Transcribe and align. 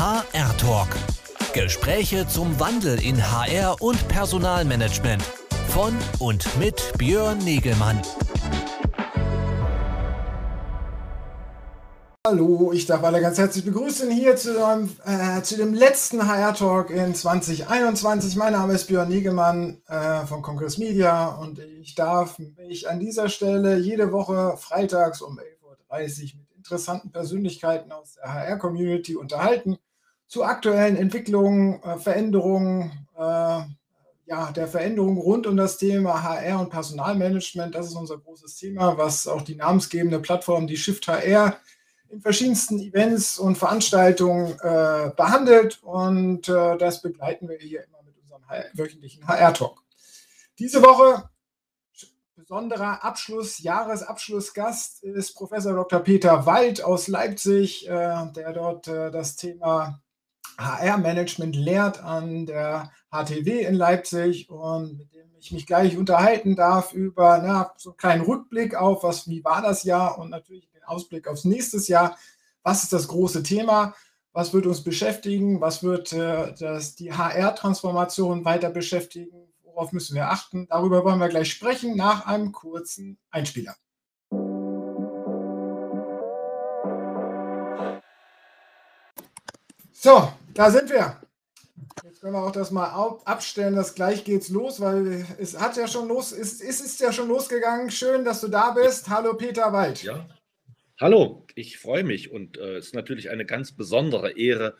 HR 0.00 0.56
Talk. 0.56 0.88
Gespräche 1.52 2.26
zum 2.26 2.58
Wandel 2.58 3.04
in 3.04 3.20
HR 3.20 3.82
und 3.82 4.08
Personalmanagement. 4.08 5.22
Von 5.68 5.94
und 6.18 6.58
mit 6.58 6.94
Björn 6.96 7.36
Negelmann. 7.36 8.00
Hallo, 12.26 12.72
ich 12.72 12.86
darf 12.86 13.04
alle 13.04 13.20
ganz 13.20 13.36
herzlich 13.36 13.66
begrüßen 13.66 14.10
hier 14.10 14.36
zu, 14.36 14.66
einem, 14.66 14.88
äh, 15.04 15.42
zu 15.42 15.58
dem 15.58 15.74
letzten 15.74 16.26
HR 16.26 16.54
Talk 16.54 16.88
in 16.88 17.14
2021. 17.14 18.36
Mein 18.36 18.54
Name 18.54 18.72
ist 18.72 18.86
Björn 18.86 19.10
Negemann 19.10 19.82
äh, 19.86 20.24
von 20.24 20.40
Congress 20.40 20.78
Media 20.78 21.28
und 21.28 21.58
ich 21.58 21.94
darf 21.94 22.38
mich 22.38 22.88
an 22.88 23.00
dieser 23.00 23.28
Stelle 23.28 23.76
jede 23.76 24.12
Woche 24.12 24.56
freitags 24.56 25.20
um 25.20 25.38
11.30 25.90 26.22
Uhr 26.22 26.38
mit 26.38 26.56
interessanten 26.56 27.12
Persönlichkeiten 27.12 27.92
aus 27.92 28.14
der 28.14 28.32
HR-Community 28.32 29.14
unterhalten 29.14 29.76
zu 30.30 30.44
aktuellen 30.44 30.94
Entwicklungen, 30.96 31.82
äh, 31.82 31.98
Veränderungen, 31.98 33.08
äh, 33.16 33.62
ja, 34.26 34.52
der 34.54 34.68
Veränderung 34.68 35.18
rund 35.18 35.48
um 35.48 35.56
das 35.56 35.76
Thema 35.76 36.22
HR 36.22 36.60
und 36.60 36.70
Personalmanagement. 36.70 37.74
Das 37.74 37.86
ist 37.86 37.96
unser 37.96 38.16
großes 38.16 38.54
Thema, 38.54 38.96
was 38.96 39.26
auch 39.26 39.42
die 39.42 39.56
namensgebende 39.56 40.20
Plattform, 40.20 40.68
die 40.68 40.76
Shift 40.76 41.08
HR, 41.08 41.56
in 42.10 42.20
verschiedensten 42.20 42.78
Events 42.78 43.40
und 43.40 43.58
Veranstaltungen 43.58 44.52
äh, 44.60 45.10
behandelt. 45.16 45.82
Und 45.82 46.48
äh, 46.48 46.78
das 46.78 47.02
begleiten 47.02 47.48
wir 47.48 47.58
hier 47.58 47.82
immer 47.82 48.02
mit 48.04 48.16
unserem 48.22 48.44
wöchentlichen 48.74 49.26
HR-Talk. 49.26 49.82
Diese 50.60 50.80
Woche 50.80 51.28
besonderer 52.36 53.02
Abschluss, 53.04 53.58
Jahresabschlussgast 53.58 55.02
ist 55.02 55.34
Professor 55.34 55.74
Dr. 55.74 55.98
Peter 55.98 56.46
Wald 56.46 56.84
aus 56.84 57.08
Leipzig, 57.08 57.88
äh, 57.88 58.26
der 58.32 58.52
dort 58.52 58.86
äh, 58.86 59.10
das 59.10 59.34
Thema 59.34 60.00
HR-Management 60.58 61.56
lehrt 61.56 62.02
an 62.02 62.46
der 62.46 62.90
HTW 63.10 63.64
in 63.64 63.74
Leipzig 63.74 64.48
und 64.50 64.98
mit 64.98 65.14
dem 65.14 65.30
ich 65.38 65.52
mich 65.52 65.66
gleich 65.66 65.96
unterhalten 65.96 66.54
darf 66.54 66.92
über 66.92 67.40
na, 67.42 67.72
so 67.76 67.90
einen 67.90 67.96
kleinen 67.96 68.22
Rückblick 68.22 68.74
auf, 68.74 69.02
was, 69.02 69.28
wie 69.28 69.42
war 69.44 69.62
das 69.62 69.84
Jahr 69.84 70.18
und 70.18 70.30
natürlich 70.30 70.68
den 70.70 70.84
Ausblick 70.84 71.26
aufs 71.28 71.44
nächste 71.44 71.78
Jahr. 71.90 72.16
Was 72.62 72.82
ist 72.82 72.92
das 72.92 73.08
große 73.08 73.42
Thema? 73.42 73.94
Was 74.32 74.52
wird 74.52 74.66
uns 74.66 74.84
beschäftigen? 74.84 75.60
Was 75.60 75.82
wird 75.82 76.12
äh, 76.12 76.54
das, 76.58 76.94
die 76.94 77.12
HR-Transformation 77.12 78.44
weiter 78.44 78.70
beschäftigen? 78.70 79.48
Worauf 79.62 79.92
müssen 79.92 80.14
wir 80.14 80.28
achten? 80.28 80.66
Darüber 80.68 81.04
wollen 81.04 81.20
wir 81.20 81.28
gleich 81.28 81.50
sprechen 81.50 81.96
nach 81.96 82.26
einem 82.26 82.52
kurzen 82.52 83.18
Einspieler. 83.30 83.76
So, 89.92 90.32
da 90.54 90.70
sind 90.70 90.90
wir. 90.90 91.20
Jetzt 92.04 92.20
können 92.20 92.34
wir 92.34 92.42
auch 92.42 92.52
das 92.52 92.70
mal 92.70 92.88
abstellen, 93.24 93.74
dass 93.74 93.94
gleich 93.94 94.24
geht's 94.24 94.48
los, 94.48 94.80
weil 94.80 95.26
es 95.38 95.58
hat 95.58 95.76
ja 95.76 95.88
schon 95.88 96.08
los, 96.08 96.32
es, 96.32 96.60
es 96.60 96.80
ist 96.80 97.00
ja 97.00 97.12
schon 97.12 97.28
losgegangen. 97.28 97.90
Schön, 97.90 98.24
dass 98.24 98.40
du 98.40 98.48
da 98.48 98.72
bist. 98.72 99.08
Hallo 99.08 99.34
Peter 99.34 99.72
Wald. 99.72 100.02
Ja. 100.02 100.28
Hallo, 101.00 101.46
ich 101.54 101.78
freue 101.78 102.04
mich 102.04 102.30
und 102.30 102.58
äh, 102.58 102.76
es 102.76 102.86
ist 102.86 102.94
natürlich 102.94 103.30
eine 103.30 103.46
ganz 103.46 103.72
besondere 103.72 104.36
Ehre, 104.36 104.76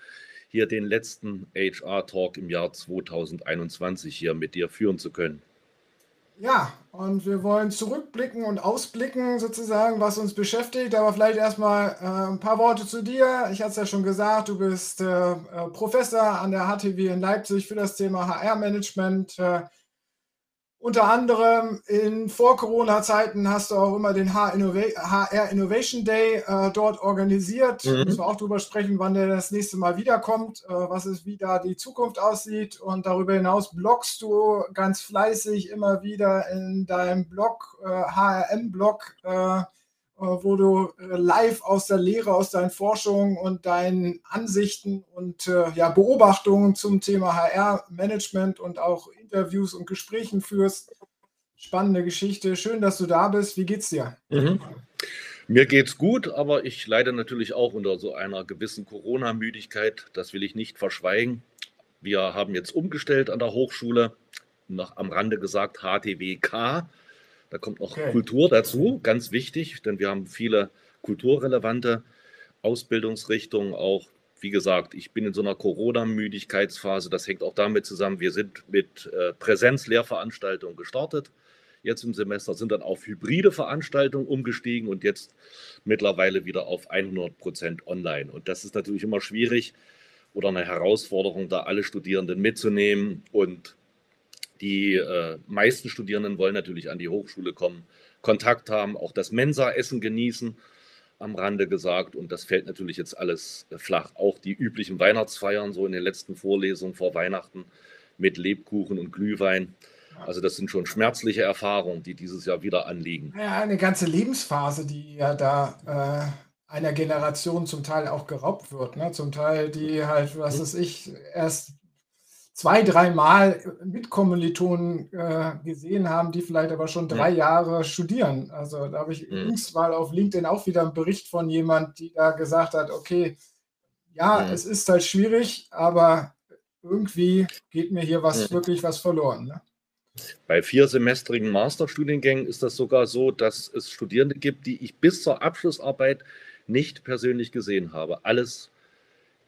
hier 0.49 0.67
den 0.67 0.85
letzten 0.85 1.47
HR-Talk 1.55 2.37
im 2.37 2.51
Jahr 2.51 2.73
2021 2.73 4.15
hier 4.17 4.35
mit 4.35 4.55
dir 4.55 4.69
führen 4.69 4.99
zu 4.99 5.11
können. 5.11 5.43
Ja, 6.41 6.73
und 6.91 7.27
wir 7.27 7.43
wollen 7.43 7.71
zurückblicken 7.71 8.45
und 8.47 8.59
ausblicken 8.65 9.39
sozusagen, 9.39 10.01
was 10.01 10.17
uns 10.17 10.33
beschäftigt. 10.33 10.95
Aber 10.95 11.13
vielleicht 11.13 11.37
erstmal 11.37 11.97
äh, 12.01 12.31
ein 12.33 12.41
paar 12.41 12.57
Worte 12.57 12.87
zu 12.87 13.03
dir. 13.03 13.51
Ich 13.53 13.61
hatte 13.61 13.73
es 13.73 13.77
ja 13.77 13.85
schon 13.85 14.03
gesagt, 14.03 14.49
du 14.49 14.57
bist 14.57 15.03
äh, 15.03 15.33
äh 15.33 15.37
Professor 15.71 16.41
an 16.41 16.51
der 16.51 16.67
HTW 16.67 17.09
in 17.09 17.21
Leipzig 17.21 17.69
für 17.69 17.75
das 17.75 17.95
Thema 17.95 18.27
HR-Management. 18.27 19.39
Äh, 19.39 19.61
unter 20.81 21.05
anderem 21.05 21.83
in 21.87 22.31
Vor-Corona-Zeiten 22.31 23.49
hast 23.51 23.71
du 23.71 23.77
auch 23.77 23.95
immer 23.95 24.15
den 24.15 24.33
HR 24.33 25.51
Innovation 25.51 26.07
Day 26.07 26.43
äh, 26.47 26.71
dort 26.73 27.01
organisiert. 27.01 27.85
Mhm. 27.85 28.05
Müssen 28.05 28.19
wir 28.19 28.27
auch 28.27 28.37
darüber 28.37 28.59
sprechen, 28.59 28.99
wann 28.99 29.13
der 29.13 29.29
das 29.29 29.51
nächste 29.51 29.77
Mal 29.77 29.99
wiederkommt, 29.99 30.65
äh, 30.67 30.73
was 30.73 31.05
es, 31.05 31.27
wie 31.27 31.37
da 31.37 31.59
die 31.59 31.77
Zukunft 31.77 32.19
aussieht. 32.19 32.81
Und 32.81 33.05
darüber 33.05 33.35
hinaus 33.35 33.73
bloggst 33.73 34.23
du 34.23 34.65
ganz 34.73 35.03
fleißig 35.03 35.69
immer 35.69 36.03
wieder 36.03 36.49
in 36.51 36.87
deinem 36.87 37.29
Blog, 37.29 37.79
äh, 37.85 37.89
HRM-Blog, 37.89 39.17
äh, 39.23 39.63
wo 40.21 40.57
du 40.57 40.93
äh, 40.99 41.17
live 41.17 41.63
aus 41.63 41.87
der 41.87 41.99
Lehre, 41.99 42.35
aus 42.35 42.51
deinen 42.51 42.71
Forschungen 42.71 43.37
und 43.37 43.67
deinen 43.67 44.21
Ansichten 44.25 45.05
und 45.15 45.47
ja, 45.75 45.89
Beobachtungen 45.91 46.75
zum 46.75 47.01
Thema 47.01 47.35
HR-Management 47.35 48.61
und 48.61 48.79
auch 48.79 49.09
Interviews 49.09 49.75
und 49.75 49.87
Gesprächen 49.87 50.41
führst. 50.41 50.95
Spannende 51.57 52.05
Geschichte. 52.05 52.57
Schön, 52.57 52.81
dass 52.81 52.99
du 52.99 53.07
da 53.07 53.29
bist. 53.29 53.57
Wie 53.57 53.67
geht's 53.67 53.91
dir? 53.91 54.17
Mhm. 54.29 54.61
Mir 55.51 55.67
geht's 55.67 55.99
gut, 55.99 56.29
aber 56.29 56.65
ich 56.65 56.87
leide 56.87 57.13
natürlich 57.13 57.55
auch 57.55 57.73
unter 57.73 57.99
so 57.99 58.15
einer 58.15 58.45
gewissen 58.45 58.85
Corona-Müdigkeit. 58.85 60.07
Das 60.13 60.33
will 60.33 60.45
ich 60.45 60.55
nicht 60.55 60.79
verschweigen. 60.79 61.43
Wir 62.01 62.35
haben 62.35 62.55
jetzt 62.55 62.71
umgestellt 62.71 63.31
an 63.31 63.41
der 63.41 63.53
Hochschule, 63.53 64.17
noch 64.69 64.97
am 64.97 65.11
Rande 65.11 65.41
gesagt 65.41 65.79
HTWK. 65.79 66.89
Da 67.51 67.59
kommt 67.59 67.81
noch 67.81 67.93
okay. 67.93 68.13
Kultur 68.13 68.49
dazu, 68.49 69.01
ganz 69.03 69.33
wichtig, 69.33 69.83
denn 69.83 69.99
wir 69.99 70.09
haben 70.09 70.27
viele 70.27 70.71
kulturrelevante 71.03 72.05
Ausbildungsrichtungen, 72.63 73.75
auch 73.75 74.07
wie 74.41 74.51
gesagt, 74.51 74.95
ich 74.95 75.11
bin 75.13 75.27
in 75.27 75.35
so 75.35 75.43
einer 75.43 75.55
Corona-Müdigkeitsphase. 75.55 77.11
Das 77.11 77.27
hängt 77.27 77.43
auch 77.43 77.55
damit 77.55 77.85
zusammen, 77.85 78.21
wir 78.21 78.31
sind 78.31 78.65
mit 78.69 79.11
äh, 79.13 79.35
Präsenzlehrveranstaltungen 79.35 80.77
gestartet. 80.77 81.31
Jetzt 81.83 82.05
im 82.05 82.15
Semester 82.15 82.55
sind 82.55 82.73
dann 82.73 82.83
auf 82.83 83.07
hybride 83.07 83.53
Veranstaltungen 83.53 84.27
umgestiegen 84.27 84.89
und 84.89 85.03
jetzt 85.03 85.35
mittlerweile 85.85 86.45
wieder 86.45 86.67
auf 86.67 86.91
100 86.91 87.37
Prozent 87.39 87.87
online. 87.87 88.31
Und 88.31 88.49
das 88.49 88.65
ist 88.65 88.75
natürlich 88.75 89.03
immer 89.03 89.21
schwierig 89.21 89.73
oder 90.35 90.49
eine 90.49 90.65
Herausforderung, 90.65 91.49
da 91.49 91.61
alle 91.61 91.83
Studierenden 91.83 92.41
mitzunehmen. 92.41 93.25
Und 93.33 93.77
die 94.61 94.95
äh, 94.95 95.39
meisten 95.47 95.89
Studierenden 95.89 96.39
wollen 96.39 96.55
natürlich 96.55 96.91
an 96.91 96.99
die 96.99 97.09
Hochschule 97.09 97.53
kommen, 97.53 97.85
Kontakt 98.23 98.71
haben, 98.71 98.97
auch 98.97 99.13
das 99.13 99.33
Mensa-Essen 99.33 100.01
genießen 100.01 100.57
am 101.19 101.35
Rande 101.35 101.69
gesagt. 101.69 102.17
Und 102.17 102.33
das 102.33 102.45
fällt 102.45 102.67
natürlich 102.67 102.97
jetzt 102.97 103.17
alles 103.17 103.67
flach. 103.77 104.13
Auch 104.15 104.39
die 104.39 104.53
üblichen 104.53 104.99
Weihnachtsfeiern, 104.99 105.73
so 105.73 105.87
in 105.87 105.93
den 105.93 106.03
letzten 106.03 106.37
Vorlesungen 106.37 106.95
vor 106.95 107.15
Weihnachten 107.15 107.65
mit 108.19 108.37
Lebkuchen 108.37 108.99
und 108.99 109.13
Glühwein. 109.13 109.75
Also 110.27 110.41
das 110.41 110.57
sind 110.57 110.71
schon 110.71 110.87
schmerzliche 110.87 111.43
Erfahrungen, 111.43 112.03
die 112.03 112.15
dieses 112.15 112.45
Jahr 112.45 112.63
wieder 112.63 112.87
anliegen. 112.87 113.33
Ja, 113.39 113.63
eine 113.63 113.79
ganze 113.79 114.07
Lebensphase, 114.07 114.87
die 114.87 115.15
ja 115.15 115.35
da 115.35 116.31
äh, 116.69 116.73
einer 116.73 116.93
Generation 116.93 117.67
zum 117.67 117.83
Teil 117.83 118.09
auch 118.09 118.27
geraubt 118.27 118.73
wird. 118.73 118.97
Ne? 118.97 119.13
Zum 119.13 119.33
Teil, 119.33 119.71
die 119.71 120.05
halt, 120.05 120.39
was 120.39 120.57
mhm. 120.57 120.61
weiß 120.61 120.75
ich, 120.75 121.13
erst 121.35 121.73
zwei, 122.61 122.83
dreimal 122.83 123.59
mit 123.83 124.11
Kommilitonen 124.11 125.11
äh, 125.15 125.53
gesehen 125.65 126.11
haben, 126.11 126.31
die 126.31 126.43
vielleicht 126.43 126.71
aber 126.73 126.89
schon 126.89 127.09
drei 127.09 127.31
ja. 127.31 127.37
Jahre 127.37 127.85
studieren. 127.85 128.51
Also 128.51 128.87
da 128.89 128.99
habe 128.99 129.15
ich 129.15 129.23
ja. 129.23 129.29
jüngst 129.29 129.75
mal 129.75 129.95
auf 129.95 130.13
LinkedIn 130.13 130.45
auch 130.45 130.67
wieder 130.67 130.83
einen 130.83 130.93
Bericht 130.93 131.29
von 131.29 131.49
jemand, 131.49 131.99
die 131.99 132.13
da 132.13 132.33
gesagt 132.33 132.75
hat, 132.75 132.91
okay, 132.91 133.39
ja, 134.13 134.43
ja. 134.43 134.53
es 134.53 134.67
ist 134.67 134.87
halt 134.91 135.03
schwierig, 135.03 135.69
aber 135.71 136.35
irgendwie 136.83 137.47
geht 137.71 137.93
mir 137.93 138.03
hier 138.03 138.23
was 138.23 138.51
wirklich 138.53 138.83
was 138.83 138.99
verloren. 138.99 139.47
Ne? 139.47 139.63
Bei 140.47 140.63
viersemestrigen 140.63 141.49
Masterstudiengängen 141.49 142.47
ist 142.47 142.63
das 142.63 142.77
sogar 142.77 143.07
so, 143.07 143.31
dass 143.31 143.71
es 143.75 143.91
Studierende 143.91 144.35
gibt, 144.35 144.67
die 144.67 144.85
ich 144.85 144.97
bis 144.97 145.23
zur 145.23 145.43
Abschlussarbeit 145.43 146.25
nicht 146.67 147.05
persönlich 147.05 147.53
gesehen 147.53 147.95
habe. 147.95 148.23
Alles 148.27 148.71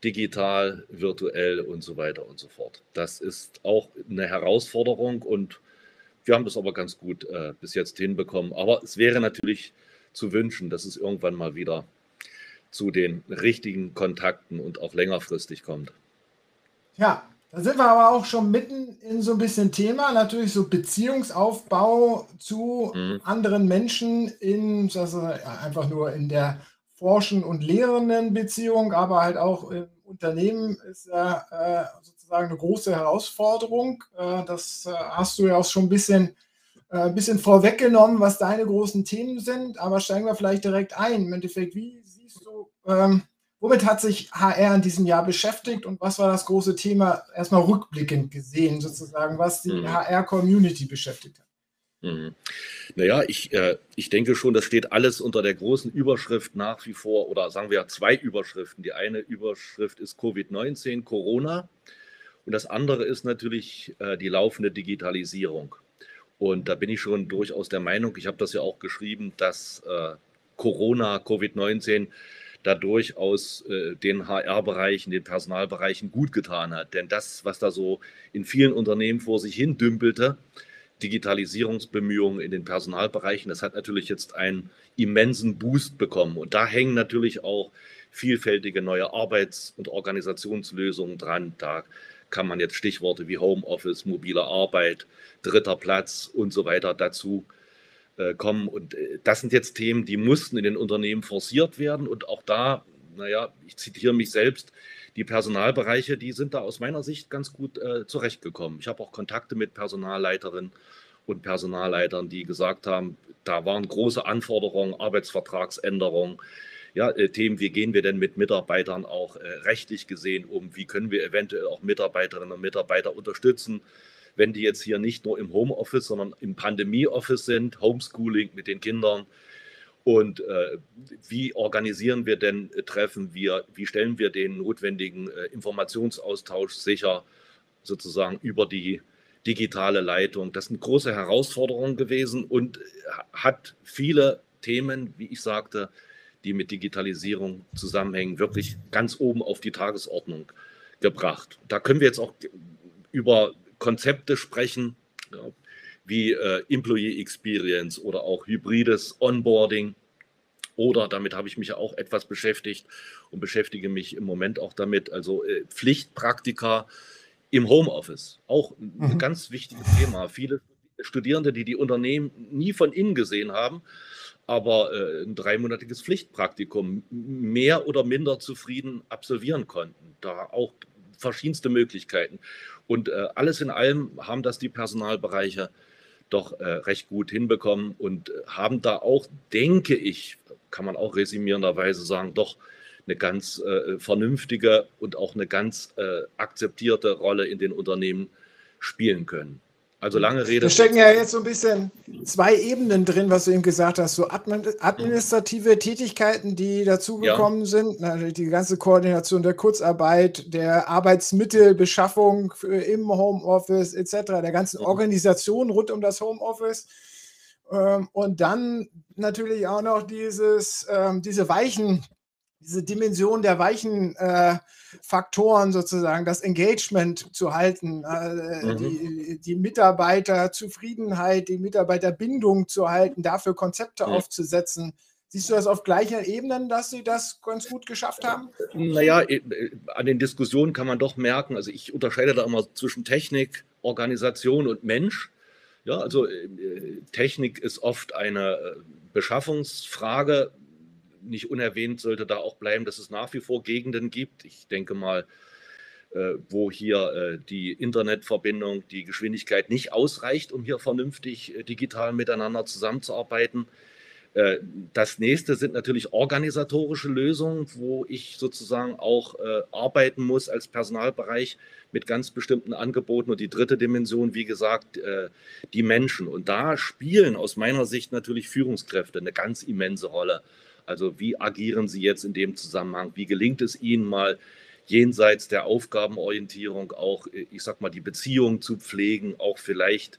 digital, 0.04 0.84
virtuell 0.88 1.60
und 1.60 1.82
so 1.82 1.96
weiter 1.96 2.26
und 2.26 2.38
so 2.38 2.48
fort. 2.48 2.82
Das 2.92 3.20
ist 3.20 3.60
auch 3.62 3.88
eine 4.08 4.26
Herausforderung 4.26 5.22
und 5.22 5.60
wir 6.24 6.34
haben 6.34 6.44
das 6.44 6.56
aber 6.56 6.72
ganz 6.72 6.98
gut 6.98 7.24
äh, 7.24 7.54
bis 7.60 7.74
jetzt 7.74 7.96
hinbekommen. 7.96 8.52
Aber 8.52 8.82
es 8.82 8.96
wäre 8.96 9.20
natürlich 9.20 9.72
zu 10.12 10.32
wünschen, 10.32 10.70
dass 10.70 10.84
es 10.84 10.96
irgendwann 10.96 11.34
mal 11.34 11.54
wieder 11.54 11.84
zu 12.70 12.90
den 12.90 13.22
richtigen 13.28 13.94
Kontakten 13.94 14.60
und 14.60 14.80
auch 14.80 14.94
längerfristig 14.94 15.62
kommt. 15.62 15.92
Ja, 16.96 17.28
da 17.50 17.60
sind 17.60 17.76
wir 17.76 17.86
aber 17.86 18.16
auch 18.16 18.24
schon 18.24 18.50
mitten 18.50 18.96
in 19.02 19.20
so 19.20 19.32
ein 19.32 19.38
bisschen 19.38 19.72
Thema, 19.72 20.12
natürlich 20.12 20.52
so 20.52 20.68
Beziehungsaufbau 20.68 22.26
zu 22.38 22.92
mhm. 22.94 23.20
anderen 23.24 23.68
Menschen 23.68 24.28
in, 24.40 24.90
also 24.94 25.20
einfach 25.20 25.88
nur 25.88 26.12
in 26.12 26.30
der 26.30 26.60
Forschen- 27.02 27.42
und 27.42 27.64
Lehrenden-Beziehung, 27.64 28.92
aber 28.92 29.22
halt 29.22 29.36
auch 29.36 29.72
im 29.72 29.88
Unternehmen 30.04 30.78
ist 30.88 31.06
ja 31.06 31.44
äh, 31.50 31.84
sozusagen 32.00 32.46
eine 32.46 32.56
große 32.56 32.94
Herausforderung. 32.94 34.04
Äh, 34.16 34.44
das 34.44 34.86
äh, 34.86 34.92
hast 34.92 35.36
du 35.40 35.48
ja 35.48 35.56
auch 35.56 35.64
schon 35.64 35.86
ein 35.86 35.88
bisschen, 35.88 36.36
äh, 36.90 37.10
bisschen 37.10 37.40
vorweggenommen, 37.40 38.20
was 38.20 38.38
deine 38.38 38.64
großen 38.64 39.04
Themen 39.04 39.40
sind, 39.40 39.78
aber 39.78 39.98
steigen 39.98 40.26
wir 40.26 40.36
vielleicht 40.36 40.62
direkt 40.62 40.96
ein. 40.96 41.26
Im 41.26 41.32
Endeffekt, 41.32 41.74
wie 41.74 42.00
siehst 42.04 42.40
du, 42.44 42.70
ähm, 42.86 43.22
Womit 43.58 43.84
hat 43.84 44.00
sich 44.00 44.28
HR 44.32 44.74
in 44.74 44.82
diesem 44.82 45.06
Jahr 45.06 45.24
beschäftigt 45.24 45.86
und 45.86 46.00
was 46.00 46.18
war 46.18 46.28
das 46.28 46.46
große 46.46 46.74
Thema, 46.74 47.22
erstmal 47.32 47.62
rückblickend 47.62 48.32
gesehen, 48.32 48.80
sozusagen, 48.80 49.38
was 49.38 49.62
die 49.62 49.72
mhm. 49.72 49.92
HR-Community 49.92 50.86
beschäftigt 50.86 51.38
hat? 51.38 51.46
Mhm. 52.02 52.34
Naja, 52.96 53.22
ich, 53.26 53.52
äh, 53.52 53.78
ich 53.94 54.10
denke 54.10 54.34
schon, 54.34 54.54
das 54.54 54.64
steht 54.64 54.92
alles 54.92 55.20
unter 55.20 55.40
der 55.40 55.54
großen 55.54 55.90
Überschrift 55.90 56.56
nach 56.56 56.84
wie 56.84 56.94
vor, 56.94 57.28
oder 57.28 57.50
sagen 57.50 57.70
wir 57.70 57.86
zwei 57.86 58.14
Überschriften. 58.16 58.82
Die 58.82 58.92
eine 58.92 59.18
Überschrift 59.20 60.00
ist 60.00 60.18
Covid-19, 60.18 61.04
Corona, 61.04 61.68
und 62.44 62.52
das 62.52 62.66
andere 62.66 63.04
ist 63.04 63.24
natürlich 63.24 63.94
äh, 64.00 64.18
die 64.18 64.28
laufende 64.28 64.72
Digitalisierung. 64.72 65.76
Und 66.38 66.68
da 66.68 66.74
bin 66.74 66.90
ich 66.90 67.00
schon 67.00 67.28
durchaus 67.28 67.68
der 67.68 67.78
Meinung, 67.78 68.16
ich 68.16 68.26
habe 68.26 68.36
das 68.36 68.52
ja 68.52 68.60
auch 68.62 68.80
geschrieben, 68.80 69.32
dass 69.36 69.80
äh, 69.86 70.16
Corona, 70.56 71.18
Covid-19 71.18 72.08
da 72.64 72.74
durchaus 72.74 73.64
äh, 73.68 73.94
den 73.94 74.26
HR-Bereichen, 74.26 75.12
den 75.12 75.22
Personalbereichen 75.22 76.10
gut 76.10 76.32
getan 76.32 76.74
hat. 76.74 76.94
Denn 76.94 77.08
das, 77.08 77.44
was 77.44 77.60
da 77.60 77.70
so 77.70 78.00
in 78.32 78.44
vielen 78.44 78.72
Unternehmen 78.72 79.20
vor 79.20 79.38
sich 79.38 79.54
hin 79.54 79.78
dümpelte, 79.78 80.36
Digitalisierungsbemühungen 81.02 82.40
in 82.40 82.50
den 82.50 82.64
Personalbereichen, 82.64 83.48
das 83.48 83.62
hat 83.62 83.74
natürlich 83.74 84.08
jetzt 84.08 84.34
einen 84.34 84.70
immensen 84.96 85.58
Boost 85.58 85.98
bekommen. 85.98 86.36
Und 86.36 86.54
da 86.54 86.66
hängen 86.66 86.94
natürlich 86.94 87.44
auch 87.44 87.72
vielfältige 88.10 88.82
neue 88.82 89.12
Arbeits- 89.12 89.74
und 89.76 89.88
Organisationslösungen 89.88 91.18
dran. 91.18 91.54
Da 91.58 91.84
kann 92.30 92.46
man 92.46 92.60
jetzt 92.60 92.74
Stichworte 92.74 93.28
wie 93.28 93.38
Homeoffice, 93.38 94.06
mobile 94.06 94.44
Arbeit, 94.44 95.06
dritter 95.42 95.76
Platz 95.76 96.30
und 96.32 96.52
so 96.52 96.64
weiter 96.64 96.94
dazu 96.94 97.44
äh, 98.16 98.34
kommen. 98.34 98.68
Und 98.68 98.94
äh, 98.94 99.18
das 99.24 99.40
sind 99.40 99.52
jetzt 99.52 99.74
Themen, 99.74 100.04
die 100.04 100.16
mussten 100.16 100.56
in 100.56 100.64
den 100.64 100.76
Unternehmen 100.76 101.22
forciert 101.22 101.78
werden. 101.78 102.06
Und 102.08 102.28
auch 102.28 102.42
da, 102.42 102.84
naja, 103.16 103.52
ich 103.66 103.76
zitiere 103.76 104.12
mich 104.12 104.30
selbst, 104.30 104.72
die 105.16 105.24
Personalbereiche, 105.24 106.16
die 106.16 106.32
sind 106.32 106.54
da 106.54 106.60
aus 106.60 106.80
meiner 106.80 107.02
Sicht 107.02 107.30
ganz 107.30 107.52
gut 107.52 107.78
äh, 107.78 108.06
zurechtgekommen. 108.06 108.78
Ich 108.80 108.88
habe 108.88 109.02
auch 109.02 109.12
Kontakte 109.12 109.54
mit 109.54 109.74
Personalleiterinnen 109.74 110.72
und 111.26 111.42
Personalleitern, 111.42 112.28
die 112.28 112.44
gesagt 112.44 112.86
haben, 112.86 113.16
da 113.44 113.64
waren 113.64 113.86
große 113.86 114.24
Anforderungen, 114.24 114.94
Arbeitsvertragsänderungen, 114.94 116.38
ja, 116.94 117.10
äh, 117.10 117.30
Themen, 117.30 117.58
wie 117.58 117.70
gehen 117.70 117.94
wir 117.94 118.02
denn 118.02 118.18
mit 118.18 118.36
Mitarbeitern 118.36 119.04
auch 119.04 119.36
äh, 119.36 119.48
rechtlich 119.64 120.06
gesehen 120.06 120.44
um, 120.44 120.76
wie 120.76 120.86
können 120.86 121.10
wir 121.10 121.24
eventuell 121.24 121.66
auch 121.66 121.82
Mitarbeiterinnen 121.82 122.52
und 122.52 122.60
Mitarbeiter 122.60 123.16
unterstützen, 123.16 123.80
wenn 124.36 124.52
die 124.52 124.62
jetzt 124.62 124.82
hier 124.82 124.98
nicht 124.98 125.24
nur 125.24 125.38
im 125.38 125.52
Homeoffice, 125.52 126.06
sondern 126.06 126.34
im 126.40 126.54
Pandemie-Office 126.54 127.44
sind, 127.44 127.80
Homeschooling 127.80 128.50
mit 128.54 128.66
den 128.66 128.80
Kindern. 128.80 129.26
Und 130.04 130.40
äh, 130.40 130.78
wie 131.28 131.54
organisieren 131.54 132.26
wir 132.26 132.36
denn 132.36 132.70
äh, 132.72 132.82
Treffen? 132.82 133.34
Wir, 133.34 133.64
wie 133.74 133.86
stellen 133.86 134.18
wir 134.18 134.30
den 134.30 134.58
notwendigen 134.58 135.28
äh, 135.28 135.46
Informationsaustausch 135.46 136.74
sicher, 136.74 137.24
sozusagen 137.82 138.38
über 138.42 138.66
die 138.66 139.00
digitale 139.46 140.00
Leitung? 140.00 140.52
Das 140.52 140.66
sind 140.66 140.80
große 140.80 141.14
Herausforderungen 141.14 141.96
gewesen 141.96 142.44
und 142.44 142.78
äh, 142.78 142.80
hat 143.32 143.76
viele 143.82 144.42
Themen, 144.60 145.14
wie 145.18 145.26
ich 145.26 145.40
sagte, 145.40 145.88
die 146.44 146.52
mit 146.52 146.70
Digitalisierung 146.72 147.64
zusammenhängen, 147.74 148.38
wirklich 148.38 148.76
ganz 148.90 149.20
oben 149.20 149.42
auf 149.42 149.60
die 149.60 149.70
Tagesordnung 149.70 150.50
gebracht. 151.00 151.60
Da 151.68 151.78
können 151.78 152.00
wir 152.00 152.08
jetzt 152.08 152.18
auch 152.18 152.34
über 153.12 153.52
Konzepte 153.78 154.36
sprechen, 154.36 154.96
ja, 155.32 155.50
wie 156.04 156.32
äh, 156.32 156.62
Employee 156.68 157.20
Experience 157.20 157.98
oder 157.98 158.22
auch 158.22 158.46
hybrides 158.46 159.16
Onboarding. 159.20 159.94
Oder 160.76 161.08
damit 161.08 161.34
habe 161.34 161.48
ich 161.48 161.58
mich 161.58 161.72
auch 161.72 161.96
etwas 161.96 162.24
beschäftigt 162.24 162.86
und 163.30 163.40
beschäftige 163.40 163.88
mich 163.88 164.16
im 164.16 164.24
Moment 164.24 164.58
auch 164.58 164.72
damit, 164.72 165.12
also 165.12 165.44
äh, 165.44 165.64
Pflichtpraktika 165.66 166.86
im 167.50 167.68
Homeoffice. 167.68 168.40
Auch 168.46 168.72
ein 168.78 168.94
mhm. 168.96 169.18
ganz 169.18 169.50
wichtiges 169.50 169.86
Thema. 169.98 170.28
Viele 170.28 170.60
Studierende, 171.00 171.52
die 171.52 171.64
die 171.64 171.76
Unternehmen 171.76 172.30
nie 172.50 172.72
von 172.72 172.92
innen 172.92 173.14
gesehen 173.14 173.52
haben, 173.52 173.82
aber 174.46 174.92
äh, 174.92 175.22
ein 175.22 175.34
dreimonatiges 175.34 176.02
Pflichtpraktikum 176.02 177.04
mehr 177.10 177.86
oder 177.86 178.04
minder 178.04 178.38
zufrieden 178.38 179.02
absolvieren 179.08 179.66
konnten. 179.66 180.16
Da 180.20 180.46
auch 180.46 180.72
verschiedenste 181.18 181.68
Möglichkeiten. 181.68 182.40
Und 182.86 183.08
äh, 183.08 183.28
alles 183.34 183.60
in 183.60 183.70
allem 183.70 184.18
haben 184.20 184.42
das 184.42 184.58
die 184.58 184.68
Personalbereiche 184.68 185.70
doch 186.32 186.58
äh, 186.60 186.64
recht 186.64 187.08
gut 187.08 187.30
hinbekommen 187.30 187.94
und 187.98 188.30
äh, 188.30 188.32
haben 188.46 188.82
da 188.82 188.96
auch, 188.96 189.26
denke 189.52 189.94
ich, 189.94 190.38
kann 190.70 190.84
man 190.84 190.96
auch 190.96 191.16
resümierenderweise 191.16 192.04
sagen, 192.04 192.34
doch 192.34 192.56
eine 193.06 193.16
ganz 193.16 193.58
äh, 193.58 193.98
vernünftige 193.98 194.88
und 195.00 195.16
auch 195.16 195.34
eine 195.34 195.46
ganz 195.46 195.92
äh, 195.96 196.22
akzeptierte 196.36 197.12
Rolle 197.12 197.46
in 197.46 197.58
den 197.58 197.72
Unternehmen 197.72 198.30
spielen 198.78 199.26
können. 199.26 199.60
Also 200.02 200.18
lange 200.18 200.48
Rede. 200.48 200.66
Da 200.66 200.68
stecken 200.68 200.96
ja 200.96 201.12
jetzt 201.12 201.30
so 201.30 201.38
ein 201.38 201.44
bisschen 201.44 201.92
zwei 202.24 202.56
Ebenen 202.56 203.04
drin, 203.04 203.30
was 203.30 203.44
du 203.44 203.52
eben 203.52 203.62
gesagt 203.62 204.00
hast. 204.00 204.16
So 204.16 204.26
administrative 204.30 205.78
Tätigkeiten, 205.78 206.56
die 206.56 206.84
dazugekommen 206.84 207.60
ja. 207.60 207.66
sind. 207.66 208.00
Natürlich 208.00 208.34
die 208.34 208.46
ganze 208.46 208.76
Koordination 208.78 209.44
der 209.44 209.54
Kurzarbeit, 209.54 210.52
der 210.52 210.88
Arbeitsmittelbeschaffung 210.88 212.52
im 212.62 213.10
Homeoffice 213.10 213.94
etc., 213.94 214.40
der 214.42 214.50
ganzen 214.50 214.80
mhm. 214.80 214.86
Organisation 214.86 215.70
rund 215.70 215.92
um 215.92 216.00
das 216.00 216.20
Homeoffice. 216.20 216.88
Ähm, 217.70 218.08
und 218.12 218.40
dann 218.40 218.88
natürlich 219.14 219.68
auch 219.68 219.82
noch 219.82 220.02
dieses, 220.02 220.84
ähm, 220.90 221.22
diese 221.22 221.48
weichen 221.48 222.04
diese 222.62 222.82
Dimension 222.82 223.42
der 223.42 223.58
weichen 223.58 224.16
äh, 224.16 224.58
Faktoren 225.02 225.72
sozusagen, 225.72 226.24
das 226.24 226.40
Engagement 226.40 227.34
zu 227.34 227.54
halten, 227.54 228.04
äh, 228.04 228.64
mhm. 228.64 228.76
die, 228.76 229.40
die 229.40 229.56
Mitarbeiterzufriedenheit, 229.56 231.48
die 231.48 231.58
Mitarbeiterbindung 231.58 232.68
zu 232.68 232.90
halten, 232.90 233.22
dafür 233.22 233.54
Konzepte 233.54 234.06
mhm. 234.06 234.12
aufzusetzen. 234.12 234.92
Siehst 235.28 235.48
du 235.48 235.54
das 235.54 235.66
auf 235.66 235.82
gleichen 235.82 236.22
Ebenen, 236.24 236.68
dass 236.68 236.90
sie 236.90 237.02
das 237.02 237.40
ganz 237.40 237.66
gut 237.68 237.86
geschafft 237.86 238.22
haben? 238.24 238.50
Naja, 238.74 239.22
äh, 239.22 239.40
an 239.94 240.04
den 240.04 240.18
Diskussionen 240.18 240.74
kann 240.74 240.86
man 240.86 240.98
doch 240.98 241.16
merken, 241.16 241.56
also 241.56 241.70
ich 241.70 241.94
unterscheide 241.94 242.34
da 242.34 242.44
immer 242.44 242.66
zwischen 242.74 243.04
Technik, 243.04 243.64
Organisation 243.80 244.68
und 244.68 244.84
Mensch. 244.84 245.30
Ja, 245.84 245.98
also 245.98 246.26
äh, 246.26 246.48
Technik 247.12 247.58
ist 247.58 247.82
oft 247.82 248.14
eine 248.14 248.52
äh, 248.52 248.76
Beschaffungsfrage, 249.14 250.52
nicht 251.22 251.50
unerwähnt 251.50 252.00
sollte 252.00 252.26
da 252.26 252.36
auch 252.36 252.56
bleiben, 252.56 252.84
dass 252.84 252.98
es 252.98 253.10
nach 253.10 253.32
wie 253.32 253.40
vor 253.40 253.62
Gegenden 253.62 254.10
gibt. 254.10 254.44
Ich 254.44 254.66
denke 254.68 254.94
mal, 254.94 255.26
äh, 256.14 256.34
wo 256.50 256.70
hier 256.70 257.12
äh, 257.14 257.38
die 257.48 257.72
Internetverbindung, 257.72 258.86
die 258.88 259.04
Geschwindigkeit 259.04 259.70
nicht 259.70 259.94
ausreicht, 259.94 260.52
um 260.52 260.62
hier 260.62 260.78
vernünftig 260.78 261.56
äh, 261.56 261.62
digital 261.62 262.12
miteinander 262.12 262.64
zusammenzuarbeiten. 262.66 263.66
Das 264.94 265.18
nächste 265.18 265.56
sind 265.56 265.74
natürlich 265.74 266.14
organisatorische 266.14 267.08
Lösungen, 267.08 267.66
wo 267.74 268.06
ich 268.08 268.38
sozusagen 268.38 268.94
auch 268.98 269.34
arbeiten 269.72 270.24
muss 270.24 270.48
als 270.48 270.68
Personalbereich 270.68 271.58
mit 271.92 272.06
ganz 272.06 272.30
bestimmten 272.30 272.72
Angeboten. 272.72 273.30
Und 273.30 273.40
die 273.40 273.50
dritte 273.50 273.76
Dimension, 273.76 274.32
wie 274.32 274.46
gesagt, 274.46 274.98
die 275.74 275.82
Menschen. 275.82 276.28
Und 276.28 276.48
da 276.48 276.78
spielen 276.78 277.36
aus 277.36 277.56
meiner 277.56 277.84
Sicht 277.84 278.10
natürlich 278.12 278.48
Führungskräfte 278.48 279.18
eine 279.18 279.34
ganz 279.34 279.62
immense 279.62 280.06
Rolle. 280.06 280.40
Also 280.86 281.18
wie 281.18 281.40
agieren 281.40 281.88
Sie 281.88 282.02
jetzt 282.02 282.24
in 282.24 282.32
dem 282.32 282.56
Zusammenhang? 282.56 283.12
Wie 283.14 283.26
gelingt 283.26 283.62
es 283.62 283.80
Ihnen 283.80 284.04
mal 284.04 284.38
jenseits 284.86 285.48
der 285.48 285.64
Aufgabenorientierung 285.64 286.92
auch, 286.92 287.26
ich 287.32 287.62
sag 287.62 287.80
mal, 287.80 287.90
die 287.90 288.00
Beziehung 288.00 288.60
zu 288.60 288.76
pflegen, 288.76 289.36
auch 289.38 289.58
vielleicht 289.58 290.18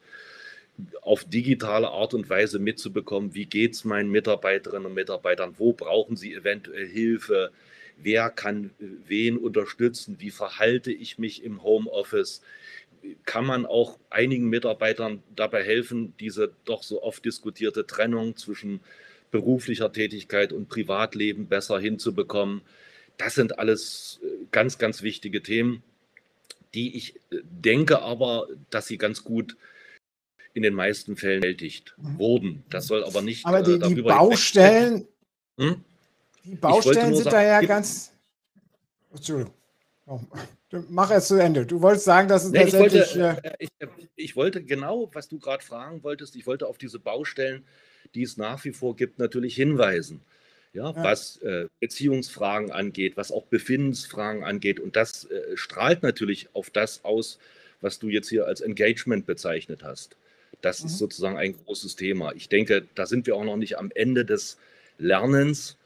auf 1.02 1.24
digitale 1.24 1.90
Art 1.90 2.14
und 2.14 2.30
Weise 2.30 2.60
mitzubekommen, 2.60 3.36
wie 3.36 3.46
geht 3.46 3.74
es 3.74 3.84
meinen 3.84 4.10
Mitarbeiterinnen 4.10 4.88
und 4.88 4.94
Mitarbeitern, 4.94 5.56
wo 5.58 5.74
brauchen 5.74 6.16
sie 6.16 6.34
eventuell 6.34 6.88
Hilfe, 6.88 7.52
wer 7.98 8.30
kann 8.30 8.72
wen 8.80 9.38
unterstützen, 9.38 10.16
wie 10.20 10.32
verhalte 10.32 10.92
ich 10.92 11.20
mich 11.20 11.44
im 11.44 11.62
Homeoffice, 11.62 12.42
kann 13.26 13.46
man 13.46 13.66
auch 13.66 14.00
einigen 14.10 14.50
Mitarbeitern 14.50 15.22
dabei 15.36 15.64
helfen, 15.64 16.14
diese 16.20 16.54
doch 16.66 16.84
so 16.84 17.04
oft 17.04 17.24
diskutierte 17.26 17.86
Trennung 17.86 18.36
zwischen 18.38 18.80
beruflicher 19.34 19.92
Tätigkeit 19.92 20.54
und 20.54 20.70
Privatleben 20.70 21.48
besser 21.48 21.80
hinzubekommen. 21.80 22.62
Das 23.18 23.34
sind 23.34 23.58
alles 23.58 24.20
äh, 24.24 24.28
ganz, 24.52 24.78
ganz 24.78 25.02
wichtige 25.02 25.42
Themen, 25.42 25.82
die 26.76 26.96
ich 26.96 27.16
äh, 27.16 27.40
denke 27.44 28.04
aber, 28.04 28.48
dass 28.70 28.88
sie 28.88 29.00
ganz 29.00 29.24
gut 29.24 29.58
in 30.54 30.62
den 30.62 30.76
meisten 30.76 31.18
Fällen 31.18 31.42
bewältigt 31.42 31.96
mhm. 31.98 32.20
wurden. 32.20 32.64
Das 32.70 32.86
soll 32.86 33.04
aber 33.04 33.24
nicht. 33.24 33.44
Aber 33.46 33.64
die, 33.64 33.72
äh, 33.72 33.96
die 33.96 34.02
Baustellen, 34.04 35.08
hm? 35.58 35.84
die 36.44 36.56
Baustellen 36.56 37.16
sind 37.16 37.24
sagen, 37.24 37.36
da 37.36 37.44
ja 37.44 37.62
ganz. 37.62 38.14
Entschuldigung. 39.12 39.54
Oh, 40.06 40.20
mach 40.90 41.10
es 41.10 41.28
zu 41.28 41.42
Ende. 41.42 41.66
Du 41.66 41.82
wolltest 41.82 42.06
sagen, 42.06 42.28
dass 42.28 42.44
es 42.44 42.52
nee, 42.52 42.66
letztendlich. 42.66 43.02
Ich 43.02 43.20
wollte, 43.20 43.44
äh, 43.46 43.56
ich, 43.58 43.70
ich 44.16 44.36
wollte 44.36 44.64
genau, 44.64 45.10
was 45.14 45.28
du 45.28 45.40
gerade 45.40 45.64
fragen 45.64 46.04
wolltest, 46.04 46.36
ich 46.36 46.46
wollte 46.46 46.68
auf 46.68 46.78
diese 46.78 47.00
Baustellen 47.00 47.66
die 48.16 48.24
es 48.24 48.38
nach 48.38 48.64
wie 48.66 48.72
vor 48.72 48.96
gibt, 48.96 49.20
natürlich 49.20 49.56
hinweisen. 49.56 50.22
ja, 50.74 50.92
ja. 50.92 51.04
was 51.04 51.38
äh, 51.38 51.68
Beziehungsfragen 51.80 52.72
angeht, 52.72 53.16
was 53.16 53.32
auch 53.32 53.46
Befindensfragen 53.46 54.44
angeht. 54.44 54.80
Und 54.80 54.96
das 54.96 55.26
äh, 55.26 55.56
strahlt 55.56 56.04
natürlich 56.04 56.50
auf 56.54 56.70
das 56.70 57.04
aus, 57.04 57.40
was 57.82 58.00
du 58.00 58.10
jetzt 58.10 58.30
hier 58.30 58.48
als 58.48 58.62
Engagement 58.62 59.26
bezeichnet 59.26 59.84
hast. 59.84 60.16
Das 60.62 60.82
mhm. 60.82 60.88
ist 60.88 60.98
sozusagen 60.98 61.38
ein 61.38 61.56
großes 61.66 61.96
Thema. 61.96 62.34
Ich 62.34 62.50
denke, 62.50 62.88
da 62.96 63.06
sind 63.06 63.28
wir 63.28 63.36
auch 63.36 63.44
noch 63.44 63.58
nicht 63.58 63.78
am 63.78 63.92
Ende 63.94 64.26
des 64.26 64.58
Lernens, 64.98 65.78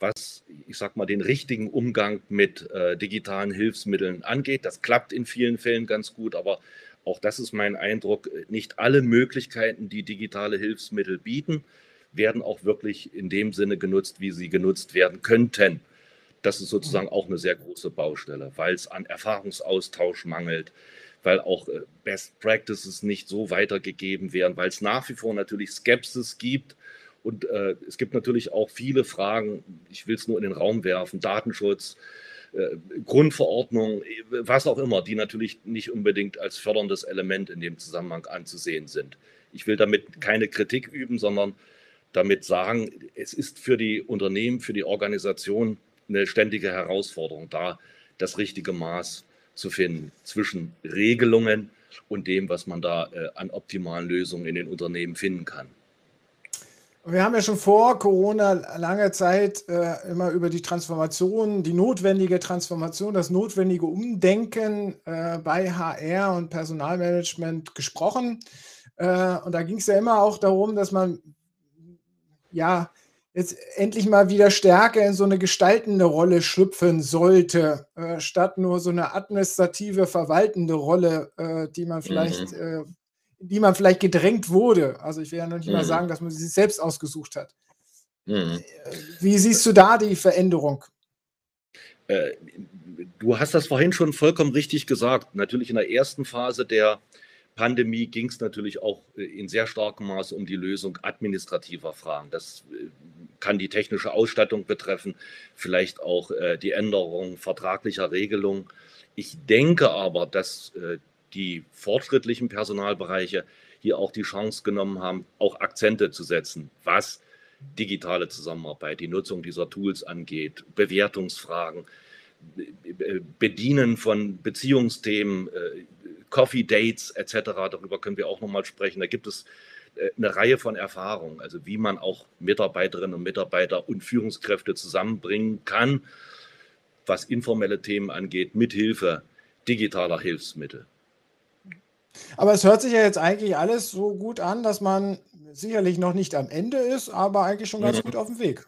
was, 0.00 0.42
ich 0.66 0.76
sag 0.76 0.96
mal, 0.96 1.06
den 1.06 1.20
richtigen 1.20 1.70
Umgang 1.70 2.22
mit 2.28 2.68
äh, 2.72 2.96
digitalen 2.96 3.52
Hilfsmitteln 3.52 4.24
angeht. 4.24 4.64
Das 4.64 4.82
klappt 4.82 5.12
in 5.12 5.26
vielen 5.26 5.58
Fällen 5.58 5.86
ganz 5.86 6.14
gut, 6.14 6.34
aber 6.34 6.58
auch 7.04 7.18
das 7.18 7.38
ist 7.38 7.52
mein 7.52 7.76
Eindruck. 7.76 8.30
Nicht 8.48 8.78
alle 8.78 9.02
Möglichkeiten, 9.02 9.88
die 9.88 10.02
digitale 10.02 10.58
Hilfsmittel 10.58 11.18
bieten, 11.18 11.64
werden 12.12 12.42
auch 12.42 12.64
wirklich 12.64 13.14
in 13.14 13.28
dem 13.28 13.52
Sinne 13.52 13.76
genutzt, 13.76 14.20
wie 14.20 14.30
sie 14.30 14.48
genutzt 14.48 14.94
werden 14.94 15.22
könnten. 15.22 15.80
Das 16.42 16.60
ist 16.60 16.70
sozusagen 16.70 17.08
auch 17.08 17.26
eine 17.26 17.38
sehr 17.38 17.54
große 17.54 17.90
Baustelle, 17.90 18.52
weil 18.56 18.74
es 18.74 18.88
an 18.88 19.06
Erfahrungsaustausch 19.06 20.24
mangelt, 20.24 20.72
weil 21.22 21.40
auch 21.40 21.68
äh, 21.68 21.82
Best 22.04 22.38
Practices 22.40 23.02
nicht 23.02 23.28
so 23.28 23.50
weitergegeben 23.50 24.32
werden, 24.32 24.56
weil 24.56 24.68
es 24.68 24.80
nach 24.80 25.08
wie 25.08 25.14
vor 25.14 25.34
natürlich 25.34 25.70
Skepsis 25.70 26.38
gibt. 26.38 26.76
Und 27.22 27.44
äh, 27.48 27.76
es 27.86 27.96
gibt 27.96 28.14
natürlich 28.14 28.52
auch 28.52 28.70
viele 28.70 29.04
Fragen, 29.04 29.62
ich 29.88 30.08
will 30.08 30.16
es 30.16 30.26
nur 30.26 30.38
in 30.38 30.42
den 30.42 30.52
Raum 30.52 30.82
werfen, 30.82 31.20
Datenschutz, 31.20 31.96
äh, 32.52 32.76
Grundverordnung, 33.04 34.02
was 34.30 34.66
auch 34.66 34.78
immer, 34.78 35.02
die 35.02 35.14
natürlich 35.14 35.60
nicht 35.64 35.90
unbedingt 35.90 36.38
als 36.38 36.58
förderndes 36.58 37.02
Element 37.02 37.50
in 37.50 37.60
dem 37.60 37.78
Zusammenhang 37.78 38.26
anzusehen 38.26 38.88
sind. 38.88 39.16
Ich 39.52 39.66
will 39.66 39.76
damit 39.76 40.20
keine 40.20 40.48
Kritik 40.48 40.88
üben, 40.88 41.18
sondern 41.18 41.54
damit 42.12 42.44
sagen, 42.44 42.90
es 43.14 43.32
ist 43.32 43.58
für 43.58 43.76
die 43.76 44.02
Unternehmen, 44.02 44.60
für 44.60 44.72
die 44.72 44.84
Organisation 44.84 45.78
eine 46.08 46.26
ständige 46.26 46.70
Herausforderung, 46.72 47.48
da 47.48 47.78
das 48.18 48.38
richtige 48.38 48.72
Maß 48.72 49.24
zu 49.54 49.70
finden 49.70 50.12
zwischen 50.22 50.72
Regelungen 50.84 51.70
und 52.08 52.26
dem, 52.26 52.48
was 52.48 52.66
man 52.66 52.82
da 52.82 53.08
äh, 53.12 53.28
an 53.34 53.50
optimalen 53.50 54.08
Lösungen 54.08 54.46
in 54.46 54.54
den 54.54 54.68
Unternehmen 54.68 55.16
finden 55.16 55.44
kann. 55.44 55.68
Wir 57.04 57.24
haben 57.24 57.34
ja 57.34 57.42
schon 57.42 57.56
vor 57.56 57.98
Corona 57.98 58.52
lange 58.76 59.10
Zeit 59.10 59.68
äh, 59.68 60.08
immer 60.08 60.30
über 60.30 60.50
die 60.50 60.62
Transformation, 60.62 61.64
die 61.64 61.72
notwendige 61.72 62.38
Transformation, 62.38 63.12
das 63.12 63.28
notwendige 63.28 63.86
Umdenken 63.86 64.94
äh, 65.04 65.38
bei 65.38 65.72
HR 65.72 66.36
und 66.36 66.50
Personalmanagement 66.50 67.74
gesprochen. 67.74 68.38
Äh, 68.96 69.36
und 69.38 69.52
da 69.52 69.62
ging 69.64 69.78
es 69.78 69.86
ja 69.86 69.98
immer 69.98 70.22
auch 70.22 70.38
darum, 70.38 70.76
dass 70.76 70.92
man 70.92 71.18
ja, 72.52 72.90
jetzt 73.34 73.56
endlich 73.76 74.08
mal 74.08 74.28
wieder 74.28 74.50
stärker 74.50 75.04
in 75.04 75.14
so 75.14 75.24
eine 75.24 75.38
gestaltende 75.38 76.04
Rolle 76.04 76.42
schlüpfen 76.42 77.02
sollte, 77.02 77.86
äh, 77.96 78.20
statt 78.20 78.58
nur 78.58 78.78
so 78.78 78.90
eine 78.90 79.14
administrative, 79.14 80.06
verwaltende 80.06 80.74
Rolle, 80.74 81.32
äh, 81.36 81.68
die 81.68 81.86
man 81.86 82.02
vielleicht, 82.02 82.52
mhm. 82.52 82.94
Die 83.42 83.60
man 83.60 83.74
vielleicht 83.74 84.00
gedrängt 84.00 84.48
wurde. 84.48 85.00
Also 85.00 85.20
ich 85.20 85.32
will 85.32 85.38
ja 85.40 85.46
noch 85.46 85.58
nicht 85.58 85.66
mhm. 85.66 85.74
mal 85.74 85.84
sagen, 85.84 86.08
dass 86.08 86.20
man 86.20 86.30
sie 86.30 86.46
selbst 86.46 86.80
ausgesucht 86.80 87.36
hat. 87.36 87.54
Mhm. 88.24 88.62
Wie 89.20 89.36
siehst 89.36 89.66
du 89.66 89.72
da 89.72 89.98
die 89.98 90.14
Veränderung? 90.14 90.84
Äh, 92.06 92.32
du 93.18 93.38
hast 93.38 93.54
das 93.54 93.66
vorhin 93.66 93.92
schon 93.92 94.12
vollkommen 94.12 94.52
richtig 94.52 94.86
gesagt. 94.86 95.34
Natürlich 95.34 95.70
in 95.70 95.76
der 95.76 95.90
ersten 95.90 96.24
Phase 96.24 96.64
der 96.64 97.00
Pandemie 97.56 98.06
ging 98.06 98.28
es 98.28 98.40
natürlich 98.40 98.80
auch 98.80 99.02
äh, 99.16 99.24
in 99.24 99.48
sehr 99.48 99.66
starkem 99.66 100.06
Maße 100.06 100.34
um 100.36 100.46
die 100.46 100.56
Lösung 100.56 100.98
administrativer 101.02 101.92
Fragen. 101.92 102.30
Das 102.30 102.64
äh, 102.70 102.86
kann 103.40 103.58
die 103.58 103.68
technische 103.68 104.12
Ausstattung 104.12 104.66
betreffen, 104.66 105.16
vielleicht 105.56 106.00
auch 106.00 106.30
die 106.62 106.70
Änderung 106.70 107.38
vertraglicher 107.38 108.12
Regelungen. 108.12 108.66
Ich 109.16 109.36
denke 109.48 109.90
aber, 109.90 110.26
dass 110.26 110.70
die 111.34 111.64
fortschrittlichen 111.70 112.48
Personalbereiche 112.48 113.44
hier 113.80 113.98
auch 113.98 114.12
die 114.12 114.22
Chance 114.22 114.62
genommen 114.62 115.00
haben, 115.00 115.26
auch 115.38 115.60
Akzente 115.60 116.10
zu 116.10 116.22
setzen, 116.22 116.70
was 116.84 117.20
digitale 117.78 118.28
Zusammenarbeit, 118.28 119.00
die 119.00 119.08
Nutzung 119.08 119.42
dieser 119.42 119.70
Tools 119.70 120.02
angeht, 120.02 120.64
Bewertungsfragen, 120.74 121.86
Bedienen 123.38 123.96
von 123.96 124.42
Beziehungsthemen, 124.42 125.48
Coffee 126.32 126.64
Dates 126.64 127.10
etc. 127.10 127.52
Darüber 127.70 128.00
können 128.00 128.16
wir 128.16 128.26
auch 128.26 128.40
nochmal 128.40 128.64
sprechen. 128.64 129.00
Da 129.00 129.06
gibt 129.06 129.26
es 129.28 129.44
äh, 129.94 130.10
eine 130.16 130.34
Reihe 130.34 130.58
von 130.58 130.74
Erfahrungen, 130.74 131.40
also 131.40 131.64
wie 131.66 131.76
man 131.76 131.98
auch 131.98 132.26
Mitarbeiterinnen 132.40 133.14
und 133.14 133.22
Mitarbeiter 133.22 133.88
und 133.88 134.02
Führungskräfte 134.02 134.74
zusammenbringen 134.74 135.64
kann, 135.64 136.04
was 137.06 137.24
informelle 137.24 137.82
Themen 137.82 138.10
angeht, 138.10 138.54
mithilfe 138.54 139.22
digitaler 139.68 140.18
Hilfsmittel. 140.18 140.86
Aber 142.36 142.52
es 142.52 142.64
hört 142.64 142.82
sich 142.82 142.92
ja 142.92 143.02
jetzt 143.02 143.18
eigentlich 143.18 143.56
alles 143.56 143.90
so 143.90 144.14
gut 144.14 144.40
an, 144.40 144.62
dass 144.62 144.80
man 144.80 145.18
sicherlich 145.52 145.98
noch 145.98 146.14
nicht 146.14 146.34
am 146.34 146.48
Ende 146.48 146.78
ist, 146.78 147.08
aber 147.08 147.44
eigentlich 147.44 147.70
schon 147.70 147.82
ganz 147.82 147.98
mhm. 147.98 148.02
gut 148.02 148.16
auf 148.16 148.26
dem 148.26 148.38
Weg. 148.38 148.66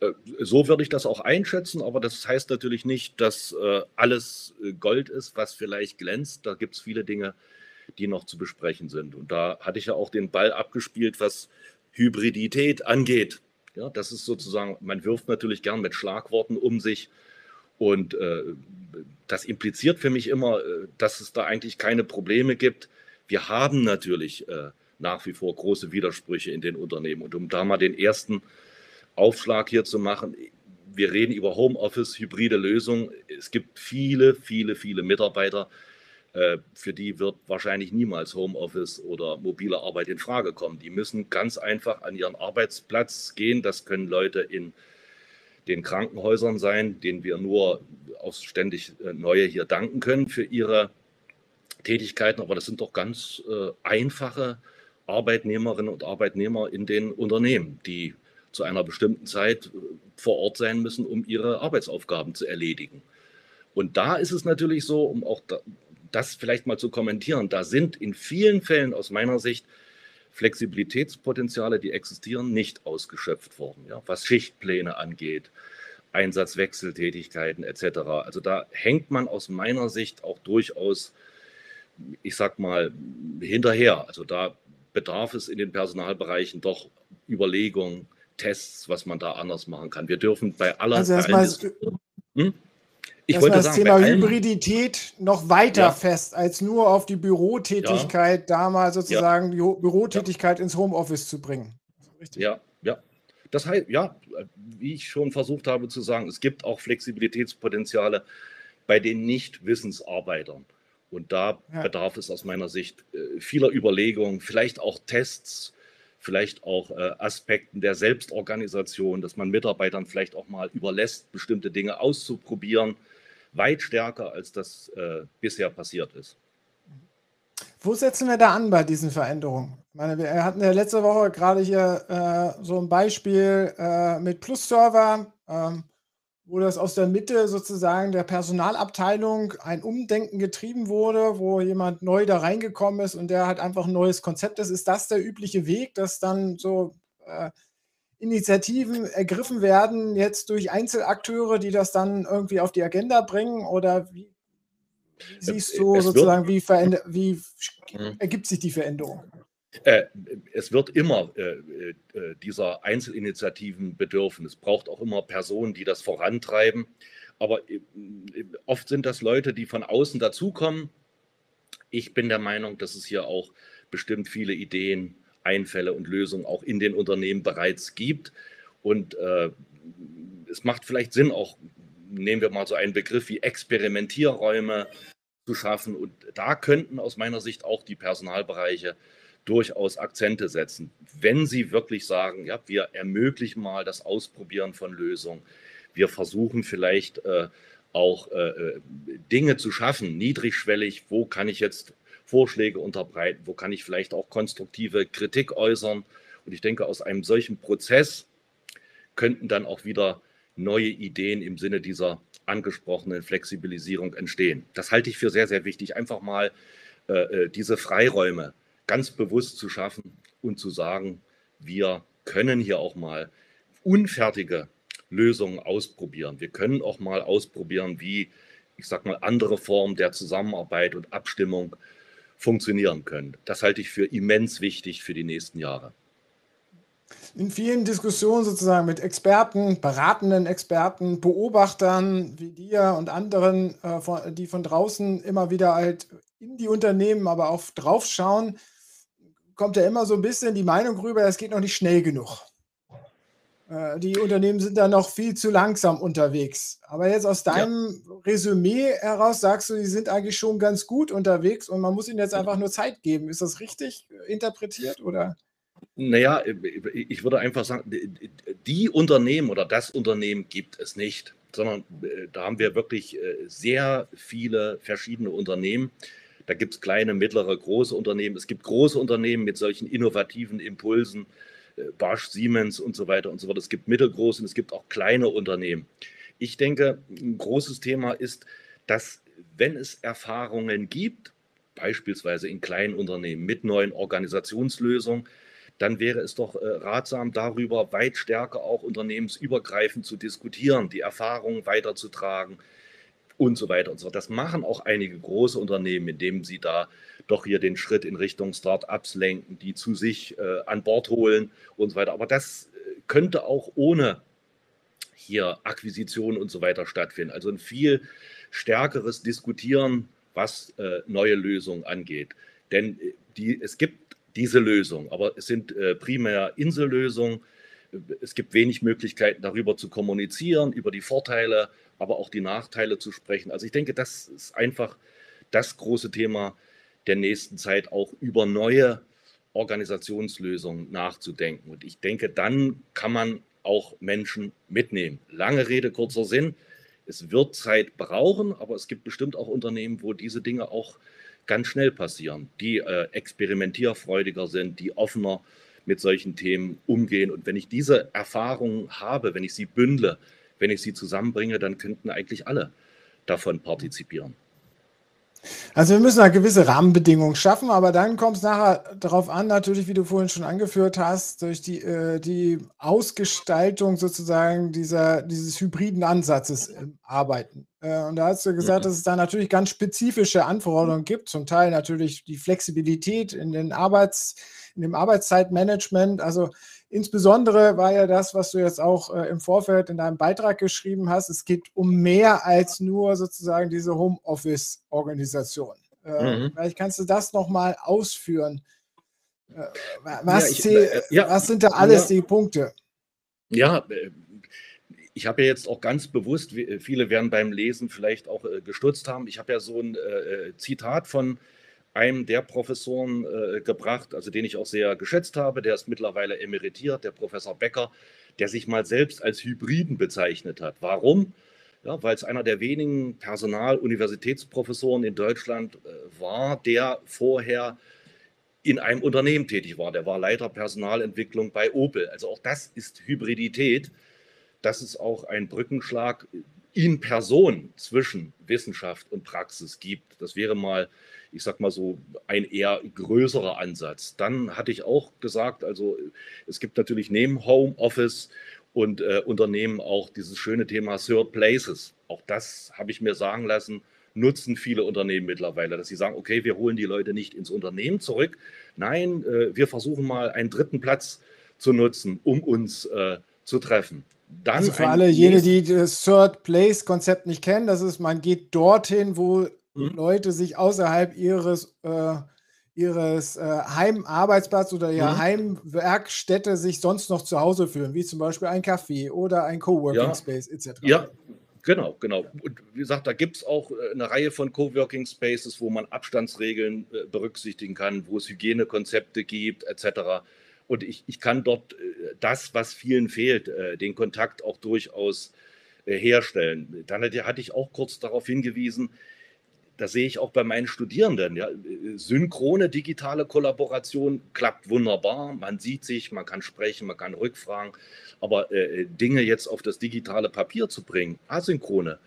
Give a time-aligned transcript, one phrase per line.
[0.00, 4.54] Äh, so würde ich das auch einschätzen, aber das heißt natürlich nicht, dass äh, alles
[4.62, 6.46] äh, Gold ist, was vielleicht glänzt.
[6.46, 7.34] Da gibt es viele Dinge,
[7.98, 9.14] die noch zu besprechen sind.
[9.14, 11.48] Und da hatte ich ja auch den Ball abgespielt, was
[11.92, 13.40] Hybridität angeht.
[13.74, 17.10] Ja, das ist sozusagen, man wirft natürlich gern mit Schlagworten um sich.
[17.80, 18.42] Und äh,
[19.26, 20.60] das impliziert für mich immer,
[20.98, 22.90] dass es da eigentlich keine Probleme gibt.
[23.26, 24.68] Wir haben natürlich äh,
[24.98, 27.22] nach wie vor große Widersprüche in den Unternehmen.
[27.22, 28.42] Und um da mal den ersten
[29.16, 30.36] Aufschlag hier zu machen.
[30.92, 33.10] Wir reden über Homeoffice, hybride Lösungen.
[33.28, 35.70] Es gibt viele, viele, viele Mitarbeiter,
[36.34, 40.78] äh, für die wird wahrscheinlich niemals Homeoffice oder mobile Arbeit in Frage kommen.
[40.78, 43.62] Die müssen ganz einfach an ihren Arbeitsplatz gehen.
[43.62, 44.74] Das können Leute in
[45.70, 47.80] den Krankenhäusern sein, denen wir nur
[48.18, 50.90] aufs ständig äh, Neue hier danken können für ihre
[51.84, 52.42] Tätigkeiten.
[52.42, 54.58] Aber das sind doch ganz äh, einfache
[55.06, 58.14] Arbeitnehmerinnen und Arbeitnehmer in den Unternehmen, die
[58.52, 59.78] zu einer bestimmten Zeit äh,
[60.16, 63.02] vor Ort sein müssen, um ihre Arbeitsaufgaben zu erledigen.
[63.72, 65.40] Und da ist es natürlich so, um auch
[66.10, 69.64] das vielleicht mal zu kommentieren, da sind in vielen Fällen aus meiner Sicht
[70.32, 75.50] Flexibilitätspotenziale, die existieren, nicht ausgeschöpft worden, ja, was Schichtpläne angeht,
[76.12, 77.98] Einsatzwechseltätigkeiten etc.
[78.24, 81.12] Also da hängt man aus meiner Sicht auch durchaus,
[82.22, 82.92] ich sag mal,
[83.40, 84.08] hinterher.
[84.08, 84.54] Also da
[84.92, 86.88] bedarf es in den Personalbereichen doch
[87.28, 90.08] Überlegungen, Tests, was man da anders machen kann.
[90.08, 90.96] Wir dürfen bei aller.
[90.96, 91.46] Also erstmal
[92.34, 92.54] hm?
[93.30, 95.92] Ich wollte das sagen, Thema Hybridität noch weiter ja.
[95.92, 98.56] fest, als nur auf die Bürotätigkeit, ja.
[98.56, 99.74] da mal sozusagen ja.
[99.74, 101.74] die Bürotätigkeit ins Homeoffice zu bringen.
[102.20, 102.42] Richtig.
[102.42, 102.98] Ja, ja.
[103.50, 104.16] Das heißt, ja,
[104.54, 108.24] wie ich schon versucht habe zu sagen, es gibt auch Flexibilitätspotenziale
[108.86, 110.64] bei den Nicht-Wissensarbeitern.
[111.10, 115.72] Und da bedarf es aus meiner Sicht äh, vieler Überlegungen, vielleicht auch Tests,
[116.20, 121.98] vielleicht auch äh, Aspekten der Selbstorganisation, dass man Mitarbeitern vielleicht auch mal überlässt, bestimmte Dinge
[121.98, 122.96] auszuprobieren,
[123.52, 126.36] weit stärker, als das äh, bisher passiert ist.
[127.80, 129.78] Wo setzen wir da an bei diesen Veränderungen?
[129.88, 132.04] Ich meine, wir hatten ja letzte Woche gerade hier
[132.58, 135.84] äh, so ein Beispiel äh, mit Plus-Server, ähm,
[136.44, 142.26] wo das aus der Mitte sozusagen der Personalabteilung ein Umdenken getrieben wurde, wo jemand neu
[142.26, 144.70] da reingekommen ist und der hat einfach ein neues Konzept ist.
[144.70, 146.94] Ist das der übliche Weg, dass dann so
[147.26, 147.50] äh,
[148.20, 153.66] Initiativen ergriffen werden, jetzt durch Einzelakteure, die das dann irgendwie auf die Agenda bringen?
[153.66, 154.28] Oder wie,
[155.40, 156.62] siehst du es sozusagen, wie,
[157.06, 157.40] wie
[157.92, 158.16] mhm.
[158.18, 159.24] ergibt sich die Veränderung?
[159.84, 160.04] Äh,
[160.52, 164.44] es wird immer äh, äh, dieser Einzelinitiativen bedürfen.
[164.44, 166.88] Es braucht auch immer Personen, die das vorantreiben.
[167.38, 167.80] Aber äh,
[168.66, 170.90] oft sind das Leute, die von außen dazukommen.
[171.88, 173.52] Ich bin der Meinung, dass es hier auch
[173.90, 178.32] bestimmt viele Ideen, Einfälle und Lösungen auch in den Unternehmen bereits gibt.
[178.82, 179.50] Und äh,
[180.50, 181.56] es macht vielleicht Sinn, auch
[182.10, 184.88] nehmen wir mal so einen Begriff wie Experimentierräume
[185.46, 185.94] zu schaffen.
[185.94, 188.96] Und da könnten aus meiner Sicht auch die Personalbereiche
[189.44, 195.42] durchaus Akzente setzen, wenn sie wirklich sagen, ja, wir ermöglichen mal das Ausprobieren von Lösungen.
[195.94, 197.48] Wir versuchen vielleicht äh,
[197.92, 198.80] auch äh, äh,
[199.32, 201.94] Dinge zu schaffen, niedrigschwellig, wo kann ich jetzt
[202.30, 206.04] Vorschläge unterbreiten, wo kann ich vielleicht auch konstruktive Kritik äußern.
[206.46, 208.26] Und ich denke, aus einem solchen Prozess
[209.16, 210.22] könnten dann auch wieder
[210.54, 214.64] neue Ideen im Sinne dieser angesprochenen Flexibilisierung entstehen.
[214.74, 216.52] Das halte ich für sehr, sehr wichtig, einfach mal
[217.08, 218.54] äh, äh diese Freiräume
[218.86, 221.20] ganz bewusst zu schaffen und zu sagen,
[221.58, 223.30] wir können hier auch mal
[223.82, 224.68] unfertige
[225.10, 226.38] Lösungen ausprobieren.
[226.38, 228.30] Wir können auch mal ausprobieren, wie,
[228.76, 231.76] ich sag mal, andere Formen der Zusammenarbeit und Abstimmung
[232.40, 233.36] funktionieren können.
[233.44, 235.92] Das halte ich für immens wichtig für die nächsten Jahre.
[237.34, 244.46] In vielen Diskussionen sozusagen mit Experten, beratenden Experten, Beobachtern wie dir und anderen, äh, die
[244.46, 248.58] von draußen immer wieder halt in die Unternehmen, aber auch draufschauen,
[249.54, 252.38] kommt ja immer so ein bisschen die Meinung rüber, es geht noch nicht schnell genug.
[253.70, 256.80] Äh, die Unternehmen sind da noch viel zu langsam unterwegs.
[256.82, 258.14] Aber jetzt aus deinem ja.
[258.26, 262.18] Resümee heraus sagst du, die sind eigentlich schon ganz gut unterwegs und man muss ihnen
[262.18, 263.28] jetzt einfach nur Zeit geben.
[263.28, 265.36] Ist das richtig interpretiert oder?
[265.94, 266.42] Naja,
[266.92, 267.90] ich würde einfach sagen,
[268.66, 273.36] die Unternehmen oder das Unternehmen gibt es nicht, sondern äh, da haben wir wirklich äh,
[273.46, 275.90] sehr viele verschiedene Unternehmen.
[276.46, 278.36] Da gibt es kleine, mittlere, große Unternehmen.
[278.36, 281.26] Es gibt große Unternehmen mit solchen innovativen Impulsen, äh,
[281.98, 283.58] Bosch, Siemens und so weiter und so fort.
[283.58, 285.86] Es gibt mittelgroße und es gibt auch kleine Unternehmen.
[286.38, 288.46] Ich denke, ein großes Thema ist,
[288.86, 289.22] dass
[289.56, 291.32] wenn es Erfahrungen gibt,
[291.74, 295.28] beispielsweise in kleinen Unternehmen mit neuen Organisationslösungen,
[295.78, 301.64] dann wäre es doch äh, ratsam, darüber weit stärker auch unternehmensübergreifend zu diskutieren, die Erfahrungen
[301.64, 302.58] weiterzutragen,
[303.40, 304.16] und so weiter und so fort.
[304.16, 306.90] Das machen auch einige große Unternehmen, indem sie da
[307.30, 311.50] doch hier den Schritt in Richtung Start-ups lenken, die zu sich äh, an Bord holen
[311.76, 312.12] und so weiter.
[312.12, 314.22] Aber das äh, könnte auch ohne
[315.14, 317.32] hier Akquisitionen und so weiter stattfinden.
[317.32, 318.02] Also ein viel
[318.50, 322.34] stärkeres Diskutieren, was äh, neue Lösungen angeht.
[322.72, 327.40] Denn äh, die, es gibt diese Lösungen, aber es sind äh, primär Insellösungen.
[328.20, 333.12] Es gibt wenig Möglichkeiten, darüber zu kommunizieren, über die Vorteile aber auch die Nachteile zu
[333.12, 333.52] sprechen.
[333.52, 334.96] Also ich denke, das ist einfach
[335.50, 336.56] das große Thema
[337.06, 339.02] der nächsten Zeit, auch über neue
[339.52, 341.70] Organisationslösungen nachzudenken.
[341.70, 345.18] Und ich denke, dann kann man auch Menschen mitnehmen.
[345.30, 346.54] Lange Rede, kurzer Sinn.
[347.06, 350.98] Es wird Zeit brauchen, aber es gibt bestimmt auch Unternehmen, wo diese Dinge auch
[351.46, 355.42] ganz schnell passieren, die äh, experimentierfreudiger sind, die offener
[355.84, 357.30] mit solchen Themen umgehen.
[357.30, 360.18] Und wenn ich diese Erfahrungen habe, wenn ich sie bündle,
[360.60, 362.72] wenn ich sie zusammenbringe, dann könnten eigentlich alle
[363.26, 364.34] davon partizipieren.
[365.74, 369.88] Also wir müssen da gewisse Rahmenbedingungen schaffen, aber dann kommt es nachher darauf an, natürlich,
[369.88, 376.04] wie du vorhin schon angeführt hast, durch die, äh, die Ausgestaltung sozusagen dieser, dieses hybriden
[376.04, 377.66] Ansatzes im Arbeiten.
[377.80, 378.88] Äh, und da hast du gesagt, mhm.
[378.88, 383.72] dass es da natürlich ganz spezifische Anforderungen gibt, zum Teil natürlich die Flexibilität in, den
[383.72, 384.34] Arbeits,
[384.74, 386.20] in dem Arbeitszeitmanagement.
[386.20, 386.50] Also
[386.92, 391.08] Insbesondere war ja das, was du jetzt auch äh, im Vorfeld in deinem Beitrag geschrieben
[391.08, 395.76] hast, es geht um mehr als nur sozusagen diese Homeoffice-Organisation.
[396.04, 396.52] Äh, mhm.
[396.52, 398.62] Vielleicht kannst du das nochmal ausführen.
[399.54, 399.66] Äh,
[400.02, 402.72] was, ja, ich, äh, ja, was, sind da alles ja, die Punkte?
[403.50, 404.10] Ja, äh,
[405.14, 409.06] ich habe ja jetzt auch ganz bewusst, viele werden beim Lesen vielleicht auch äh, gestutzt
[409.06, 409.96] haben, ich habe ja so ein
[410.56, 411.38] Zitat von
[411.94, 416.38] einem der Professoren äh, gebracht, also den ich auch sehr geschätzt habe, der ist mittlerweile
[416.40, 417.90] emeritiert, der Professor Becker,
[418.38, 420.76] der sich mal selbst als Hybriden bezeichnet hat.
[420.80, 421.32] Warum?
[421.84, 427.78] ja, weil es einer der wenigen Personal-Universitätsprofessoren in Deutschland äh, war, der vorher
[428.62, 429.90] in einem Unternehmen tätig war.
[429.90, 432.08] Der war Leiter Personalentwicklung bei Opel.
[432.10, 433.90] Also auch das ist Hybridität.
[434.60, 436.28] Das ist auch ein Brückenschlag
[436.72, 440.20] in Person zwischen Wissenschaft und Praxis gibt.
[440.20, 440.88] Das wäre mal,
[441.32, 444.16] ich sag mal so, ein eher größerer Ansatz.
[444.16, 445.98] Dann hatte ich auch gesagt, also
[446.46, 448.30] es gibt natürlich neben Homeoffice
[448.72, 451.94] und äh, Unternehmen auch dieses schöne Thema Third Places.
[452.08, 453.82] Auch das habe ich mir sagen lassen,
[454.14, 458.00] nutzen viele Unternehmen mittlerweile, dass sie sagen, okay, wir holen die Leute nicht ins Unternehmen
[458.00, 458.38] zurück.
[458.76, 461.20] Nein, äh, wir versuchen mal einen dritten Platz
[461.58, 464.04] zu nutzen, um uns äh, zu treffen.
[464.44, 468.20] Dann also für alle jene, die das Third Place Konzept nicht kennen, das ist, man
[468.20, 469.94] geht dorthin, wo mhm.
[469.94, 472.16] Leute sich außerhalb ihres äh,
[472.74, 475.18] ihres äh, Heimarbeitsplatz oder ihrer mhm.
[475.18, 480.00] Heimwerkstätte sich sonst noch zu Hause fühlen, wie zum Beispiel ein Café oder ein Coworking
[480.00, 480.14] ja.
[480.14, 480.80] Space etc.
[480.82, 481.08] Ja,
[481.62, 482.24] genau, genau.
[482.42, 485.86] Und wie gesagt, da gibt es auch äh, eine Reihe von Coworking Spaces, wo man
[485.86, 490.22] Abstandsregeln äh, berücksichtigen kann, wo es Hygienekonzepte gibt etc.
[490.70, 495.32] Und ich, ich kann dort äh, das, was vielen fehlt, äh, den Kontakt auch durchaus
[495.84, 496.84] äh, herstellen.
[496.86, 498.90] Dann hatte ich auch kurz darauf hingewiesen,
[499.78, 501.34] das sehe ich auch bei meinen Studierenden.
[501.34, 501.48] Ja.
[501.96, 505.34] Synchrone digitale Kollaboration klappt wunderbar.
[505.34, 507.72] Man sieht sich, man kann sprechen, man kann rückfragen.
[508.20, 511.98] Aber äh, Dinge jetzt auf das digitale Papier zu bringen, asynchrone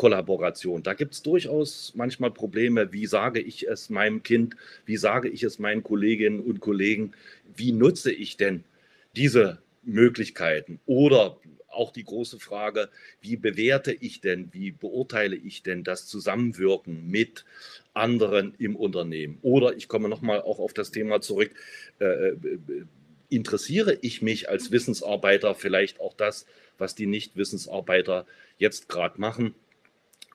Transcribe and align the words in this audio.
Kollaboration, 0.00 0.82
da 0.82 0.94
gibt 0.94 1.12
es 1.12 1.22
durchaus 1.22 1.92
manchmal 1.94 2.30
Probleme. 2.30 2.90
Wie 2.90 3.04
sage 3.04 3.38
ich 3.38 3.68
es 3.68 3.90
meinem 3.90 4.22
Kind? 4.22 4.56
Wie 4.86 4.96
sage 4.96 5.28
ich 5.28 5.42
es 5.42 5.58
meinen 5.58 5.82
Kolleginnen 5.82 6.40
und 6.40 6.60
Kollegen? 6.60 7.12
Wie 7.54 7.72
nutze 7.72 8.10
ich 8.10 8.38
denn 8.38 8.64
diese 9.14 9.58
Möglichkeiten? 9.82 10.80
Oder 10.86 11.36
auch 11.68 11.92
die 11.92 12.04
große 12.04 12.40
Frage, 12.40 12.88
wie 13.20 13.36
bewerte 13.36 13.92
ich 13.92 14.22
denn, 14.22 14.48
wie 14.52 14.70
beurteile 14.70 15.36
ich 15.36 15.62
denn 15.62 15.84
das 15.84 16.06
Zusammenwirken 16.06 17.10
mit 17.10 17.44
anderen 17.92 18.54
im 18.56 18.76
Unternehmen? 18.76 19.36
Oder 19.42 19.76
ich 19.76 19.86
komme 19.86 20.08
nochmal 20.08 20.40
auch 20.40 20.60
auf 20.60 20.72
das 20.72 20.92
Thema 20.92 21.20
zurück, 21.20 21.50
äh, 21.98 22.06
äh, 22.06 22.36
interessiere 23.28 23.98
ich 24.00 24.22
mich 24.22 24.48
als 24.48 24.70
Wissensarbeiter 24.70 25.54
vielleicht 25.54 26.00
auch 26.00 26.14
das, 26.14 26.46
was 26.78 26.94
die 26.94 27.06
Nicht-Wissensarbeiter 27.06 28.24
jetzt 28.56 28.88
gerade 28.88 29.20
machen? 29.20 29.54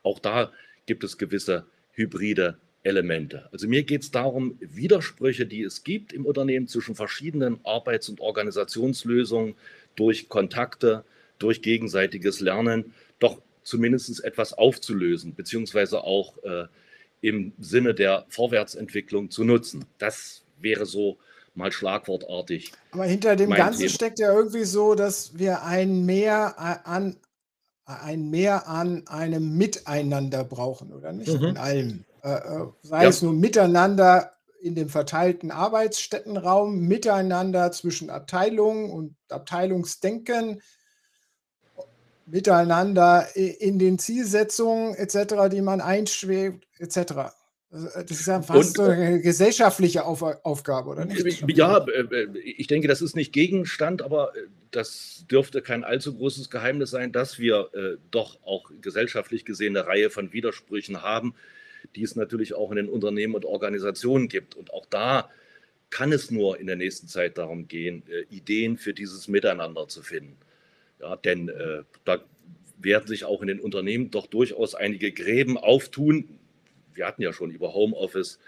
Auch 0.06 0.20
da 0.20 0.52
gibt 0.86 1.04
es 1.04 1.18
gewisse 1.18 1.66
hybride 1.94 2.58
Elemente. 2.84 3.50
Also 3.52 3.68
mir 3.68 3.84
geht 3.84 4.04
es 4.04 4.12
darum, 4.12 4.58
Widersprüche, 4.60 5.48
die 5.48 5.64
es 5.64 5.84
gibt 5.84 6.14
im 6.14 6.26
Unternehmen 6.26 6.68
zwischen 6.68 6.94
verschiedenen 6.94 7.60
Arbeits- 7.66 8.10
und 8.10 8.20
Organisationslösungen 8.20 9.56
durch 9.96 10.30
Kontakte, 10.30 11.04
durch 11.40 11.64
gegenseitiges 11.64 12.40
Lernen 12.40 12.94
doch 13.18 13.42
zumindest 13.64 14.24
etwas 14.24 14.54
aufzulösen, 14.54 15.34
beziehungsweise 15.34 16.04
auch 16.04 16.38
äh, 16.44 16.66
im 17.22 17.54
Sinne 17.60 17.96
der 17.96 18.28
Vorwärtsentwicklung 18.30 19.32
zu 19.32 19.44
nutzen. 19.44 19.86
Das 19.98 20.44
wäre 20.60 20.86
so 20.86 21.18
mal 21.56 21.72
schlagwortartig. 21.72 22.72
Aber 22.92 23.06
hinter 23.06 23.36
dem 23.36 23.50
Ganzen 23.50 23.80
Thema. 23.80 23.90
steckt 23.90 24.20
ja 24.20 24.32
irgendwie 24.32 24.66
so, 24.66 24.94
dass 24.94 25.40
wir 25.40 25.64
ein 25.64 26.06
Mehr 26.06 26.60
an, 26.86 27.18
ein 27.86 28.30
Mehr 28.30 28.68
an 28.68 29.08
einem 29.08 29.58
Miteinander 29.58 30.44
brauchen, 30.44 30.92
oder 30.92 31.14
nicht? 31.14 31.40
Mhm. 31.40 31.46
In 31.46 31.58
allem. 31.58 32.06
Äh, 32.24 32.34
äh, 32.34 32.68
sei 32.82 33.04
ja. 33.04 33.10
es 33.10 33.22
nun 33.22 33.40
miteinander 33.40 34.32
in 34.60 34.74
dem 34.74 34.90
verteilten 34.90 35.52
Arbeitsstättenraum, 35.52 36.80
miteinander 36.80 37.72
zwischen 37.72 38.10
Abteilungen 38.10 38.90
und 38.90 39.16
Abteilungsdenken, 39.30 40.62
miteinander 42.26 43.28
in 43.36 43.78
den 43.78 44.00
Zielsetzungen 44.00 44.96
etc., 44.96 45.50
die 45.52 45.62
man 45.62 45.82
einschwebt 45.82 46.66
etc. 46.80 47.32
Äh, 47.72 48.04
das 48.06 48.12
ist 48.12 48.28
ja 48.28 48.42
fast 48.42 48.78
und, 48.80 48.86
so 48.86 48.92
eine 48.92 49.22
gesellschaftliche 49.22 50.06
Auf 50.06 50.22
Aufgabe, 50.22 50.90
oder 50.90 51.06
nicht? 51.06 51.44
Ja, 51.52 51.86
äh, 51.88 52.28
ich 52.40 52.68
denke, 52.68 52.88
das 52.88 53.02
ist 53.02 53.16
nicht 53.16 53.34
Gegenstand, 53.34 54.02
aber 54.02 54.36
äh, 54.36 54.42
das 54.72 55.26
dürfte 55.30 55.62
kein 55.62 55.84
allzu 55.84 56.16
großes 56.16 56.50
Geheimnis 56.50 56.92
sein, 56.92 57.12
dass 57.12 57.40
wir 57.40 57.70
äh, 57.74 57.98
doch 58.12 58.40
auch 58.44 58.72
gesellschaftlich 58.82 59.46
gesehen 59.46 59.76
eine 59.76 59.88
Reihe 59.88 60.10
von 60.10 60.34
Widersprüchen 60.34 61.02
haben, 61.02 61.36
die 61.96 62.04
es 62.04 62.16
natürlich 62.16 62.54
auch 62.54 62.72
in 62.72 62.78
den 62.78 62.90
Unternehmen 62.90 63.36
und 63.36 63.46
Organisationen 63.46 64.28
gibt. 64.28 64.56
Und 64.56 64.74
auch 64.74 64.86
da 64.86 65.30
kann 65.90 66.12
es 66.12 66.32
nur 66.32 66.60
in 66.60 66.68
der 66.68 66.76
nächsten 66.76 67.08
Zeit 67.08 67.38
darum 67.38 67.68
gehen, 67.68 68.04
äh, 68.10 68.24
Ideen 68.36 68.78
für 68.78 68.94
dieses 68.94 69.28
Miteinander 69.28 69.88
zu 69.88 70.02
finden. 70.02 70.36
Ja, 71.00 71.16
denn 71.16 71.50
äh, 71.50 71.84
da 72.04 72.20
werden 72.78 73.08
sich 73.08 73.26
auch 73.26 73.42
in 73.42 73.48
den 73.48 73.60
Unternehmen 73.60 74.12
doch 74.12 74.28
durchaus 74.28 74.76
einige 74.76 75.12
Gräben 75.12 75.58
auftun. 75.58 76.40
Wir 76.96 77.06
hatten 77.06 77.22
ja 77.22 77.34
schon 77.34 77.52
über 77.52 77.74
Homeoffice 77.74 78.40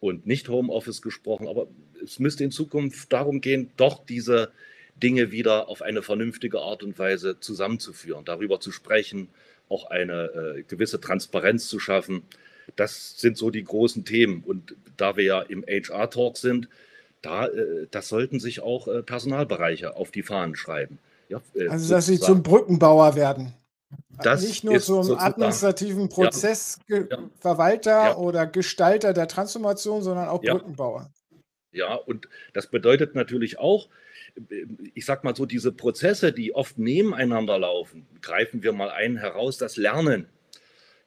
und 0.00 0.26
nicht 0.26 0.48
Homeoffice 0.48 1.02
gesprochen, 1.02 1.48
aber 1.48 1.68
es 2.02 2.18
müsste 2.18 2.44
in 2.44 2.50
Zukunft 2.50 3.12
darum 3.12 3.40
gehen, 3.40 3.70
doch 3.76 4.04
diese 4.04 4.52
Dinge 4.96 5.30
wieder 5.30 5.68
auf 5.68 5.82
eine 5.82 6.02
vernünftige 6.02 6.60
Art 6.60 6.82
und 6.82 6.98
Weise 6.98 7.38
zusammenzuführen, 7.40 8.24
darüber 8.24 8.60
zu 8.60 8.72
sprechen, 8.72 9.28
auch 9.68 9.86
eine 9.90 10.56
äh, 10.58 10.62
gewisse 10.62 11.00
Transparenz 11.00 11.68
zu 11.68 11.78
schaffen. 11.78 12.22
Das 12.76 13.18
sind 13.18 13.36
so 13.36 13.50
die 13.50 13.64
großen 13.64 14.04
Themen. 14.04 14.42
Und 14.44 14.76
da 14.96 15.16
wir 15.16 15.24
ja 15.24 15.40
im 15.42 15.64
HR-Talk 15.66 16.36
sind, 16.36 16.68
da, 17.22 17.46
äh, 17.46 17.86
das 17.90 18.08
sollten 18.08 18.40
sich 18.40 18.60
auch 18.60 18.88
äh, 18.88 19.02
Personalbereiche 19.02 19.96
auf 19.96 20.10
die 20.10 20.22
Fahnen 20.22 20.56
schreiben. 20.56 20.98
Ja, 21.28 21.40
äh, 21.54 21.68
also, 21.68 21.94
dass 21.94 22.06
sie 22.06 22.20
zum 22.20 22.42
Brückenbauer 22.42 23.14
werden. 23.14 23.54
Das 24.22 24.42
Nicht 24.42 24.64
nur 24.64 24.78
zum 24.80 25.18
administrativen 25.18 26.08
Prozessverwalter 26.08 27.90
ja. 27.90 28.08
ja. 28.08 28.16
oder 28.16 28.46
Gestalter 28.46 29.12
der 29.12 29.26
Transformation, 29.28 30.02
sondern 30.02 30.28
auch 30.28 30.42
Brückenbauer. 30.42 31.10
Ja, 31.72 31.94
und 31.94 32.28
das 32.52 32.66
bedeutet 32.68 33.14
natürlich 33.14 33.58
auch, 33.58 33.88
ich 34.94 35.06
sag 35.06 35.24
mal 35.24 35.34
so, 35.34 35.46
diese 35.46 35.72
Prozesse, 35.72 36.32
die 36.32 36.54
oft 36.54 36.78
nebeneinander 36.78 37.58
laufen, 37.58 38.06
greifen 38.20 38.62
wir 38.62 38.72
mal 38.72 38.90
einen 38.90 39.16
heraus, 39.16 39.58
das 39.58 39.76
Lernen. 39.76 40.26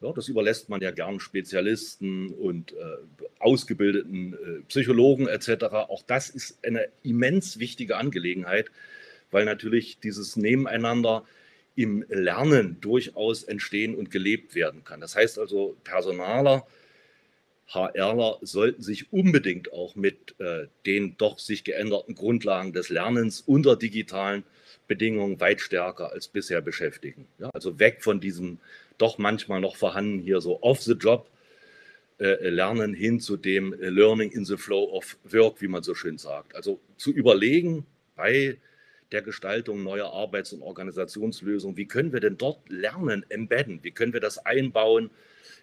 Ja, 0.02 0.12
das 0.12 0.28
überlässt 0.28 0.70
man 0.70 0.82
ja 0.82 0.92
gern 0.92 1.20
Spezialisten 1.20 2.30
und 2.30 2.74
äh, 2.74 2.76
ausgebildeten 3.40 4.34
äh, 4.34 4.62
Psychologen 4.68 5.28
etc. 5.28 5.66
Auch 5.72 6.04
das 6.04 6.30
ist 6.30 6.64
eine 6.66 6.90
immens 7.02 7.60
wichtige 7.60 7.98
Angelegenheit, 7.98 8.72
weil 9.32 9.46
natürlich 9.46 10.00
dieses 10.00 10.36
Nebeneinander 10.36 11.24
im 11.76 12.06
Lernen 12.10 12.80
durchaus 12.82 13.44
entstehen 13.44 13.96
und 13.96 14.12
gelebt 14.12 14.56
werden 14.56 14.84
kann. 14.84 15.02
Das 15.02 15.16
heißt 15.16 15.40
also, 15.40 15.76
Personaler, 15.84 16.66
HRler 17.68 18.38
sollten 18.42 18.82
sich 18.82 19.12
unbedingt 19.12 19.74
auch 19.74 19.96
mit 19.96 20.36
äh, 20.40 20.68
den 20.86 21.18
doch 21.18 21.40
sich 21.40 21.64
geänderten 21.64 22.16
Grundlagen 22.16 22.74
des 22.74 22.90
Lernens 22.90 23.42
unter 23.42 23.76
digitalen 23.76 24.44
Bedingungen 24.88 25.40
weit 25.40 25.62
stärker 25.62 26.12
als 26.12 26.28
bisher 26.28 26.62
beschäftigen. 26.62 27.28
Ja, 27.40 27.50
also 27.54 27.80
weg 27.80 28.04
von 28.04 28.20
diesem 28.20 28.60
doch 28.98 29.18
manchmal 29.18 29.62
noch 29.62 29.76
vorhanden 29.76 30.20
hier 30.20 30.42
so 30.42 30.62
off-the-job 30.62 31.28
äh, 32.20 32.50
Lernen 32.50 32.94
hin 32.94 33.20
zu 33.20 33.36
dem 33.36 33.74
äh, 33.74 33.90
Learning 33.90 34.32
in 34.32 34.46
the 34.46 34.58
Flow 34.58 34.92
of 34.92 35.18
Work, 35.24 35.62
wie 35.62 35.68
man 35.68 35.84
so 35.84 35.96
schön 35.96 36.18
sagt. 36.18 36.56
Also 36.56 36.80
zu 36.98 37.12
überlegen 37.12 37.86
bei 38.16 38.58
der 39.12 39.22
Gestaltung 39.22 39.84
neuer 39.84 40.12
Arbeits- 40.12 40.54
und 40.54 40.62
Organisationslösungen. 40.62 41.78
Wie 41.78 41.88
können 41.88 42.14
wir 42.14 42.20
denn 42.20 42.38
dort 42.38 42.68
lernen, 42.70 43.26
embedden? 43.30 43.80
Wie 43.84 43.92
können 43.92 44.14
wir 44.14 44.20
das 44.20 44.46
einbauen? 44.46 45.12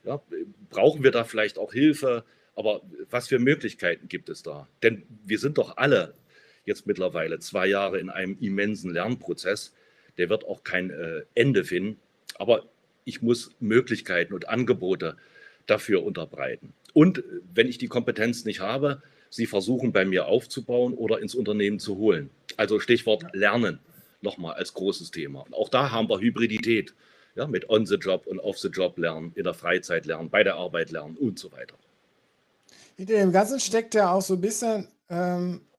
Ja, 0.05 0.23
brauchen 0.71 1.03
wir 1.03 1.11
da 1.11 1.25
vielleicht 1.25 1.59
auch 1.59 1.73
Hilfe? 1.73 2.25
Aber 2.55 2.83
was 3.11 3.29
für 3.29 3.39
Möglichkeiten 3.39 4.09
gibt 4.09 4.29
es 4.29 4.43
da? 4.43 4.69
Denn 4.83 5.05
wir 5.25 5.39
sind 5.39 5.59
doch 5.59 5.77
alle 5.77 6.15
jetzt 6.65 6.87
mittlerweile 6.87 7.39
zwei 7.39 7.67
Jahre 7.67 7.99
in 7.99 8.11
einem 8.11 8.37
immensen 8.41 8.93
Lernprozess. 8.93 9.73
Der 10.19 10.29
wird 10.29 10.45
auch 10.45 10.63
kein 10.65 10.91
äh, 10.91 11.23
Ende 11.35 11.65
finden. 11.65 11.99
Aber 12.37 12.69
ich 13.05 13.23
muss 13.23 13.51
Möglichkeiten 13.61 14.35
und 14.35 14.49
Angebote 14.49 15.17
dafür 15.67 16.05
unterbreiten. 16.05 16.73
Und 16.93 17.25
wenn 17.55 17.69
ich 17.69 17.79
die 17.79 17.89
Kompetenz 17.89 18.45
nicht 18.45 18.61
habe, 18.61 19.03
sie 19.31 19.47
versuchen 19.47 19.93
bei 19.93 20.05
mir 20.05 20.27
aufzubauen 20.27 20.95
oder 20.95 21.21
ins 21.21 21.35
Unternehmen 21.35 21.79
zu 21.79 21.97
holen. 21.97 22.31
Also 22.57 22.81
Stichwort 22.81 23.25
Lernen 23.33 23.81
nochmal 24.21 24.55
als 24.55 24.75
großes 24.75 25.11
Thema. 25.11 25.41
Und 25.41 25.55
auch 25.55 25.69
da 25.69 25.91
haben 25.91 26.09
wir 26.09 26.21
Hybridität 26.21 26.95
ja, 27.35 27.47
mit 27.47 27.69
On-the-Job 27.69 28.27
und 28.27 28.39
Off-the-Job 28.39 28.99
lernen, 28.99 29.33
in 29.35 29.45
der 29.45 29.55
Freizeit 29.55 30.07
lernen, 30.07 30.31
bei 30.31 30.45
der 30.45 30.57
Arbeit 30.57 30.91
lernen 30.91 31.17
und 31.17 31.39
so 31.39 31.51
weiter. 31.53 31.77
Hinter 32.97 33.15
dem 33.15 33.33
Ganzen 33.33 33.59
steckt 33.59 33.95
ja 33.95 34.13
auch 34.13 34.23
so 34.23 34.35
ein 34.35 34.41
bisschen 34.41 34.89
ähm, 35.09 35.63
äh, 35.63 35.72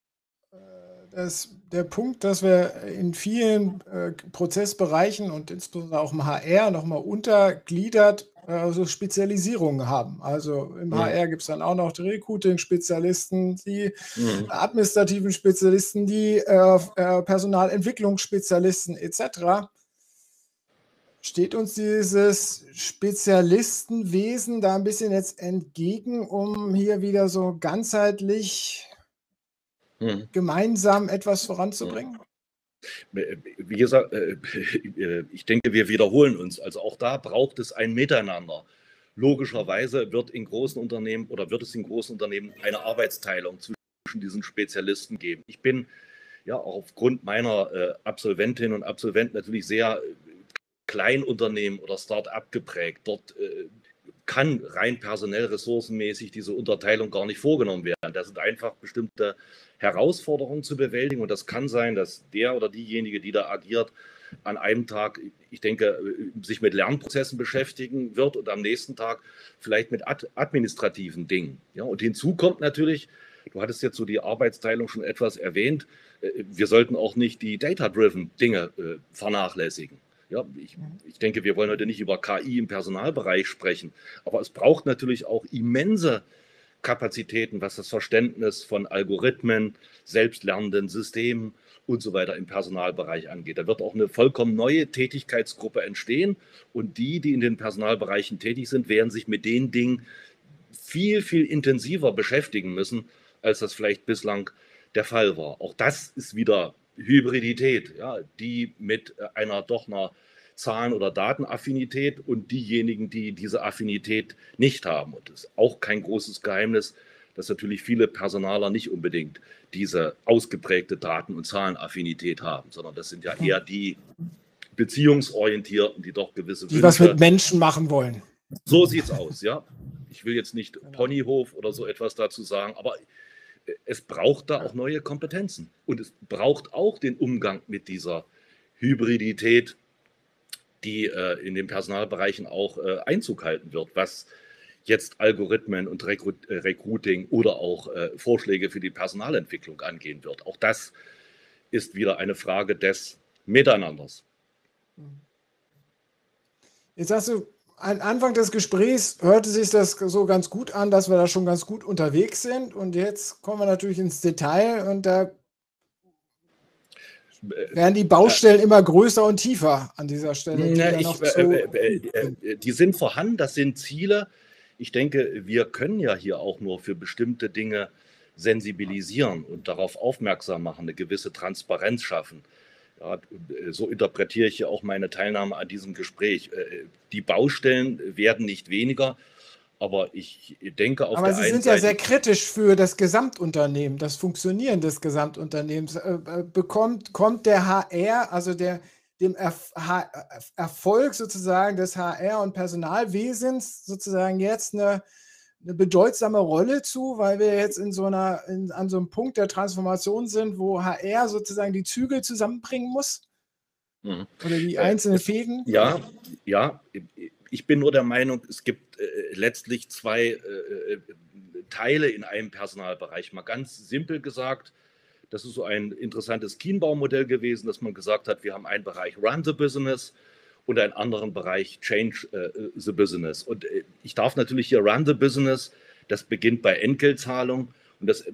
das, 1.15 1.49
der 1.71 1.83
Punkt, 1.83 2.23
dass 2.23 2.43
wir 2.43 2.83
in 2.83 3.13
vielen 3.13 3.81
äh, 3.91 4.11
Prozessbereichen 4.31 5.31
und 5.31 5.51
insbesondere 5.51 5.99
auch 5.99 6.13
im 6.13 6.25
HR 6.25 6.71
nochmal 6.71 6.99
untergliedert 6.99 8.29
äh, 8.47 8.71
so 8.71 8.85
Spezialisierungen 8.85 9.87
haben. 9.87 10.21
Also 10.21 10.75
im 10.81 10.91
ja. 10.91 11.05
HR 11.05 11.27
gibt 11.27 11.41
es 11.43 11.47
dann 11.47 11.61
auch 11.61 11.75
noch 11.75 11.91
die 11.93 12.01
Recruiting-Spezialisten, 12.01 13.55
die 13.57 13.93
mhm. 14.15 14.45
administrativen 14.49 15.31
Spezialisten, 15.31 16.05
die 16.05 16.39
äh, 16.39 16.79
äh, 16.95 17.21
Personalentwicklungsspezialisten 17.21 18.97
etc. 18.97 19.67
Steht 21.21 21.55
uns 21.55 21.75
dieses 21.75 22.65
Spezialistenwesen 22.73 24.59
da 24.59 24.75
ein 24.75 24.83
bisschen 24.83 25.13
jetzt 25.13 25.39
entgegen, 25.39 26.27
um 26.27 26.75
hier 26.75 27.01
wieder 27.01 27.29
so 27.29 27.55
ganzheitlich 27.57 28.89
mhm. 30.03 30.29
gemeinsam 30.31 31.09
etwas 31.09 31.45
voranzubringen? 31.45 32.19
Wie 33.11 33.77
gesagt, 33.77 34.13
äh, 34.13 34.35
ich 35.31 35.45
denke, 35.45 35.73
wir 35.73 35.87
wiederholen 35.87 36.37
uns. 36.37 36.59
Also 36.59 36.81
auch 36.81 36.97
da 36.97 37.17
braucht 37.17 37.59
es 37.59 37.71
ein 37.71 37.93
Miteinander. 37.93 38.65
Logischerweise 39.15 40.11
wird 40.11 40.31
in 40.31 40.45
großen 40.45 40.81
Unternehmen 40.81 41.27
oder 41.27 41.49
wird 41.49 41.61
es 41.61 41.75
in 41.75 41.83
großen 41.83 42.13
Unternehmen 42.13 42.53
eine 42.61 42.79
Arbeitsteilung 42.79 43.59
zwischen 43.59 44.21
diesen 44.21 44.43
Spezialisten 44.43 45.19
geben. 45.19 45.43
Ich 45.47 45.61
bin 45.61 45.87
ja 46.45 46.55
aufgrund 46.55 47.23
meiner 47.23 47.71
äh, 47.73 47.93
Absolventinnen 48.03 48.73
und 48.73 48.83
Absolventen 48.83 49.37
natürlich 49.37 49.67
sehr 49.67 50.01
Kleinunternehmen 50.87 51.79
oder 51.79 51.97
Start-up 51.97 52.51
geprägt. 52.51 53.01
Dort 53.05 53.35
äh, 53.37 53.69
kann 54.25 54.61
rein 54.63 54.99
personell 54.99 55.45
ressourcenmäßig 55.45 56.31
diese 56.31 56.53
Unterteilung 56.53 57.11
gar 57.11 57.25
nicht 57.25 57.39
vorgenommen 57.39 57.83
werden. 57.83 58.13
Das 58.13 58.27
sind 58.27 58.39
einfach 58.39 58.73
bestimmte 58.75 59.35
Herausforderungen 59.77 60.63
zu 60.63 60.77
bewältigen 60.77 61.21
und 61.21 61.29
das 61.29 61.45
kann 61.45 61.67
sein, 61.67 61.95
dass 61.95 62.29
der 62.31 62.55
oder 62.55 62.69
diejenige, 62.69 63.19
die 63.19 63.31
da 63.31 63.49
agiert, 63.49 63.91
an 64.43 64.57
einem 64.57 64.87
Tag, 64.87 65.19
ich 65.51 65.61
denke, 65.61 65.99
sich 66.41 66.61
mit 66.61 66.73
Lernprozessen 66.73 67.37
beschäftigen 67.37 68.15
wird 68.15 68.35
und 68.35 68.49
am 68.49 68.61
nächsten 68.61 68.95
Tag 68.95 69.21
vielleicht 69.59 69.91
mit 69.91 70.07
ad 70.07 70.27
administrativen 70.35 71.27
Dingen. 71.27 71.61
Ja, 71.73 71.83
und 71.83 72.01
hinzu 72.01 72.35
kommt 72.35 72.59
natürlich, 72.59 73.09
du 73.51 73.61
hattest 73.61 73.83
jetzt 73.83 73.97
so 73.97 74.05
die 74.05 74.19
Arbeitsteilung 74.19 74.87
schon 74.87 75.03
etwas 75.03 75.37
erwähnt, 75.37 75.87
äh, 76.21 76.29
wir 76.47 76.67
sollten 76.67 76.95
auch 76.95 77.15
nicht 77.15 77.41
die 77.41 77.57
data-driven 77.57 78.31
Dinge 78.39 78.71
äh, 78.77 78.95
vernachlässigen. 79.11 79.99
Ja, 80.33 80.43
ich, 80.55 80.77
ich 81.05 81.19
denke, 81.19 81.43
wir 81.43 81.55
wollen 81.55 81.69
heute 81.69 81.85
nicht 81.85 81.99
über 81.99 82.19
KI 82.19 82.57
im 82.57 82.67
Personalbereich 82.67 83.47
sprechen, 83.47 83.93
aber 84.25 84.41
es 84.41 84.49
braucht 84.49 84.87
natürlich 84.87 85.27
auch 85.27 85.45
immense 85.51 86.23
Kapazitäten, 86.81 87.61
was 87.61 87.75
das 87.75 87.87
Verständnis 87.87 88.63
von 88.63 88.87
Algorithmen, 88.87 89.75
selbstlernenden 90.05 90.89
Systemen 90.89 91.53
und 91.85 92.01
so 92.01 92.13
weiter 92.13 92.35
im 92.35 92.47
Personalbereich 92.47 93.29
angeht. 93.29 93.59
Da 93.59 93.67
wird 93.67 93.83
auch 93.83 93.93
eine 93.93 94.09
vollkommen 94.09 94.55
neue 94.55 94.87
Tätigkeitsgruppe 94.87 95.83
entstehen 95.83 96.35
und 96.73 96.97
die, 96.97 97.19
die 97.19 97.33
in 97.33 97.39
den 97.39 97.57
Personalbereichen 97.57 98.39
tätig 98.39 98.69
sind, 98.69 98.89
werden 98.89 99.11
sich 99.11 99.27
mit 99.27 99.45
den 99.45 99.69
Dingen 99.69 100.01
viel, 100.71 101.21
viel 101.21 101.45
intensiver 101.45 102.11
beschäftigen 102.11 102.73
müssen, 102.73 103.07
als 103.43 103.59
das 103.59 103.75
vielleicht 103.75 104.07
bislang 104.07 104.49
der 104.95 105.03
Fall 105.03 105.37
war. 105.37 105.61
Auch 105.61 105.75
das 105.75 106.11
ist 106.15 106.33
wieder 106.33 106.73
Hybridität, 106.97 107.95
ja, 107.97 108.19
die 108.39 108.73
mit 108.79 109.15
einer 109.35 109.61
doch 109.61 109.87
einer 109.87 110.11
Zahlen- 110.55 110.93
oder 110.93 111.11
Datenaffinität 111.11 112.19
und 112.25 112.51
diejenigen, 112.51 113.09
die 113.09 113.31
diese 113.31 113.63
Affinität 113.63 114.35
nicht 114.57 114.85
haben. 114.85 115.13
Und 115.13 115.29
das 115.29 115.45
ist 115.45 115.51
auch 115.55 115.79
kein 115.79 116.03
großes 116.03 116.41
Geheimnis, 116.41 116.95
dass 117.35 117.49
natürlich 117.49 117.81
viele 117.81 118.07
Personaler 118.07 118.69
nicht 118.69 118.91
unbedingt 118.91 119.41
diese 119.73 120.15
ausgeprägte 120.25 120.97
Daten- 120.97 121.35
und 121.35 121.47
Zahlenaffinität 121.47 122.41
haben, 122.41 122.69
sondern 122.71 122.93
das 122.93 123.09
sind 123.09 123.23
ja 123.23 123.33
eher 123.33 123.59
die 123.59 123.97
Beziehungsorientierten, 124.75 126.03
die 126.03 126.11
doch 126.11 126.33
gewisse 126.33 126.67
die 126.67 126.75
Wünsche, 126.75 126.83
was 126.83 126.99
mit 126.99 127.19
Menschen 127.19 127.59
machen 127.59 127.89
wollen. 127.89 128.21
So 128.65 128.85
sieht 128.85 129.05
es 129.05 129.11
aus, 129.11 129.41
ja. 129.41 129.63
Ich 130.09 130.25
will 130.25 130.35
jetzt 130.35 130.53
nicht 130.53 130.77
Ponyhof 130.91 131.55
oder 131.55 131.73
so 131.73 131.87
etwas 131.87 132.13
dazu 132.13 132.43
sagen, 132.43 132.75
aber 132.77 132.93
es 133.85 134.01
braucht 134.01 134.49
da 134.49 134.61
auch 134.61 134.73
neue 134.73 135.01
Kompetenzen. 135.01 135.69
Und 135.85 135.99
es 135.99 136.13
braucht 136.27 136.73
auch 136.73 136.99
den 136.99 137.17
Umgang 137.17 137.61
mit 137.67 137.87
dieser 137.87 138.25
Hybridität, 138.75 139.77
die 140.83 141.05
äh, 141.05 141.39
in 141.45 141.55
den 141.55 141.67
Personalbereichen 141.67 142.45
auch 142.45 142.77
äh, 142.77 142.99
Einzug 143.05 143.43
halten 143.43 143.71
wird, 143.73 143.89
was 143.93 144.27
jetzt 144.85 145.19
Algorithmen 145.19 145.87
und 145.87 146.05
Recru 146.05 146.33
äh, 146.49 146.55
Recruiting 146.55 147.27
oder 147.29 147.55
auch 147.55 147.93
äh, 147.93 148.17
Vorschläge 148.17 148.69
für 148.69 148.79
die 148.79 148.89
Personalentwicklung 148.89 149.79
angehen 149.81 150.23
wird. 150.23 150.45
Auch 150.45 150.57
das 150.57 150.91
ist 151.71 151.95
wieder 151.95 152.19
eine 152.19 152.35
Frage 152.35 152.75
des 152.75 153.17
Miteinanders. 153.45 154.23
Jetzt 156.95 157.11
hast 157.11 157.29
du 157.29 157.47
am 157.83 158.01
Anfang 158.01 158.33
des 158.33 158.51
Gesprächs 158.51 159.17
hörte 159.21 159.49
sich 159.49 159.69
das 159.69 159.91
so 159.91 160.25
ganz 160.25 160.49
gut 160.49 160.73
an, 160.73 160.89
dass 160.89 161.09
wir 161.09 161.17
da 161.17 161.27
schon 161.27 161.45
ganz 161.45 161.65
gut 161.65 161.83
unterwegs 161.83 162.41
sind. 162.41 162.73
Und 162.73 162.95
jetzt 162.95 163.41
kommen 163.41 163.59
wir 163.59 163.65
natürlich 163.65 163.99
ins 163.99 164.21
Detail 164.21 164.87
und 164.87 165.05
da 165.05 165.31
werden 167.41 167.93
die 167.93 168.05
Baustellen 168.05 168.61
immer 168.61 168.81
größer 168.81 169.25
und 169.25 169.37
tiefer 169.37 169.91
an 169.97 170.07
dieser 170.07 170.33
Stelle. 170.33 170.63
Die, 170.63 170.73
Na, 170.77 170.97
ich, 170.97 171.21
äh, 171.35 171.41
äh, 171.41 172.31
äh, 172.41 172.55
die 172.55 172.71
sind 172.71 172.95
vorhanden, 172.95 173.35
das 173.35 173.53
sind 173.53 173.77
Ziele. 173.77 174.27
Ich 174.77 174.93
denke, 174.93 175.41
wir 175.45 175.65
können 175.65 175.99
ja 175.99 176.15
hier 176.15 176.39
auch 176.39 176.61
nur 176.61 176.79
für 176.79 176.95
bestimmte 176.95 177.49
Dinge 177.49 177.89
sensibilisieren 178.37 179.43
und 179.43 179.67
darauf 179.67 179.97
aufmerksam 179.97 180.63
machen, 180.63 180.83
eine 180.83 180.93
gewisse 180.93 181.33
Transparenz 181.33 182.01
schaffen. 182.01 182.43
Ja, 182.99 183.19
so 183.71 183.89
interpretiere 183.89 184.47
ich 184.47 184.59
ja 184.59 184.67
auch 184.67 184.83
meine 184.83 185.09
Teilnahme 185.09 185.55
an 185.57 185.67
diesem 185.67 185.93
Gespräch. 185.93 186.51
Äh, 186.53 186.85
die 187.11 187.21
Baustellen 187.21 188.15
werden 188.15 188.45
nicht 188.45 188.69
weniger, 188.69 189.17
aber 189.79 190.09
ich 190.13 190.57
denke 190.61 191.07
auf 191.07 191.17
Aber 191.17 191.27
der 191.27 191.35
Sie 191.35 191.49
sind 191.49 191.65
ja 191.65 191.77
sehr 191.77 191.95
kritisch 191.95 192.43
für 192.45 192.75
das 192.75 192.95
Gesamtunternehmen, 192.95 193.97
das 193.97 194.15
Funktionieren 194.15 194.79
des 194.79 195.01
Gesamtunternehmens. 195.01 195.95
Äh, 195.95 196.13
äh, 196.13 196.43
bekommt, 196.43 197.11
kommt 197.11 197.45
der 197.45 197.65
HR, 197.65 198.31
also 198.31 198.53
der, 198.53 198.79
dem 199.19 199.35
Erfolg 199.35 201.13
sozusagen 201.13 201.77
des 201.77 201.97
HR- 201.97 202.41
und 202.41 202.53
Personalwesens 202.53 203.85
sozusagen 203.85 204.39
jetzt 204.39 204.73
eine 204.73 205.03
eine 205.63 205.73
bedeutsame 205.73 206.39
Rolle 206.39 206.81
zu, 206.81 207.17
weil 207.17 207.39
wir 207.39 207.55
jetzt 207.55 207.77
in 207.77 207.91
so 207.91 208.05
einer, 208.05 208.41
in, 208.47 208.71
an 208.71 208.89
so 208.89 208.97
einem 208.97 209.09
Punkt 209.09 209.37
der 209.37 209.47
Transformation 209.47 210.27
sind, 210.27 210.57
wo 210.57 210.83
HR 210.83 211.29
sozusagen 211.29 211.73
die 211.73 211.83
Zügel 211.83 212.21
zusammenbringen 212.21 212.91
muss? 212.91 213.21
Mhm. 214.03 214.27
Oder 214.45 214.57
die 214.57 214.77
einzelnen 214.77 215.17
äh, 215.17 215.21
Fäden? 215.21 215.63
Ja, 215.65 215.99
ja. 216.45 216.81
Ich 217.49 217.67
bin 217.67 217.79
nur 217.79 217.91
der 217.91 218.03
Meinung, 218.03 218.41
es 218.49 218.63
gibt 218.63 218.99
äh, 218.99 219.05
letztlich 219.33 219.89
zwei 219.89 220.27
äh, 220.27 220.93
äh, 220.93 221.01
Teile 221.69 222.09
in 222.09 222.23
einem 222.23 222.51
Personalbereich. 222.51 223.31
Mal 223.31 223.43
ganz 223.43 223.87
simpel 223.87 224.19
gesagt, 224.19 224.73
das 225.29 225.45
ist 225.45 225.53
so 225.53 225.63
ein 225.63 225.91
interessantes 225.91 226.57
Kienbaum-Modell 226.57 227.25
gewesen, 227.25 227.65
dass 227.67 227.81
man 227.81 227.93
gesagt 227.93 228.27
hat, 228.27 228.43
wir 228.43 228.53
haben 228.53 228.67
einen 228.67 228.83
Bereich 228.83 229.17
Run 229.17 229.43
the 229.43 229.53
Business 229.53 230.13
und 230.65 230.79
einen 230.79 230.93
anderen 230.93 231.33
Bereich 231.33 231.79
Change 231.81 232.27
äh, 232.31 232.69
the 232.75 232.91
Business. 232.91 233.43
Und 233.43 233.65
äh, 233.65 233.83
ich 234.03 234.15
darf 234.15 234.35
natürlich 234.35 234.67
hier 234.67 234.79
Run 234.79 235.05
the 235.05 235.13
Business, 235.13 235.71
das 236.07 236.23
beginnt 236.23 236.61
bei 236.61 236.75
Entgeltzahlung 236.75 237.73
und 237.99 238.07
das 238.07 238.21
äh, 238.21 238.33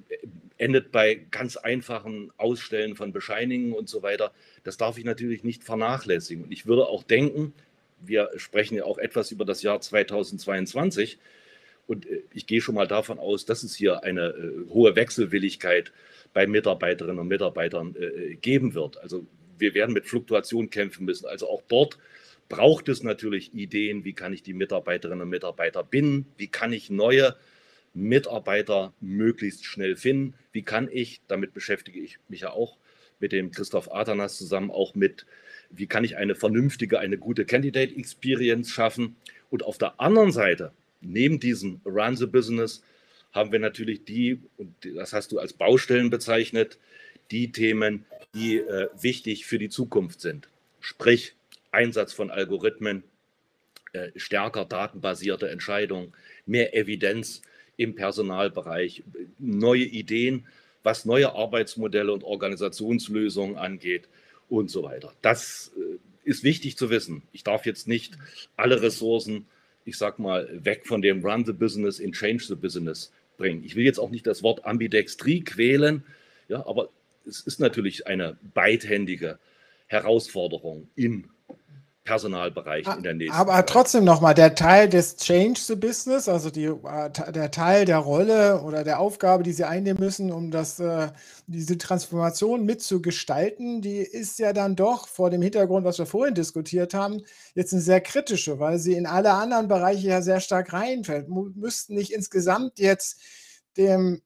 endet 0.58 0.92
bei 0.92 1.20
ganz 1.30 1.56
einfachen 1.56 2.30
Ausstellen 2.36 2.94
von 2.94 3.12
Bescheinigungen 3.12 3.72
und 3.72 3.88
so 3.88 4.02
weiter. 4.02 4.32
Das 4.62 4.76
darf 4.76 4.98
ich 4.98 5.04
natürlich 5.04 5.42
nicht 5.42 5.64
vernachlässigen. 5.64 6.44
Und 6.44 6.52
ich 6.52 6.66
würde 6.66 6.86
auch 6.86 7.02
denken, 7.02 7.52
wir 8.00 8.30
sprechen 8.36 8.76
ja 8.76 8.84
auch 8.84 8.98
etwas 8.98 9.30
über 9.30 9.44
das 9.44 9.62
Jahr 9.62 9.80
2022. 9.80 11.18
Und 11.86 12.06
äh, 12.06 12.22
ich 12.32 12.46
gehe 12.46 12.60
schon 12.60 12.76
mal 12.76 12.86
davon 12.86 13.18
aus, 13.18 13.44
dass 13.44 13.64
es 13.64 13.74
hier 13.74 14.04
eine 14.04 14.28
äh, 14.28 14.68
hohe 14.70 14.94
Wechselwilligkeit 14.94 15.92
bei 16.32 16.46
Mitarbeiterinnen 16.46 17.18
und 17.18 17.26
Mitarbeitern 17.26 17.96
geben 18.40 18.74
wird. 18.74 18.98
Also 18.98 19.26
wir 19.58 19.74
werden 19.74 19.92
mit 19.92 20.06
Fluktuation 20.06 20.70
kämpfen 20.70 21.04
müssen. 21.04 21.26
Also 21.26 21.48
auch 21.48 21.60
dort 21.66 21.98
braucht 22.50 22.90
es 22.90 23.02
natürlich 23.02 23.54
Ideen, 23.54 24.04
wie 24.04 24.12
kann 24.12 24.34
ich 24.34 24.42
die 24.42 24.52
Mitarbeiterinnen 24.52 25.22
und 25.22 25.30
Mitarbeiter 25.30 25.82
binden, 25.82 26.26
wie 26.36 26.48
kann 26.48 26.74
ich 26.74 26.90
neue 26.90 27.36
Mitarbeiter 27.94 28.92
möglichst 29.00 29.64
schnell 29.64 29.96
finden, 29.96 30.34
wie 30.52 30.62
kann 30.62 30.88
ich, 30.92 31.22
damit 31.28 31.54
beschäftige 31.54 32.00
ich 32.00 32.18
mich 32.28 32.40
ja 32.40 32.50
auch 32.50 32.76
mit 33.20 33.32
dem 33.32 33.52
Christoph 33.52 33.90
Atanas 33.92 34.36
zusammen, 34.36 34.70
auch 34.70 34.94
mit 34.94 35.24
wie 35.70 35.86
kann 35.86 36.02
ich 36.02 36.16
eine 36.16 36.34
vernünftige, 36.34 36.98
eine 36.98 37.18
gute 37.18 37.44
Candidate 37.44 37.94
Experience 37.96 38.70
schaffen. 38.70 39.16
Und 39.50 39.64
auf 39.64 39.78
der 39.78 40.00
anderen 40.00 40.32
Seite, 40.32 40.72
neben 41.00 41.38
diesem 41.38 41.80
Run 41.84 42.16
the 42.16 42.26
Business, 42.26 42.82
haben 43.32 43.52
wir 43.52 43.60
natürlich 43.60 44.04
die, 44.04 44.40
und 44.56 44.74
das 44.96 45.12
hast 45.12 45.30
du 45.30 45.38
als 45.38 45.52
Baustellen 45.52 46.10
bezeichnet, 46.10 46.78
die 47.30 47.52
Themen, 47.52 48.04
die 48.34 48.58
äh, 48.58 48.88
wichtig 49.00 49.46
für 49.46 49.58
die 49.58 49.68
Zukunft 49.68 50.20
sind. 50.20 50.48
Sprich, 50.80 51.36
Einsatz 51.70 52.12
von 52.12 52.30
Algorithmen, 52.30 53.02
äh, 53.92 54.10
stärker 54.16 54.64
datenbasierte 54.64 55.50
Entscheidungen, 55.50 56.12
mehr 56.46 56.74
Evidenz 56.76 57.42
im 57.76 57.94
Personalbereich, 57.94 59.02
neue 59.38 59.84
Ideen, 59.84 60.46
was 60.82 61.04
neue 61.04 61.34
Arbeitsmodelle 61.34 62.12
und 62.12 62.24
Organisationslösungen 62.24 63.56
angeht 63.56 64.08
und 64.48 64.70
so 64.70 64.82
weiter. 64.82 65.12
Das 65.22 65.72
äh, 65.76 65.98
ist 66.28 66.44
wichtig 66.44 66.76
zu 66.76 66.90
wissen. 66.90 67.22
Ich 67.32 67.44
darf 67.44 67.66
jetzt 67.66 67.88
nicht 67.88 68.16
alle 68.56 68.82
Ressourcen, 68.82 69.46
ich 69.84 69.96
sag 69.96 70.18
mal, 70.18 70.48
weg 70.64 70.86
von 70.86 71.02
dem 71.02 71.24
Run 71.24 71.44
the 71.44 71.52
Business 71.52 71.98
in 71.98 72.12
Change 72.12 72.44
the 72.44 72.54
Business 72.54 73.12
bringen. 73.36 73.64
Ich 73.64 73.76
will 73.76 73.84
jetzt 73.84 73.98
auch 73.98 74.10
nicht 74.10 74.26
das 74.26 74.42
Wort 74.42 74.64
Ambidextrie 74.64 75.42
quälen, 75.42 76.04
ja, 76.48 76.66
aber 76.66 76.90
es 77.26 77.40
ist 77.40 77.60
natürlich 77.60 78.06
eine 78.06 78.36
beidhändige 78.54 79.38
Herausforderung 79.86 80.88
im 80.96 81.30
Personalbereich 82.10 82.88
in 82.96 83.04
der 83.04 83.14
nächsten 83.14 83.36
Aber 83.36 83.52
Zeit. 83.52 83.68
trotzdem 83.68 84.04
nochmal, 84.04 84.34
der 84.34 84.56
Teil 84.56 84.88
des 84.88 85.16
Change 85.16 85.60
the 85.60 85.76
Business, 85.76 86.28
also 86.28 86.50
die, 86.50 86.64
äh, 86.64 87.32
der 87.32 87.52
Teil 87.52 87.84
der 87.84 87.98
Rolle 87.98 88.62
oder 88.62 88.82
der 88.82 88.98
Aufgabe, 88.98 89.44
die 89.44 89.52
Sie 89.52 89.62
einnehmen 89.62 90.00
müssen, 90.00 90.32
um 90.32 90.50
das, 90.50 90.80
äh, 90.80 91.08
diese 91.46 91.78
Transformation 91.78 92.64
mitzugestalten, 92.64 93.80
die 93.80 93.98
ist 93.98 94.40
ja 94.40 94.52
dann 94.52 94.74
doch 94.74 95.06
vor 95.06 95.30
dem 95.30 95.40
Hintergrund, 95.40 95.84
was 95.84 95.98
wir 95.98 96.06
vorhin 96.06 96.34
diskutiert 96.34 96.94
haben, 96.94 97.22
jetzt 97.54 97.72
eine 97.72 97.82
sehr 97.82 98.00
kritische, 98.00 98.58
weil 98.58 98.78
sie 98.78 98.94
in 98.94 99.06
alle 99.06 99.30
anderen 99.32 99.68
Bereiche 99.68 100.08
ja 100.08 100.20
sehr 100.20 100.40
stark 100.40 100.72
reinfällt. 100.72 101.28
Müssten 101.28 101.94
nicht 101.94 102.12
insgesamt 102.12 102.80
jetzt 102.80 103.20
dem 103.76 104.20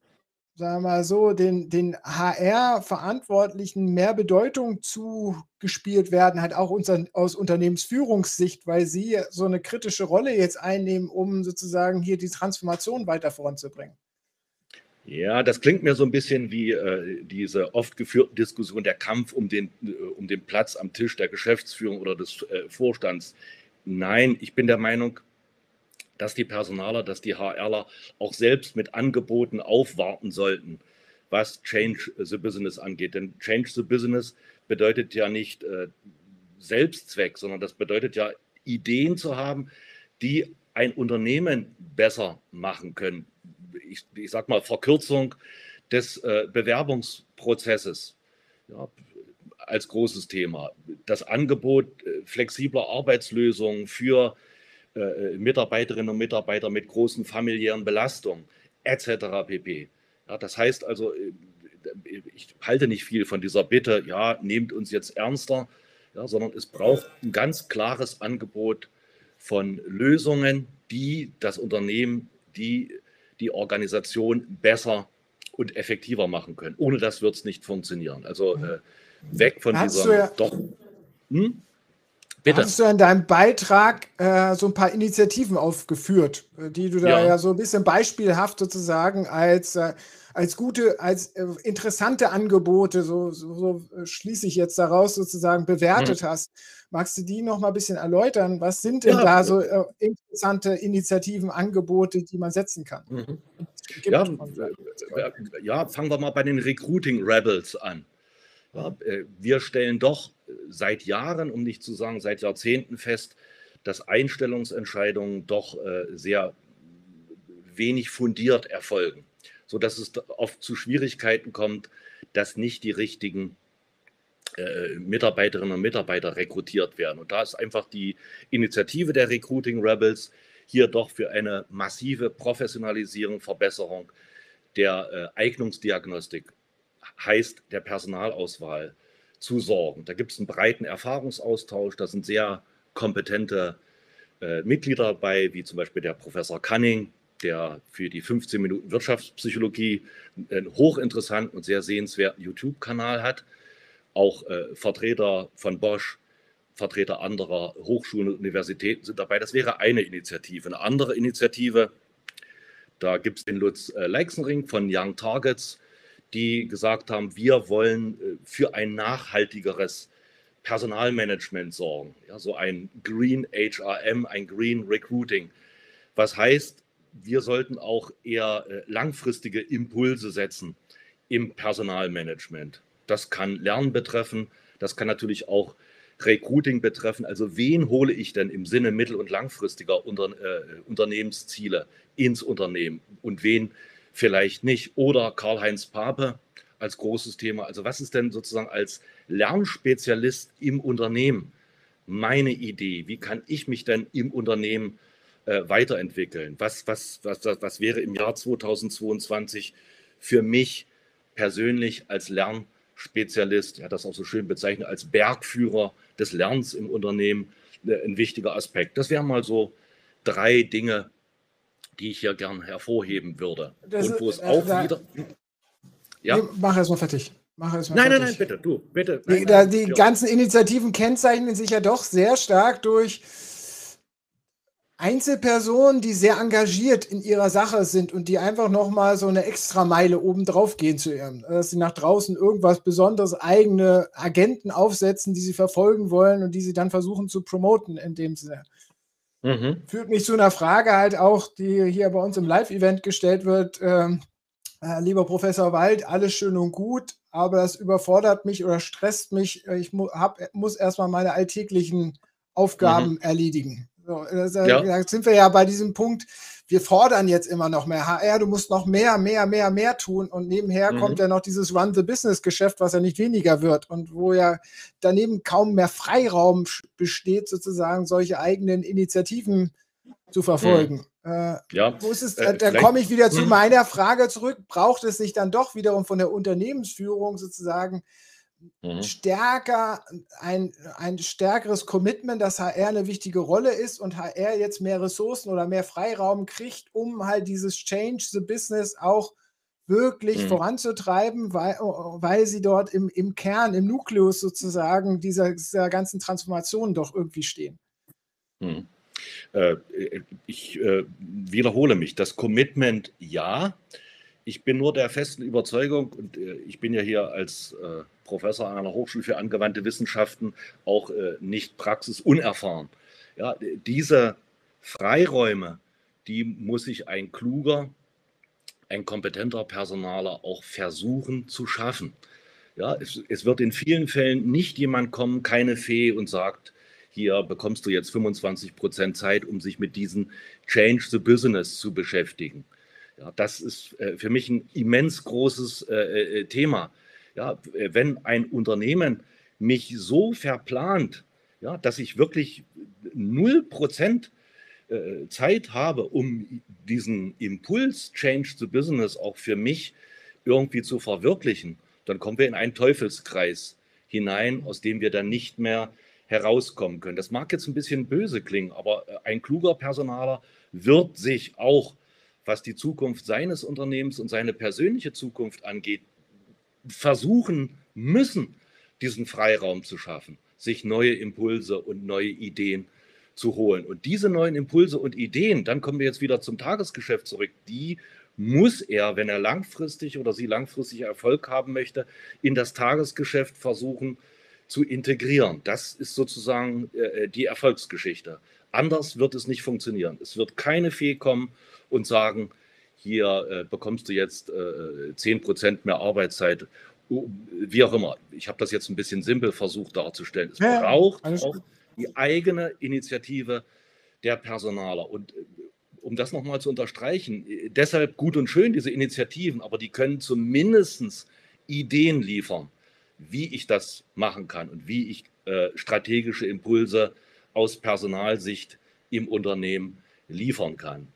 sagen 0.56 0.82
wir 0.82 0.88
mal 0.88 1.04
so, 1.04 1.32
den, 1.32 1.68
den 1.68 1.96
HR-Verantwortlichen 2.04 3.92
mehr 3.92 4.14
Bedeutung 4.14 4.82
zugespielt 4.82 6.12
werden, 6.12 6.40
halt 6.40 6.54
auch 6.54 6.70
unser, 6.70 7.04
aus 7.12 7.34
Unternehmensführungssicht, 7.34 8.66
weil 8.66 8.86
sie 8.86 9.18
so 9.30 9.44
eine 9.44 9.60
kritische 9.60 10.04
Rolle 10.04 10.36
jetzt 10.36 10.58
einnehmen, 10.58 11.08
um 11.08 11.42
sozusagen 11.42 12.02
hier 12.02 12.18
die 12.18 12.28
Transformation 12.28 13.06
weiter 13.06 13.30
voranzubringen. 13.30 13.96
Ja, 15.06 15.42
das 15.42 15.60
klingt 15.60 15.82
mir 15.82 15.94
so 15.94 16.04
ein 16.04 16.10
bisschen 16.10 16.50
wie 16.50 16.70
äh, 16.70 17.22
diese 17.24 17.74
oft 17.74 17.96
geführten 17.96 18.36
Diskussion, 18.36 18.84
der 18.84 18.94
Kampf 18.94 19.34
um 19.34 19.48
den, 19.48 19.70
äh, 19.82 19.92
um 20.16 20.28
den 20.28 20.46
Platz 20.46 20.76
am 20.76 20.92
Tisch 20.92 21.16
der 21.16 21.28
Geschäftsführung 21.28 21.98
oder 21.98 22.16
des 22.16 22.42
äh, 22.48 22.68
Vorstands. 22.70 23.34
Nein, 23.84 24.36
ich 24.40 24.54
bin 24.54 24.66
der 24.66 24.78
Meinung, 24.78 25.20
dass 26.18 26.34
die 26.34 26.44
Personaler, 26.44 27.02
dass 27.02 27.20
die 27.20 27.34
HRler 27.34 27.86
auch 28.18 28.34
selbst 28.34 28.76
mit 28.76 28.94
Angeboten 28.94 29.60
aufwarten 29.60 30.30
sollten, 30.30 30.80
was 31.30 31.62
Change 31.62 32.12
the 32.18 32.36
Business 32.36 32.78
angeht. 32.78 33.14
Denn 33.14 33.38
Change 33.40 33.70
the 33.70 33.82
Business 33.82 34.36
bedeutet 34.68 35.14
ja 35.14 35.28
nicht 35.28 35.64
äh, 35.64 35.88
Selbstzweck, 36.58 37.38
sondern 37.38 37.60
das 37.60 37.72
bedeutet 37.72 38.16
ja 38.16 38.30
Ideen 38.64 39.16
zu 39.16 39.36
haben, 39.36 39.70
die 40.22 40.54
ein 40.74 40.92
Unternehmen 40.92 41.74
besser 41.96 42.40
machen 42.52 42.94
können. 42.94 43.26
Ich, 43.88 44.04
ich 44.14 44.30
sage 44.30 44.46
mal 44.48 44.62
Verkürzung 44.62 45.34
des 45.90 46.18
äh, 46.18 46.46
Bewerbungsprozesses 46.52 48.16
ja, 48.68 48.88
als 49.58 49.88
großes 49.88 50.28
Thema. 50.28 50.70
Das 51.06 51.22
Angebot 51.22 51.86
äh, 52.06 52.22
flexibler 52.24 52.88
Arbeitslösungen 52.88 53.86
für 53.86 54.34
äh, 54.36 54.53
Mitarbeiterinnen 54.94 56.10
und 56.10 56.18
Mitarbeiter 56.18 56.70
mit 56.70 56.88
großen 56.88 57.24
familiären 57.24 57.84
Belastungen 57.84 58.44
etc. 58.84 59.46
pp. 59.46 59.88
Ja, 60.28 60.38
das 60.38 60.56
heißt 60.56 60.84
also, 60.84 61.12
äh, 61.14 61.32
ich 62.34 62.54
halte 62.62 62.88
nicht 62.88 63.04
viel 63.04 63.24
von 63.24 63.40
dieser 63.40 63.64
Bitte, 63.64 64.02
ja, 64.06 64.38
nehmt 64.42 64.72
uns 64.72 64.90
jetzt 64.90 65.16
ernster, 65.16 65.68
ja, 66.14 66.26
sondern 66.28 66.52
es 66.56 66.66
braucht 66.66 67.10
ein 67.22 67.32
ganz 67.32 67.68
klares 67.68 68.20
Angebot 68.20 68.88
von 69.36 69.80
Lösungen, 69.86 70.68
die 70.90 71.32
das 71.40 71.58
Unternehmen, 71.58 72.30
die 72.56 73.00
die 73.40 73.50
Organisation 73.50 74.58
besser 74.62 75.08
und 75.52 75.76
effektiver 75.76 76.28
machen 76.28 76.56
können. 76.56 76.76
Ohne 76.78 76.98
das 76.98 77.20
wird 77.20 77.34
es 77.34 77.44
nicht 77.44 77.64
funktionieren. 77.64 78.24
Also 78.24 78.56
äh, 78.56 78.78
weg 79.32 79.62
von 79.62 79.78
Hast 79.78 79.96
dieser 79.96 80.16
ja, 80.16 80.32
doch. 80.36 80.56
Hm? 81.30 81.62
Bitte. 82.44 82.60
Hast 82.60 82.78
du 82.78 82.84
in 82.84 82.98
deinem 82.98 83.26
Beitrag 83.26 84.08
äh, 84.18 84.54
so 84.54 84.66
ein 84.66 84.74
paar 84.74 84.92
Initiativen 84.92 85.56
aufgeführt, 85.56 86.44
äh, 86.58 86.70
die 86.70 86.90
du 86.90 87.00
da 87.00 87.08
ja, 87.08 87.24
ja 87.24 87.38
so 87.38 87.50
ein 87.50 87.56
bisschen 87.56 87.84
beispielhaft 87.84 88.58
sozusagen 88.58 89.26
als, 89.26 89.76
äh, 89.76 89.94
als 90.34 90.54
gute, 90.54 91.00
als 91.00 91.28
äh, 91.28 91.46
interessante 91.62 92.30
Angebote, 92.30 93.02
so, 93.02 93.30
so, 93.30 93.54
so, 93.54 93.82
äh, 93.96 94.04
schließe 94.04 94.46
ich 94.46 94.56
jetzt 94.56 94.78
daraus 94.78 95.14
sozusagen, 95.14 95.64
bewertet 95.64 96.20
mhm. 96.20 96.26
hast. 96.26 96.50
Magst 96.90 97.16
du 97.16 97.22
die 97.22 97.40
noch 97.40 97.60
mal 97.60 97.68
ein 97.68 97.74
bisschen 97.74 97.96
erläutern? 97.96 98.60
Was 98.60 98.82
sind 98.82 99.04
denn 99.04 99.16
ja. 99.16 99.24
da 99.24 99.42
so 99.42 99.60
äh, 99.60 99.84
interessante 99.98 100.74
Initiativen, 100.74 101.50
Angebote, 101.50 102.24
die 102.24 102.36
man 102.36 102.50
setzen 102.50 102.84
kann? 102.84 103.04
Mhm. 103.08 103.38
Ja, 104.04 104.24
ja, 105.62 105.86
fangen 105.86 106.10
wir 106.10 106.18
mal 106.18 106.30
bei 106.30 106.42
den 106.42 106.58
Recruiting 106.58 107.22
Rebels 107.24 107.74
an. 107.74 108.04
Ja, 108.74 108.96
wir 109.38 109.60
stellen 109.60 109.98
doch 109.98 110.32
seit 110.68 111.04
Jahren, 111.04 111.50
um 111.50 111.62
nicht 111.62 111.82
zu 111.82 111.94
sagen 111.94 112.20
seit 112.20 112.42
Jahrzehnten 112.42 112.98
fest, 112.98 113.36
dass 113.84 114.06
Einstellungsentscheidungen 114.08 115.46
doch 115.46 115.76
äh, 115.84 116.06
sehr 116.16 116.54
wenig 117.76 118.10
fundiert 118.10 118.66
erfolgen, 118.66 119.24
sodass 119.66 119.98
es 119.98 120.12
oft 120.28 120.62
zu 120.62 120.74
Schwierigkeiten 120.74 121.52
kommt, 121.52 121.90
dass 122.32 122.56
nicht 122.56 122.82
die 122.82 122.90
richtigen 122.90 123.56
äh, 124.56 124.94
Mitarbeiterinnen 124.98 125.74
und 125.74 125.80
Mitarbeiter 125.80 126.36
rekrutiert 126.36 126.98
werden. 126.98 127.18
Und 127.18 127.32
da 127.32 127.42
ist 127.42 127.54
einfach 127.54 127.88
die 127.88 128.16
Initiative 128.50 129.12
der 129.12 129.28
Recruiting 129.28 129.80
Rebels 129.80 130.30
hier 130.66 130.88
doch 130.88 131.10
für 131.10 131.30
eine 131.30 131.66
massive 131.68 132.30
Professionalisierung, 132.30 133.40
Verbesserung 133.40 134.10
der 134.76 135.32
äh, 135.36 135.40
Eignungsdiagnostik, 135.40 136.52
heißt 137.24 137.62
der 137.70 137.80
Personalauswahl, 137.80 138.94
zu 139.44 139.60
sorgen. 139.60 140.06
Da 140.06 140.14
gibt 140.14 140.32
es 140.32 140.38
einen 140.38 140.46
breiten 140.46 140.86
Erfahrungsaustausch, 140.86 141.96
da 141.96 142.06
sind 142.06 142.24
sehr 142.24 142.62
kompetente 142.94 143.78
äh, 144.40 144.62
Mitglieder 144.62 145.04
dabei, 145.04 145.52
wie 145.52 145.64
zum 145.64 145.76
Beispiel 145.76 146.00
der 146.00 146.14
Professor 146.14 146.62
Cunning, 146.62 147.12
der 147.42 147.82
für 147.90 148.08
die 148.08 148.22
15 148.22 148.62
Minuten 148.62 148.90
Wirtschaftspsychologie 148.90 150.06
einen 150.50 150.72
hochinteressanten 150.72 151.58
und 151.58 151.64
sehr 151.64 151.82
sehenswerten 151.82 152.42
YouTube-Kanal 152.42 153.22
hat. 153.22 153.44
Auch 154.14 154.44
äh, 154.46 154.74
Vertreter 154.74 155.50
von 155.56 155.78
Bosch, 155.78 156.18
Vertreter 156.72 157.20
anderer 157.20 157.74
Hochschulen 157.74 158.28
und 158.28 158.38
Universitäten 158.38 159.04
sind 159.04 159.18
dabei. 159.18 159.38
Das 159.38 159.52
wäre 159.52 159.78
eine 159.78 160.00
Initiative. 160.00 160.68
Eine 160.68 160.80
andere 160.80 161.14
Initiative, 161.14 161.92
da 162.98 163.18
gibt 163.18 163.40
es 163.40 163.44
den 163.44 163.56
Lutz 163.56 163.90
äh, 163.90 164.06
Leixenring 164.06 164.66
von 164.66 164.88
Young 164.90 165.16
Targets, 165.16 165.78
die 166.34 166.68
gesagt 166.68 167.10
haben, 167.10 167.36
wir 167.36 167.68
wollen 167.68 168.14
äh, 168.20 168.36
für 168.44 168.74
ein 168.74 168.94
nachhaltigeres 168.94 170.10
Personalmanagement 170.62 171.72
sorgen. 171.74 172.14
Ja, 172.28 172.38
so 172.38 172.56
ein 172.56 172.90
Green 173.02 173.46
HRM, 173.52 174.26
ein 174.26 174.46
Green 174.46 174.84
Recruiting. 174.84 175.50
Was 176.16 176.36
heißt, 176.36 176.82
wir 177.12 177.40
sollten 177.40 177.78
auch 177.78 178.10
eher 178.24 178.66
äh, 178.68 178.82
langfristige 178.86 179.60
Impulse 179.60 180.30
setzen 180.30 180.74
im 181.28 181.54
Personalmanagement. 181.54 182.82
Das 183.06 183.30
kann 183.30 183.56
Lernen 183.56 183.92
betreffen, 183.92 184.48
das 184.78 184.96
kann 184.96 185.06
natürlich 185.06 185.48
auch 185.48 185.74
Recruiting 186.20 186.80
betreffen. 186.80 187.24
Also 187.24 187.56
wen 187.56 187.88
hole 187.88 188.12
ich 188.12 188.32
denn 188.32 188.50
im 188.50 188.66
Sinne 188.66 188.90
mittel- 188.90 189.16
und 189.16 189.30
langfristiger 189.30 190.06
Unter 190.06 190.26
äh, 190.26 190.80
Unternehmensziele 190.86 191.86
ins 192.16 192.42
Unternehmen 192.42 193.00
und 193.22 193.42
wen 193.42 193.72
vielleicht 194.14 194.64
nicht. 194.64 194.92
Oder 194.94 195.32
Karl-Heinz 195.32 195.86
Pape 195.86 196.38
als 196.78 196.96
großes 196.96 197.36
Thema. 197.36 197.64
Also 197.64 197.84
was 197.84 198.00
ist 198.00 198.14
denn 198.14 198.32
sozusagen 198.32 198.68
als 198.68 199.00
Lernspezialist 199.28 200.52
im 200.60 200.80
Unternehmen 200.80 201.52
meine 202.06 202.50
Idee? 202.50 203.06
Wie 203.06 203.18
kann 203.18 203.42
ich 203.46 203.68
mich 203.68 203.84
denn 203.84 204.06
im 204.12 204.30
Unternehmen 204.30 204.98
äh, 205.46 205.62
weiterentwickeln? 205.66 206.54
Was, 206.58 206.86
was, 206.86 207.20
was, 207.22 207.44
was 207.44 207.80
wäre 207.80 208.00
im 208.00 208.14
Jahr 208.14 208.34
2022 208.34 209.74
für 210.20 210.42
mich 210.42 210.86
persönlich 211.34 212.04
als 212.08 212.28
Lernspezialist, 212.28 213.80
er 213.80 213.86
hat 213.86 213.92
das 213.92 214.06
auch 214.06 214.14
so 214.14 214.24
schön 214.24 214.46
bezeichnet, 214.46 214.86
als 214.86 215.06
Bergführer 215.06 215.92
des 216.18 216.32
Lernens 216.32 216.74
im 216.74 216.88
Unternehmen 216.88 217.52
äh, 217.84 218.04
ein 218.04 218.16
wichtiger 218.16 218.54
Aspekt. 218.54 218.96
Das 218.96 219.10
wären 219.10 219.26
mal 219.26 219.42
so 219.42 219.74
drei 220.22 220.62
Dinge, 220.62 221.10
die 221.98 222.10
ich 222.10 222.20
hier 222.20 222.34
gern 222.34 222.62
hervorheben 222.62 223.38
würde. 223.38 223.74
Das, 223.88 224.08
und 224.08 224.20
wo 224.20 224.30
es 224.30 224.38
äh, 224.38 224.44
auch 224.44 224.66
da, 224.66 224.84
wieder. 224.84 225.00
Ja. 226.22 226.36
Nee, 226.36 226.42
mach 226.60 226.76
erst 226.76 226.90
mal 226.90 226.96
fertig. 226.96 227.32
Mach 227.56 227.74
es 227.74 227.90
mal 227.90 227.96
nein, 227.96 228.06
fertig. 228.06 228.20
nein, 228.20 228.28
nein, 228.28 228.38
bitte, 228.38 228.58
du, 228.58 228.78
bitte. 228.92 229.22
Nein, 229.26 229.38
die, 229.38 229.44
nein, 229.44 229.70
die 229.70 229.86
ganzen 229.86 230.28
Initiativen 230.28 230.92
kennzeichnen 230.92 231.54
sich 231.54 231.70
ja 231.70 231.80
doch 231.80 232.02
sehr 232.02 232.36
stark 232.36 232.82
durch 232.82 233.22
Einzelpersonen, 234.96 236.00
die 236.00 236.12
sehr 236.12 236.38
engagiert 236.38 237.04
in 237.04 237.20
ihrer 237.20 237.50
Sache 237.50 237.84
sind 237.84 238.12
und 238.12 238.28
die 238.28 238.38
einfach 238.38 238.68
nochmal 238.68 239.16
so 239.16 239.26
eine 239.26 239.44
Extrameile 239.44 240.20
obendrauf 240.20 240.76
gehen 240.76 240.98
zu 240.98 241.12
ihrem, 241.12 241.42
dass 241.42 241.70
sie 241.70 241.78
nach 241.78 241.90
draußen 241.90 242.36
irgendwas 242.36 242.80
Besonderes, 242.80 243.34
eigene 243.34 244.08
Agenten 244.14 244.70
aufsetzen, 244.70 245.34
die 245.34 245.40
sie 245.40 245.52
verfolgen 245.52 246.10
wollen 246.10 246.44
und 246.44 246.54
die 246.54 246.60
sie 246.60 246.72
dann 246.72 246.90
versuchen 246.90 247.28
zu 247.28 247.42
promoten 247.42 247.96
in 247.96 248.14
dem 248.14 248.36
Sinne. 248.36 248.62
Mhm. 249.44 249.82
Führt 249.86 250.08
mich 250.08 250.24
zu 250.24 250.32
einer 250.32 250.50
Frage 250.50 250.92
halt 250.92 251.16
auch, 251.18 251.48
die 251.54 251.84
hier 251.84 252.08
bei 252.08 252.18
uns 252.18 252.38
im 252.38 252.46
Live-Event 252.46 253.02
gestellt 253.02 253.44
wird. 253.44 253.78
Ähm, 253.82 254.20
äh, 254.80 255.02
lieber 255.02 255.26
Professor 255.26 255.70
Wald, 255.70 256.08
alles 256.08 256.32
schön 256.32 256.56
und 256.56 256.72
gut, 256.72 257.14
aber 257.30 257.58
das 257.58 257.76
überfordert 257.76 258.46
mich 258.46 258.64
oder 258.64 258.80
stresst 258.80 259.32
mich. 259.32 259.66
Ich 259.66 259.92
mu 259.92 260.08
hab, 260.10 260.38
muss 260.54 260.76
erstmal 260.76 261.08
meine 261.08 261.34
alltäglichen 261.34 262.18
Aufgaben 262.54 263.12
mhm. 263.12 263.18
erledigen. 263.20 263.90
So, 264.06 264.24
das, 264.30 264.54
ja. 264.54 264.82
Da 264.82 265.02
sind 265.06 265.24
wir 265.24 265.34
ja 265.34 265.48
bei 265.48 265.64
diesem 265.64 265.94
Punkt, 265.94 266.26
wir 266.66 266.80
fordern 266.80 267.28
jetzt 267.28 267.46
immer 267.46 267.68
noch 267.68 267.86
mehr. 267.86 268.06
HR, 268.06 268.38
du 268.38 268.46
musst 268.46 268.70
noch 268.70 268.86
mehr, 268.86 269.18
mehr, 269.18 269.46
mehr, 269.46 269.70
mehr 269.70 269.96
tun. 269.96 270.28
Und 270.28 270.48
nebenher 270.48 270.92
mhm. 270.92 271.00
kommt 271.00 271.18
ja 271.18 271.28
noch 271.28 271.40
dieses 271.40 271.74
Run-the-Business-Geschäft, 271.74 272.80
was 272.80 272.94
ja 272.94 273.00
nicht 273.00 273.18
weniger 273.18 273.60
wird 273.60 273.90
und 273.90 274.14
wo 274.14 274.32
ja 274.32 274.58
daneben 275.00 275.42
kaum 275.42 275.74
mehr 275.74 275.88
Freiraum 275.88 276.64
besteht, 276.96 277.48
sozusagen 277.48 278.06
solche 278.06 278.40
eigenen 278.40 278.82
Initiativen 278.82 279.72
zu 280.30 280.42
verfolgen. 280.42 281.06
Mhm. 281.22 281.32
Äh, 281.32 281.56
ja. 281.72 281.98
Es, 282.10 282.34
äh, 282.34 282.56
da 282.56 282.72
komme 282.72 283.00
ich 283.00 283.10
wieder 283.10 283.30
zu 283.30 283.42
mhm. 283.42 283.48
meiner 283.48 283.84
Frage 283.84 284.28
zurück. 284.28 284.58
Braucht 284.68 285.04
es 285.04 285.18
sich 285.18 285.32
dann 285.32 285.50
doch 285.50 285.74
wiederum 285.74 286.04
von 286.04 286.18
der 286.18 286.32
Unternehmensführung 286.32 287.38
sozusagen 287.38 288.02
mhm. 288.82 289.02
stärker, 289.02 290.04
ein, 290.38 290.72
ein 290.96 291.18
stärkeres 291.18 291.86
Commitment, 291.86 292.40
dass 292.40 292.58
HR 292.58 292.88
eine 292.88 293.06
wichtige 293.06 293.40
Rolle 293.40 293.72
ist 293.72 294.00
und 294.00 294.16
HR 294.16 294.56
jetzt 294.56 294.80
mehr 294.80 295.00
Ressourcen 295.00 295.50
oder 295.50 295.66
mehr 295.66 295.84
Freiraum 295.84 296.46
kriegt, 296.46 296.86
um 296.92 297.26
halt 297.26 297.48
dieses 297.48 297.76
Change 297.76 298.24
the 298.30 298.40
Business 298.40 298.96
auch 298.98 299.32
wirklich 299.86 300.44
mhm. 300.44 300.48
voranzutreiben, 300.48 301.52
weil, 301.52 301.74
weil 301.74 302.46
sie 302.46 302.62
dort 302.62 302.92
im, 302.94 303.08
im 303.08 303.34
Kern, 303.34 303.74
im 303.74 303.86
Nukleus 303.86 304.40
sozusagen 304.40 305.20
dieser, 305.20 305.52
dieser 305.52 305.90
ganzen 305.90 306.20
Transformation 306.20 306.94
doch 306.94 307.14
irgendwie 307.14 307.42
stehen. 307.42 307.78
Mhm. 308.60 308.86
Äh, 309.52 309.76
ich 310.46 310.80
äh, 310.80 311.04
wiederhole 311.18 311.94
mich, 311.94 312.14
das 312.14 312.36
Commitment 312.36 313.12
ja. 313.18 313.76
Ich 314.46 314.62
bin 314.62 314.76
nur 314.76 314.92
der 314.92 315.08
festen 315.08 315.42
Überzeugung, 315.42 316.12
und 316.12 316.36
äh, 316.36 316.56
ich 316.66 316.78
bin 316.78 316.92
ja 316.92 317.00
hier 317.00 317.28
als 317.28 317.74
äh, 317.82 318.04
Professor 318.24 318.68
an 318.68 318.78
einer 318.78 318.92
Hochschule 318.92 319.24
für 319.24 319.38
angewandte 319.38 319.84
Wissenschaften 319.84 320.54
auch 320.84 321.10
äh, 321.10 321.36
nicht 321.40 321.76
praxisunerfahren. 321.78 322.88
Ja, 323.36 323.56
diese 323.86 324.36
Freiräume, 324.80 325.80
die 326.26 326.44
muss 326.44 326.84
sich 326.84 327.08
ein 327.08 327.32
kluger, 327.32 327.90
ein 328.88 329.04
kompetenter 329.04 329.64
Personaler 329.64 330.44
auch 330.44 330.62
versuchen 330.62 331.48
zu 331.48 331.66
schaffen. 331.66 332.12
Ja, 332.76 332.94
es, 333.00 333.22
es 333.28 333.44
wird 333.44 333.60
in 333.60 333.72
vielen 333.72 334.08
Fällen 334.08 334.50
nicht 334.50 334.78
jemand 334.78 335.10
kommen, 335.10 335.42
keine 335.42 335.76
Fee 335.76 336.12
und 336.12 336.28
sagt, 336.28 336.74
hier 337.10 337.42
bekommst 337.44 337.86
du 337.86 337.90
jetzt 337.90 338.10
25 338.10 338.76
Prozent 338.76 339.16
Zeit, 339.16 339.44
um 339.44 339.60
sich 339.60 339.78
mit 339.78 339.96
diesem 339.96 340.30
Change 340.66 341.04
the 341.08 341.18
Business 341.18 341.78
zu 341.78 341.94
beschäftigen. 341.94 342.64
Ja, 343.18 343.32
das 343.36 343.60
ist 343.60 343.98
äh, 344.00 344.16
für 344.18 344.30
mich 344.30 344.48
ein 344.48 344.68
immens 344.74 345.24
großes 345.24 345.82
äh, 345.88 345.94
äh 346.40 346.44
Thema. 346.44 346.92
Ja, 347.34 347.58
wenn 347.72 348.24
ein 348.24 348.44
Unternehmen 348.44 349.24
mich 349.58 349.94
so 349.96 350.32
verplant, 350.32 351.24
ja, 351.60 351.76
dass 351.76 351.98
ich 351.98 352.16
wirklich 352.16 352.62
0% 353.12 354.30
äh, 354.88 355.28
Zeit 355.28 355.72
habe, 355.72 356.04
um 356.04 356.62
diesen 356.88 357.34
Impuls 357.38 358.12
Change 358.12 358.54
the 358.56 358.66
Business 358.66 359.16
auch 359.16 359.36
für 359.36 359.56
mich 359.56 359.94
irgendwie 360.44 360.82
zu 360.82 360.98
verwirklichen, 361.00 361.78
dann 362.04 362.18
kommen 362.18 362.38
wir 362.38 362.46
in 362.46 362.54
einen 362.54 362.74
Teufelskreis 362.74 363.76
hinein, 364.08 364.62
aus 364.64 364.80
dem 364.80 365.00
wir 365.00 365.10
dann 365.10 365.28
nicht 365.28 365.58
mehr 365.58 365.92
herauskommen 366.26 367.00
können. 367.00 367.16
Das 367.16 367.30
mag 367.30 367.50
jetzt 367.52 367.66
ein 367.66 367.74
bisschen 367.74 368.06
böse 368.06 368.42
klingen, 368.42 368.72
aber 368.72 369.04
äh, 369.08 369.16
ein 369.24 369.42
kluger 369.42 369.74
Personaler 369.74 370.42
wird 370.72 371.16
sich 371.16 371.58
auch, 371.58 371.94
was 372.44 372.62
die 372.62 372.74
Zukunft 372.74 373.24
seines 373.26 373.64
Unternehmens 373.64 374.18
und 374.18 374.28
seine 374.28 374.52
persönliche 374.52 375.12
Zukunft 375.12 375.64
angeht, 375.64 376.02
versuchen 376.86 377.78
müssen, 377.94 378.54
diesen 379.00 379.26
Freiraum 379.26 379.82
zu 379.82 379.98
schaffen, 379.98 380.38
sich 380.56 380.84
neue 380.84 381.14
Impulse 381.14 381.78
und 381.78 382.04
neue 382.04 382.28
Ideen 382.28 382.86
zu 383.34 383.56
holen. 383.56 383.84
Und 383.84 384.04
diese 384.04 384.28
neuen 384.28 384.54
Impulse 384.54 384.98
und 384.98 385.16
Ideen, 385.16 385.64
dann 385.64 385.80
kommen 385.80 385.98
wir 385.98 386.06
jetzt 386.06 386.20
wieder 386.20 386.40
zum 386.40 386.58
Tagesgeschäft 386.58 387.26
zurück, 387.26 387.50
die 387.68 387.98
muss 388.36 388.80
er, 388.80 389.16
wenn 389.16 389.28
er 389.28 389.38
langfristig 389.38 390.18
oder 390.18 390.32
sie 390.32 390.46
langfristig 390.46 391.02
Erfolg 391.02 391.48
haben 391.48 391.72
möchte, 391.72 392.06
in 392.42 392.54
das 392.54 392.72
Tagesgeschäft 392.72 393.56
versuchen 393.56 394.18
zu 394.66 394.82
integrieren. 394.82 395.60
Das 395.64 395.94
ist 395.94 396.14
sozusagen 396.14 396.90
äh, 396.94 397.28
die 397.28 397.44
Erfolgsgeschichte. 397.44 398.40
Anders 398.74 399.18
wird 399.18 399.34
es 399.34 399.46
nicht 399.46 399.62
funktionieren. 399.62 400.18
Es 400.20 400.36
wird 400.36 400.56
keine 400.56 400.90
Fee 400.90 401.14
kommen 401.14 401.52
und 401.90 402.06
sagen, 402.06 402.50
hier 402.96 403.46
äh, 403.50 403.64
bekommst 403.64 404.08
du 404.08 404.12
jetzt 404.12 404.50
äh, 404.50 405.12
10% 405.12 405.78
mehr 405.84 405.96
Arbeitszeit, 405.96 406.66
wie 407.08 407.84
auch 407.84 407.92
immer. 407.92 408.16
Ich 408.32 408.48
habe 408.48 408.58
das 408.58 408.70
jetzt 408.70 408.88
ein 408.88 408.96
bisschen 408.96 409.22
simpel 409.22 409.52
versucht 409.52 409.96
darzustellen. 409.96 410.50
Es 410.52 410.58
ja, 410.58 410.80
braucht 410.80 411.24
auch 411.24 411.56
die 411.96 412.16
eigene 412.16 412.72
Initiative 412.80 413.62
der 414.24 414.36
Personaler. 414.36 415.08
Und 415.08 415.32
äh, 415.32 415.44
um 416.00 416.16
das 416.16 416.32
nochmal 416.32 416.60
zu 416.60 416.70
unterstreichen, 416.70 417.46
äh, 417.46 417.68
deshalb 417.70 418.16
gut 418.16 418.36
und 418.36 418.48
schön 418.48 418.72
diese 418.72 418.90
Initiativen, 418.90 419.60
aber 419.60 419.78
die 419.78 419.90
können 419.90 420.20
zumindest 420.20 421.26
Ideen 421.68 422.22
liefern, 422.22 422.70
wie 423.18 423.54
ich 423.54 423.66
das 423.66 424.02
machen 424.14 424.48
kann 424.48 424.68
und 424.68 424.88
wie 424.88 425.10
ich 425.10 425.24
äh, 425.44 425.68
strategische 425.76 426.46
Impulse 426.46 427.14
aus 427.54 427.76
Personalsicht 427.76 428.78
im 429.10 429.28
Unternehmen 429.28 430.02
liefern 430.28 430.76
kann. 430.76 431.08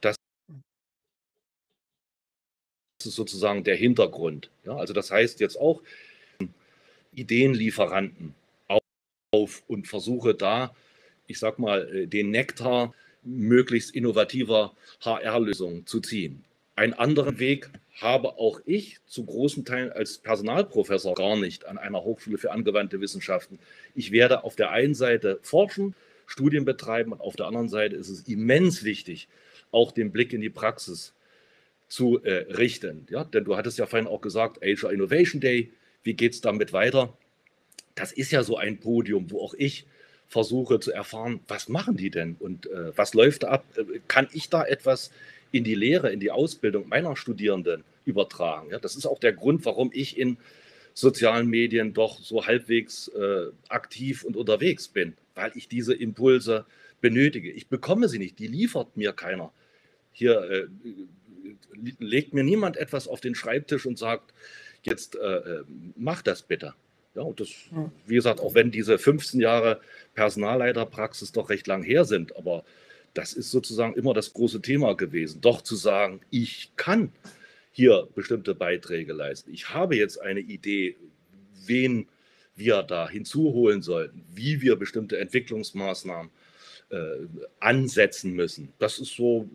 Das 0.00 0.16
ist 3.04 3.14
sozusagen 3.14 3.64
der 3.64 3.76
Hintergrund. 3.76 4.50
Ja, 4.64 4.76
also 4.76 4.92
das 4.92 5.10
heißt 5.10 5.40
jetzt 5.40 5.56
auch 5.56 5.82
Ideenlieferanten 7.12 8.34
auf 9.32 9.62
und 9.66 9.88
versuche 9.88 10.34
da, 10.34 10.74
ich 11.26 11.38
sag 11.38 11.58
mal, 11.58 11.88
äh, 11.94 12.06
den 12.06 12.30
Nektar 12.30 12.94
möglichst 13.22 13.94
innovativer 13.94 14.74
HR-Lösungen 15.00 15.86
zu 15.86 16.00
ziehen. 16.00 16.44
Einen 16.76 16.92
anderen 16.94 17.38
Weg 17.38 17.70
habe 17.94 18.38
auch 18.38 18.60
ich 18.64 18.98
zu 19.06 19.24
großen 19.24 19.64
Teilen 19.64 19.92
als 19.92 20.18
Personalprofessor 20.18 21.14
gar 21.14 21.36
nicht 21.36 21.66
an 21.66 21.78
einer 21.78 22.02
Hochschule 22.02 22.38
für 22.38 22.52
angewandte 22.52 23.00
Wissenschaften. 23.00 23.58
Ich 23.94 24.12
werde 24.12 24.44
auf 24.44 24.56
der 24.56 24.70
einen 24.70 24.94
Seite 24.94 25.38
forschen, 25.42 25.94
Studien 26.26 26.64
betreiben 26.64 27.12
und 27.12 27.20
auf 27.20 27.36
der 27.36 27.46
anderen 27.46 27.68
Seite 27.68 27.96
ist 27.96 28.08
es 28.08 28.26
immens 28.26 28.84
wichtig, 28.84 29.28
auch 29.70 29.92
den 29.92 30.10
Blick 30.12 30.32
in 30.32 30.40
die 30.40 30.50
Praxis 30.50 31.12
zu 31.88 32.22
äh, 32.24 32.46
richten. 32.54 33.06
Ja? 33.10 33.24
Denn 33.24 33.44
du 33.44 33.56
hattest 33.56 33.78
ja 33.78 33.86
vorhin 33.86 34.08
auch 34.08 34.22
gesagt, 34.22 34.64
Asia 34.64 34.90
Innovation 34.90 35.40
Day, 35.40 35.70
wie 36.02 36.14
geht 36.14 36.32
es 36.32 36.40
damit 36.40 36.72
weiter? 36.72 37.12
Das 37.94 38.12
ist 38.12 38.32
ja 38.32 38.42
so 38.42 38.56
ein 38.56 38.80
Podium, 38.80 39.30
wo 39.30 39.40
auch 39.42 39.54
ich 39.54 39.86
versuche 40.28 40.80
zu 40.80 40.92
erfahren, 40.92 41.40
was 41.46 41.68
machen 41.68 41.98
die 41.98 42.10
denn 42.10 42.36
und 42.38 42.66
äh, 42.66 42.96
was 42.96 43.12
läuft 43.12 43.42
da 43.42 43.48
ab? 43.48 43.64
Äh, 43.76 44.00
kann 44.08 44.28
ich 44.32 44.48
da 44.48 44.64
etwas 44.64 45.10
in 45.52 45.64
die 45.64 45.74
Lehre, 45.74 46.12
in 46.12 46.20
die 46.20 46.30
Ausbildung 46.30 46.88
meiner 46.88 47.16
Studierenden 47.16 47.84
übertragen? 48.04 48.70
Ja? 48.70 48.78
Das 48.78 48.96
ist 48.96 49.06
auch 49.06 49.20
der 49.20 49.32
Grund, 49.32 49.64
warum 49.64 49.90
ich 49.92 50.18
in 50.18 50.38
sozialen 50.94 51.48
Medien 51.48 51.94
doch 51.94 52.18
so 52.20 52.46
halbwegs 52.46 53.08
äh, 53.08 53.46
aktiv 53.68 54.24
und 54.24 54.36
unterwegs 54.36 54.88
bin, 54.88 55.14
weil 55.34 55.52
ich 55.54 55.68
diese 55.68 55.94
Impulse 55.94 56.66
benötige. 57.00 57.50
Ich 57.50 57.68
bekomme 57.68 58.08
sie 58.08 58.18
nicht, 58.18 58.38
die 58.38 58.46
liefert 58.46 58.96
mir 58.96 59.12
keiner. 59.12 59.52
Hier 60.12 60.42
äh, 60.42 60.66
legt 61.98 62.34
mir 62.34 62.44
niemand 62.44 62.76
etwas 62.76 63.08
auf 63.08 63.20
den 63.20 63.34
Schreibtisch 63.34 63.86
und 63.86 63.98
sagt, 63.98 64.34
jetzt 64.82 65.16
äh, 65.16 65.36
äh 65.36 65.64
mach 65.96 66.22
das 66.22 66.42
bitte. 66.42 66.74
Ja, 67.14 67.22
und 67.22 67.40
das, 67.40 67.50
wie 68.06 68.14
gesagt, 68.14 68.40
auch 68.40 68.54
wenn 68.54 68.70
diese 68.70 68.98
15 68.98 69.38
Jahre 69.38 69.80
Personalleiterpraxis 70.14 71.32
doch 71.32 71.50
recht 71.50 71.66
lang 71.66 71.82
her 71.82 72.06
sind, 72.06 72.36
aber 72.36 72.64
das 73.14 73.32
ist 73.32 73.50
sozusagen 73.50 73.94
immer 73.94 74.14
das 74.14 74.32
große 74.32 74.62
Thema 74.62 74.94
gewesen, 74.94 75.40
doch 75.40 75.62
zu 75.62 75.76
sagen, 75.76 76.20
ich 76.30 76.72
kann 76.76 77.12
hier 77.70 78.08
bestimmte 78.14 78.54
Beiträge 78.54 79.12
leisten. 79.12 79.52
Ich 79.52 79.70
habe 79.70 79.96
jetzt 79.96 80.20
eine 80.20 80.40
Idee, 80.40 80.96
wen 81.66 82.08
wir 82.54 82.82
da 82.82 83.08
hinzuholen 83.08 83.82
sollten, 83.82 84.24
wie 84.34 84.60
wir 84.60 84.76
bestimmte 84.76 85.18
Entwicklungsmaßnahmen 85.18 86.30
äh, 86.90 86.98
ansetzen 87.60 88.34
müssen. 88.34 88.72
Das 88.78 88.98
ist 88.98 89.16
so 89.16 89.48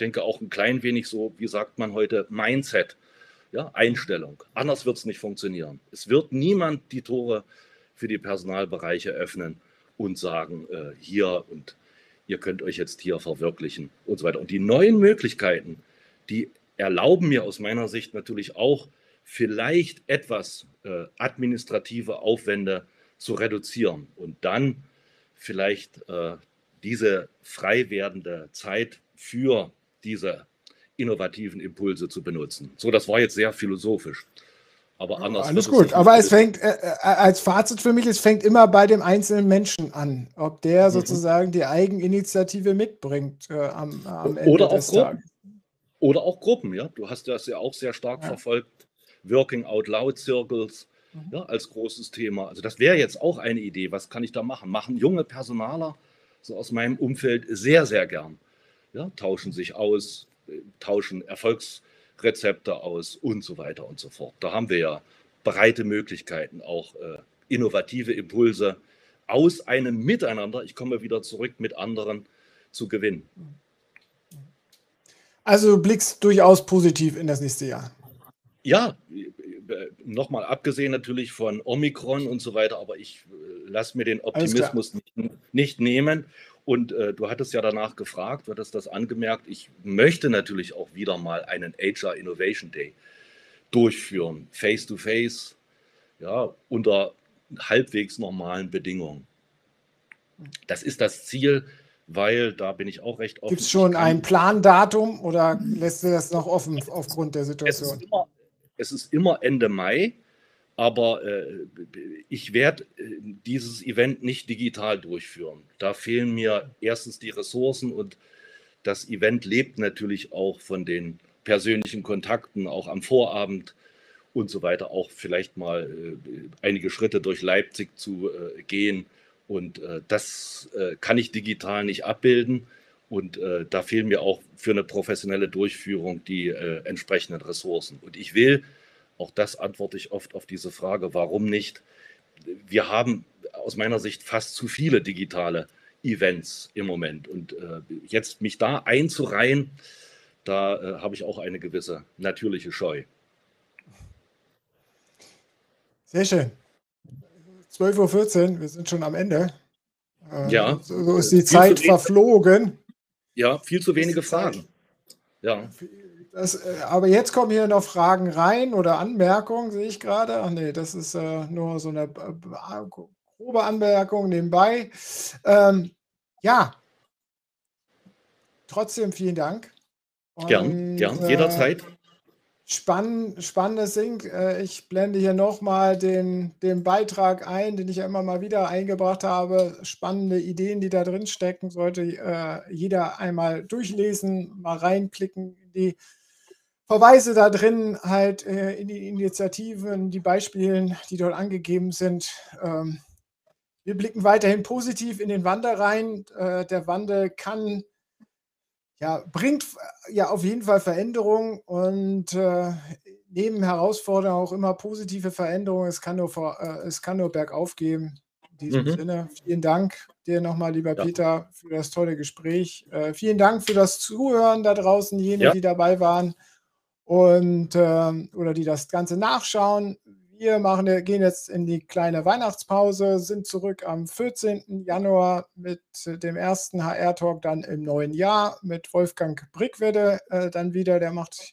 denke 0.00 0.22
auch 0.22 0.40
ein 0.40 0.50
klein 0.50 0.82
wenig 0.82 1.06
so, 1.06 1.34
wie 1.38 1.46
sagt 1.48 1.78
man 1.78 1.92
heute, 1.92 2.26
Mindset, 2.30 2.96
Ja, 3.52 3.70
Einstellung. 3.74 4.42
Anders 4.54 4.86
wird 4.86 4.96
es 4.96 5.06
nicht 5.06 5.18
funktionieren. 5.18 5.80
Es 5.90 6.08
wird 6.08 6.30
niemand 6.30 6.92
die 6.92 7.02
Tore 7.02 7.42
für 7.96 8.06
die 8.06 8.18
Personalbereiche 8.18 9.10
öffnen 9.10 9.60
und 9.96 10.18
sagen, 10.18 10.68
äh, 10.70 10.92
hier 11.00 11.44
und 11.48 11.76
ihr 12.30 12.38
könnt 12.38 12.62
euch 12.62 12.76
jetzt 12.76 13.00
hier 13.00 13.18
verwirklichen 13.18 13.90
und 14.06 14.18
so 14.18 14.24
weiter. 14.24 14.40
Und 14.40 14.50
die 14.50 14.60
neuen 14.60 14.98
Möglichkeiten, 14.98 15.82
die 16.28 16.50
erlauben 16.76 17.28
mir 17.28 17.42
aus 17.42 17.58
meiner 17.58 17.88
Sicht 17.88 18.14
natürlich 18.14 18.54
auch, 18.56 18.88
vielleicht 19.24 20.02
etwas 20.06 20.66
äh, 20.84 21.04
administrative 21.18 22.20
Aufwände 22.20 22.86
zu 23.18 23.34
reduzieren 23.34 24.06
und 24.16 24.36
dann 24.40 24.76
vielleicht 25.34 26.08
äh, 26.08 26.36
diese 26.82 27.28
frei 27.42 27.90
werdende 27.90 28.48
Zeit 28.52 29.00
für 29.14 29.72
diese 30.04 30.46
innovativen 30.96 31.60
Impulse 31.60 32.08
zu 32.08 32.22
benutzen. 32.22 32.70
So, 32.76 32.90
das 32.90 33.08
war 33.08 33.20
jetzt 33.20 33.34
sehr 33.34 33.52
philosophisch. 33.52 34.26
Aber 35.00 35.22
anders. 35.22 35.46
Alles 35.46 35.66
gut, 35.66 35.94
aber 35.94 36.18
es 36.18 36.28
fängt, 36.28 36.60
äh, 36.60 36.76
äh, 36.78 36.94
als 37.02 37.40
Fazit 37.40 37.80
für 37.80 37.94
mich, 37.94 38.04
es 38.04 38.20
fängt 38.20 38.44
immer 38.44 38.68
bei 38.68 38.86
dem 38.86 39.00
einzelnen 39.00 39.48
Menschen 39.48 39.94
an, 39.94 40.28
ob 40.36 40.60
der 40.60 40.88
mhm. 40.88 40.92
sozusagen 40.92 41.52
die 41.52 41.64
Eigeninitiative 41.64 42.74
mitbringt 42.74 43.48
äh, 43.48 43.68
am, 43.68 44.06
am, 44.06 44.36
Ende 44.36 44.50
Oder 44.50 44.68
des 44.68 44.88
Tages. 44.88 45.24
Oder 46.00 46.20
auch 46.20 46.38
Gruppen, 46.38 46.74
ja. 46.74 46.90
Du 46.94 47.08
hast 47.08 47.28
das 47.28 47.46
ja 47.46 47.56
auch 47.56 47.72
sehr 47.72 47.94
stark 47.94 48.20
ja. 48.20 48.28
verfolgt. 48.28 48.88
Working 49.22 49.64
Out 49.64 49.88
Loud 49.88 50.18
Circles 50.18 50.86
mhm. 51.14 51.30
ja, 51.32 51.42
als 51.44 51.70
großes 51.70 52.10
Thema. 52.10 52.48
Also 52.48 52.60
das 52.60 52.78
wäre 52.78 52.98
jetzt 52.98 53.22
auch 53.22 53.38
eine 53.38 53.60
Idee. 53.60 53.90
Was 53.90 54.10
kann 54.10 54.22
ich 54.22 54.32
da 54.32 54.42
machen? 54.42 54.68
Machen 54.68 54.98
junge 54.98 55.24
Personaler 55.24 55.96
so 56.42 56.58
aus 56.58 56.72
meinem 56.72 56.96
Umfeld 56.96 57.46
sehr, 57.48 57.86
sehr 57.86 58.06
gern. 58.06 58.38
Ja, 58.92 59.10
tauschen 59.16 59.52
sich 59.52 59.74
aus, 59.74 60.26
tauschen 60.78 61.26
Erfolgsrezepte 62.20 62.74
aus 62.74 63.16
und 63.16 63.42
so 63.42 63.58
weiter 63.58 63.88
und 63.88 63.98
so 63.98 64.10
fort. 64.10 64.34
Da 64.40 64.52
haben 64.52 64.68
wir 64.68 64.78
ja 64.78 65.02
breite 65.44 65.84
Möglichkeiten, 65.84 66.60
auch 66.60 66.94
äh, 66.96 67.18
innovative 67.48 68.12
Impulse 68.12 68.76
aus 69.26 69.66
einem 69.66 70.04
Miteinander, 70.04 70.62
ich 70.62 70.74
komme 70.74 71.02
wieder 71.02 71.22
zurück, 71.22 71.54
mit 71.58 71.76
anderen 71.76 72.26
zu 72.72 72.88
gewinnen. 72.88 73.28
Also 75.44 75.76
du 75.76 75.82
blickst 75.82 76.22
durchaus 76.22 76.66
positiv 76.66 77.16
in 77.16 77.26
das 77.26 77.40
nächste 77.40 77.66
Jahr. 77.66 77.90
Ja, 78.62 78.96
nochmal 80.04 80.44
abgesehen 80.44 80.92
natürlich 80.92 81.32
von 81.32 81.62
Omikron 81.64 82.26
und 82.26 82.42
so 82.42 82.54
weiter, 82.54 82.78
aber 82.78 82.98
ich 82.98 83.24
äh, 83.30 83.70
lasse 83.70 83.96
mir 83.96 84.04
den 84.04 84.20
Optimismus 84.20 84.94
nicht, 84.94 85.14
nicht, 85.52 85.80
nehmen. 85.80 86.26
Und 86.64 86.92
äh, 86.92 87.14
du 87.14 87.30
hattest 87.30 87.52
ja 87.52 87.60
danach 87.60 87.96
gefragt, 87.96 88.46
du 88.46 88.52
hattest 88.52 88.74
das 88.74 88.86
angemerkt. 88.86 89.46
Ich 89.48 89.70
möchte 89.82 90.30
natürlich 90.30 90.74
auch 90.74 90.92
wieder 90.94 91.18
mal 91.18 91.44
einen 91.44 91.74
HR 91.78 92.16
Innovation 92.16 92.70
Day 92.70 92.94
durchführen, 93.70 94.48
face 94.50 94.86
to 94.86 94.96
face, 94.96 95.56
ja, 96.18 96.54
unter 96.68 97.12
halbwegs 97.58 98.18
normalen 98.18 98.70
Bedingungen. 98.70 99.26
Das 100.66 100.82
ist 100.82 101.00
das 101.00 101.26
Ziel, 101.26 101.66
weil 102.06 102.52
da 102.52 102.72
bin 102.72 102.88
ich 102.88 103.00
auch 103.00 103.18
recht 103.18 103.42
offen. 103.42 103.50
Gibt 103.50 103.60
es 103.62 103.70
schon 103.70 103.94
ein 103.94 104.22
Plandatum 104.22 105.20
oder 105.20 105.58
lässt 105.62 106.02
du 106.02 106.10
das 106.10 106.30
noch 106.30 106.46
offen 106.46 106.80
aufgrund 106.88 107.34
der 107.34 107.44
Situation? 107.44 107.90
Es 107.90 107.96
ist 107.96 108.02
immer, 108.02 108.28
es 108.76 108.92
ist 108.92 109.12
immer 109.12 109.38
Ende 109.42 109.68
Mai, 109.68 110.14
aber 110.80 111.22
äh, 111.22 111.66
ich 112.30 112.54
werde 112.54 112.84
äh, 112.96 113.02
dieses 113.44 113.84
Event 113.84 114.22
nicht 114.22 114.48
digital 114.48 114.98
durchführen. 114.98 115.60
Da 115.78 115.92
fehlen 115.92 116.34
mir 116.34 116.70
erstens 116.80 117.18
die 117.18 117.28
Ressourcen 117.28 117.92
und 117.92 118.16
das 118.82 119.06
Event 119.10 119.44
lebt 119.44 119.78
natürlich 119.78 120.32
auch 120.32 120.58
von 120.58 120.86
den 120.86 121.20
persönlichen 121.44 122.02
Kontakten, 122.02 122.66
auch 122.66 122.88
am 122.88 123.02
Vorabend 123.02 123.74
und 124.32 124.48
so 124.48 124.62
weiter, 124.62 124.90
auch 124.90 125.10
vielleicht 125.10 125.58
mal 125.58 125.82
äh, 125.82 126.66
einige 126.66 126.88
Schritte 126.88 127.20
durch 127.20 127.42
Leipzig 127.42 127.98
zu 127.98 128.30
äh, 128.30 128.62
gehen. 128.62 129.04
Und 129.48 129.82
äh, 129.82 130.00
das 130.08 130.70
äh, 130.74 130.96
kann 130.98 131.18
ich 131.18 131.30
digital 131.30 131.84
nicht 131.84 132.06
abbilden. 132.06 132.66
Und 133.10 133.36
äh, 133.36 133.66
da 133.68 133.82
fehlen 133.82 134.08
mir 134.08 134.22
auch 134.22 134.40
für 134.56 134.70
eine 134.70 134.84
professionelle 134.84 135.50
Durchführung 135.50 136.24
die 136.24 136.48
äh, 136.48 136.80
entsprechenden 136.84 137.42
Ressourcen. 137.42 137.98
Und 138.00 138.16
ich 138.16 138.32
will, 138.32 138.64
auch 139.20 139.30
das 139.30 139.56
antworte 139.56 139.96
ich 139.96 140.12
oft 140.12 140.34
auf 140.34 140.46
diese 140.46 140.70
Frage, 140.70 141.14
warum 141.14 141.44
nicht? 141.44 141.82
Wir 142.44 142.88
haben 142.88 143.24
aus 143.52 143.76
meiner 143.76 143.98
Sicht 143.98 144.22
fast 144.22 144.54
zu 144.54 144.66
viele 144.66 145.02
digitale 145.02 145.68
Events 146.02 146.70
im 146.74 146.86
Moment. 146.86 147.28
Und 147.28 147.52
äh, 147.52 147.82
jetzt 148.06 148.40
mich 148.40 148.58
da 148.58 148.78
einzureihen, 148.78 149.70
da 150.44 150.76
äh, 150.76 151.00
habe 151.00 151.14
ich 151.14 151.24
auch 151.24 151.38
eine 151.38 151.58
gewisse 151.58 152.04
natürliche 152.16 152.72
Scheu. 152.72 153.04
Sehr 156.06 156.24
schön. 156.24 156.50
12.14 157.72 158.54
Uhr, 158.54 158.60
wir 158.60 158.68
sind 158.68 158.88
schon 158.88 159.02
am 159.02 159.14
Ende. 159.14 159.52
Äh, 160.32 160.50
ja. 160.50 160.80
So 160.82 161.18
ist 161.18 161.30
die 161.30 161.44
Zeit 161.44 161.80
verflogen. 161.80 162.78
Ja, 163.34 163.58
viel 163.58 163.80
zu 163.80 163.94
wenige 163.94 164.22
Fragen. 164.22 164.66
Ja. 165.42 165.70
Das, 166.32 166.54
äh, 166.54 166.82
aber 166.84 167.08
jetzt 167.08 167.32
kommen 167.32 167.50
hier 167.50 167.66
noch 167.66 167.82
Fragen 167.82 168.30
rein 168.30 168.74
oder 168.74 168.98
Anmerkungen, 168.98 169.70
sehe 169.70 169.86
ich 169.86 170.00
gerade. 170.00 170.42
Ach 170.42 170.50
nee, 170.50 170.72
das 170.72 170.94
ist 170.94 171.14
äh, 171.14 171.44
nur 171.46 171.80
so 171.80 171.88
eine 171.88 172.04
äh, 172.04 172.86
grobe 173.36 173.62
Anmerkung 173.64 174.28
nebenbei. 174.28 174.90
Ähm, 175.44 175.90
ja, 176.42 176.72
trotzdem 178.66 179.12
vielen 179.12 179.34
Dank. 179.34 179.72
Und, 180.34 180.46
gern, 180.46 180.96
gern, 180.96 181.28
jederzeit. 181.28 181.82
Äh, 181.82 181.86
Spann, 182.64 183.34
spannendes 183.40 183.94
Ding. 183.94 184.20
Äh, 184.26 184.62
ich 184.62 184.88
blende 184.88 185.18
hier 185.18 185.34
nochmal 185.34 185.98
den, 185.98 186.54
den 186.62 186.84
Beitrag 186.84 187.48
ein, 187.48 187.76
den 187.76 187.88
ich 187.88 187.96
ja 187.96 188.06
immer 188.06 188.22
mal 188.22 188.40
wieder 188.40 188.68
eingebracht 188.68 189.24
habe. 189.24 189.76
Spannende 189.82 190.38
Ideen, 190.38 190.80
die 190.80 190.88
da 190.88 191.02
drin 191.02 191.26
stecken, 191.26 191.70
sollte 191.70 192.02
äh, 192.02 192.60
jeder 192.72 193.18
einmal 193.18 193.64
durchlesen, 193.64 194.52
mal 194.56 194.76
reinklicken 194.76 195.56
in 195.60 195.72
die 195.72 195.96
Verweise 196.90 197.34
da 197.34 197.50
drin, 197.50 197.98
halt 198.02 198.44
äh, 198.46 198.74
in 198.74 198.88
die 198.88 199.08
Initiativen, 199.08 200.10
die 200.10 200.20
Beispiele, 200.20 200.96
die 201.08 201.16
dort 201.16 201.34
angegeben 201.34 201.92
sind. 201.92 202.30
Ähm, 202.62 203.00
wir 203.84 203.96
blicken 203.96 204.24
weiterhin 204.24 204.62
positiv 204.62 205.20
in 205.20 205.28
den 205.28 205.44
Wandel 205.44 205.74
rein. 205.74 206.24
der 206.38 206.86
Wandel 206.86 207.30
kann 207.30 207.82
ja, 209.00 209.24
bringt 209.32 209.64
äh, 209.64 210.14
ja 210.14 210.30
auf 210.30 210.44
jeden 210.44 210.62
Fall 210.62 210.80
Veränderungen 210.80 211.60
und 211.64 212.34
äh, 212.34 212.72
neben 213.30 213.62
Herausforderungen 213.62 214.42
auch 214.42 214.52
immer 214.52 214.74
positive 214.74 215.30
Veränderungen. 215.30 215.88
Es 215.88 216.00
kann 216.00 216.16
nur, 216.16 216.28
vor, 216.28 216.58
äh, 216.60 216.86
es 216.86 217.00
kann 217.00 217.16
nur 217.16 217.32
bergauf 217.32 217.76
gehen. 217.76 218.20
In 218.52 218.58
diesem 218.58 218.84
mhm. 218.84 218.90
Sinne, 218.90 219.28
vielen 219.42 219.62
Dank 219.62 220.06
dir 220.26 220.42
nochmal, 220.42 220.74
lieber 220.74 220.94
ja. 220.94 221.02
Peter, 221.02 221.48
für 221.52 221.70
das 221.70 221.90
tolle 221.90 222.14
Gespräch. 222.14 222.86
Äh, 222.90 223.14
vielen 223.14 223.38
Dank 223.38 223.64
für 223.64 223.72
das 223.72 224.00
Zuhören 224.00 224.62
da 224.62 224.74
draußen, 224.74 225.18
jene, 225.18 225.44
ja. 225.44 225.52
die 225.52 225.62
dabei 225.62 225.98
waren 225.98 226.34
und 227.10 227.74
ähm, 227.74 228.30
oder 228.36 228.54
die 228.54 228.62
das 228.62 228.86
Ganze 228.86 229.16
nachschauen. 229.16 229.98
Wir 230.38 230.60
machen, 230.60 230.86
gehen 231.04 231.22
jetzt 231.22 231.48
in 231.48 231.66
die 231.66 231.80
kleine 231.80 232.24
Weihnachtspause, 232.24 233.18
sind 233.18 233.48
zurück 233.48 233.82
am 233.84 234.06
14. 234.06 234.84
Januar 234.86 235.48
mit 235.56 235.82
dem 236.06 236.36
ersten 236.36 236.84
HR-Talk 236.84 237.42
dann 237.42 237.64
im 237.64 237.82
neuen 237.82 238.12
Jahr 238.12 238.60
mit 238.62 238.94
Wolfgang 238.94 239.44
Brickwede 239.50 240.20
äh, 240.30 240.50
dann 240.50 240.72
wieder. 240.72 241.00
Der 241.00 241.10
macht, 241.10 241.52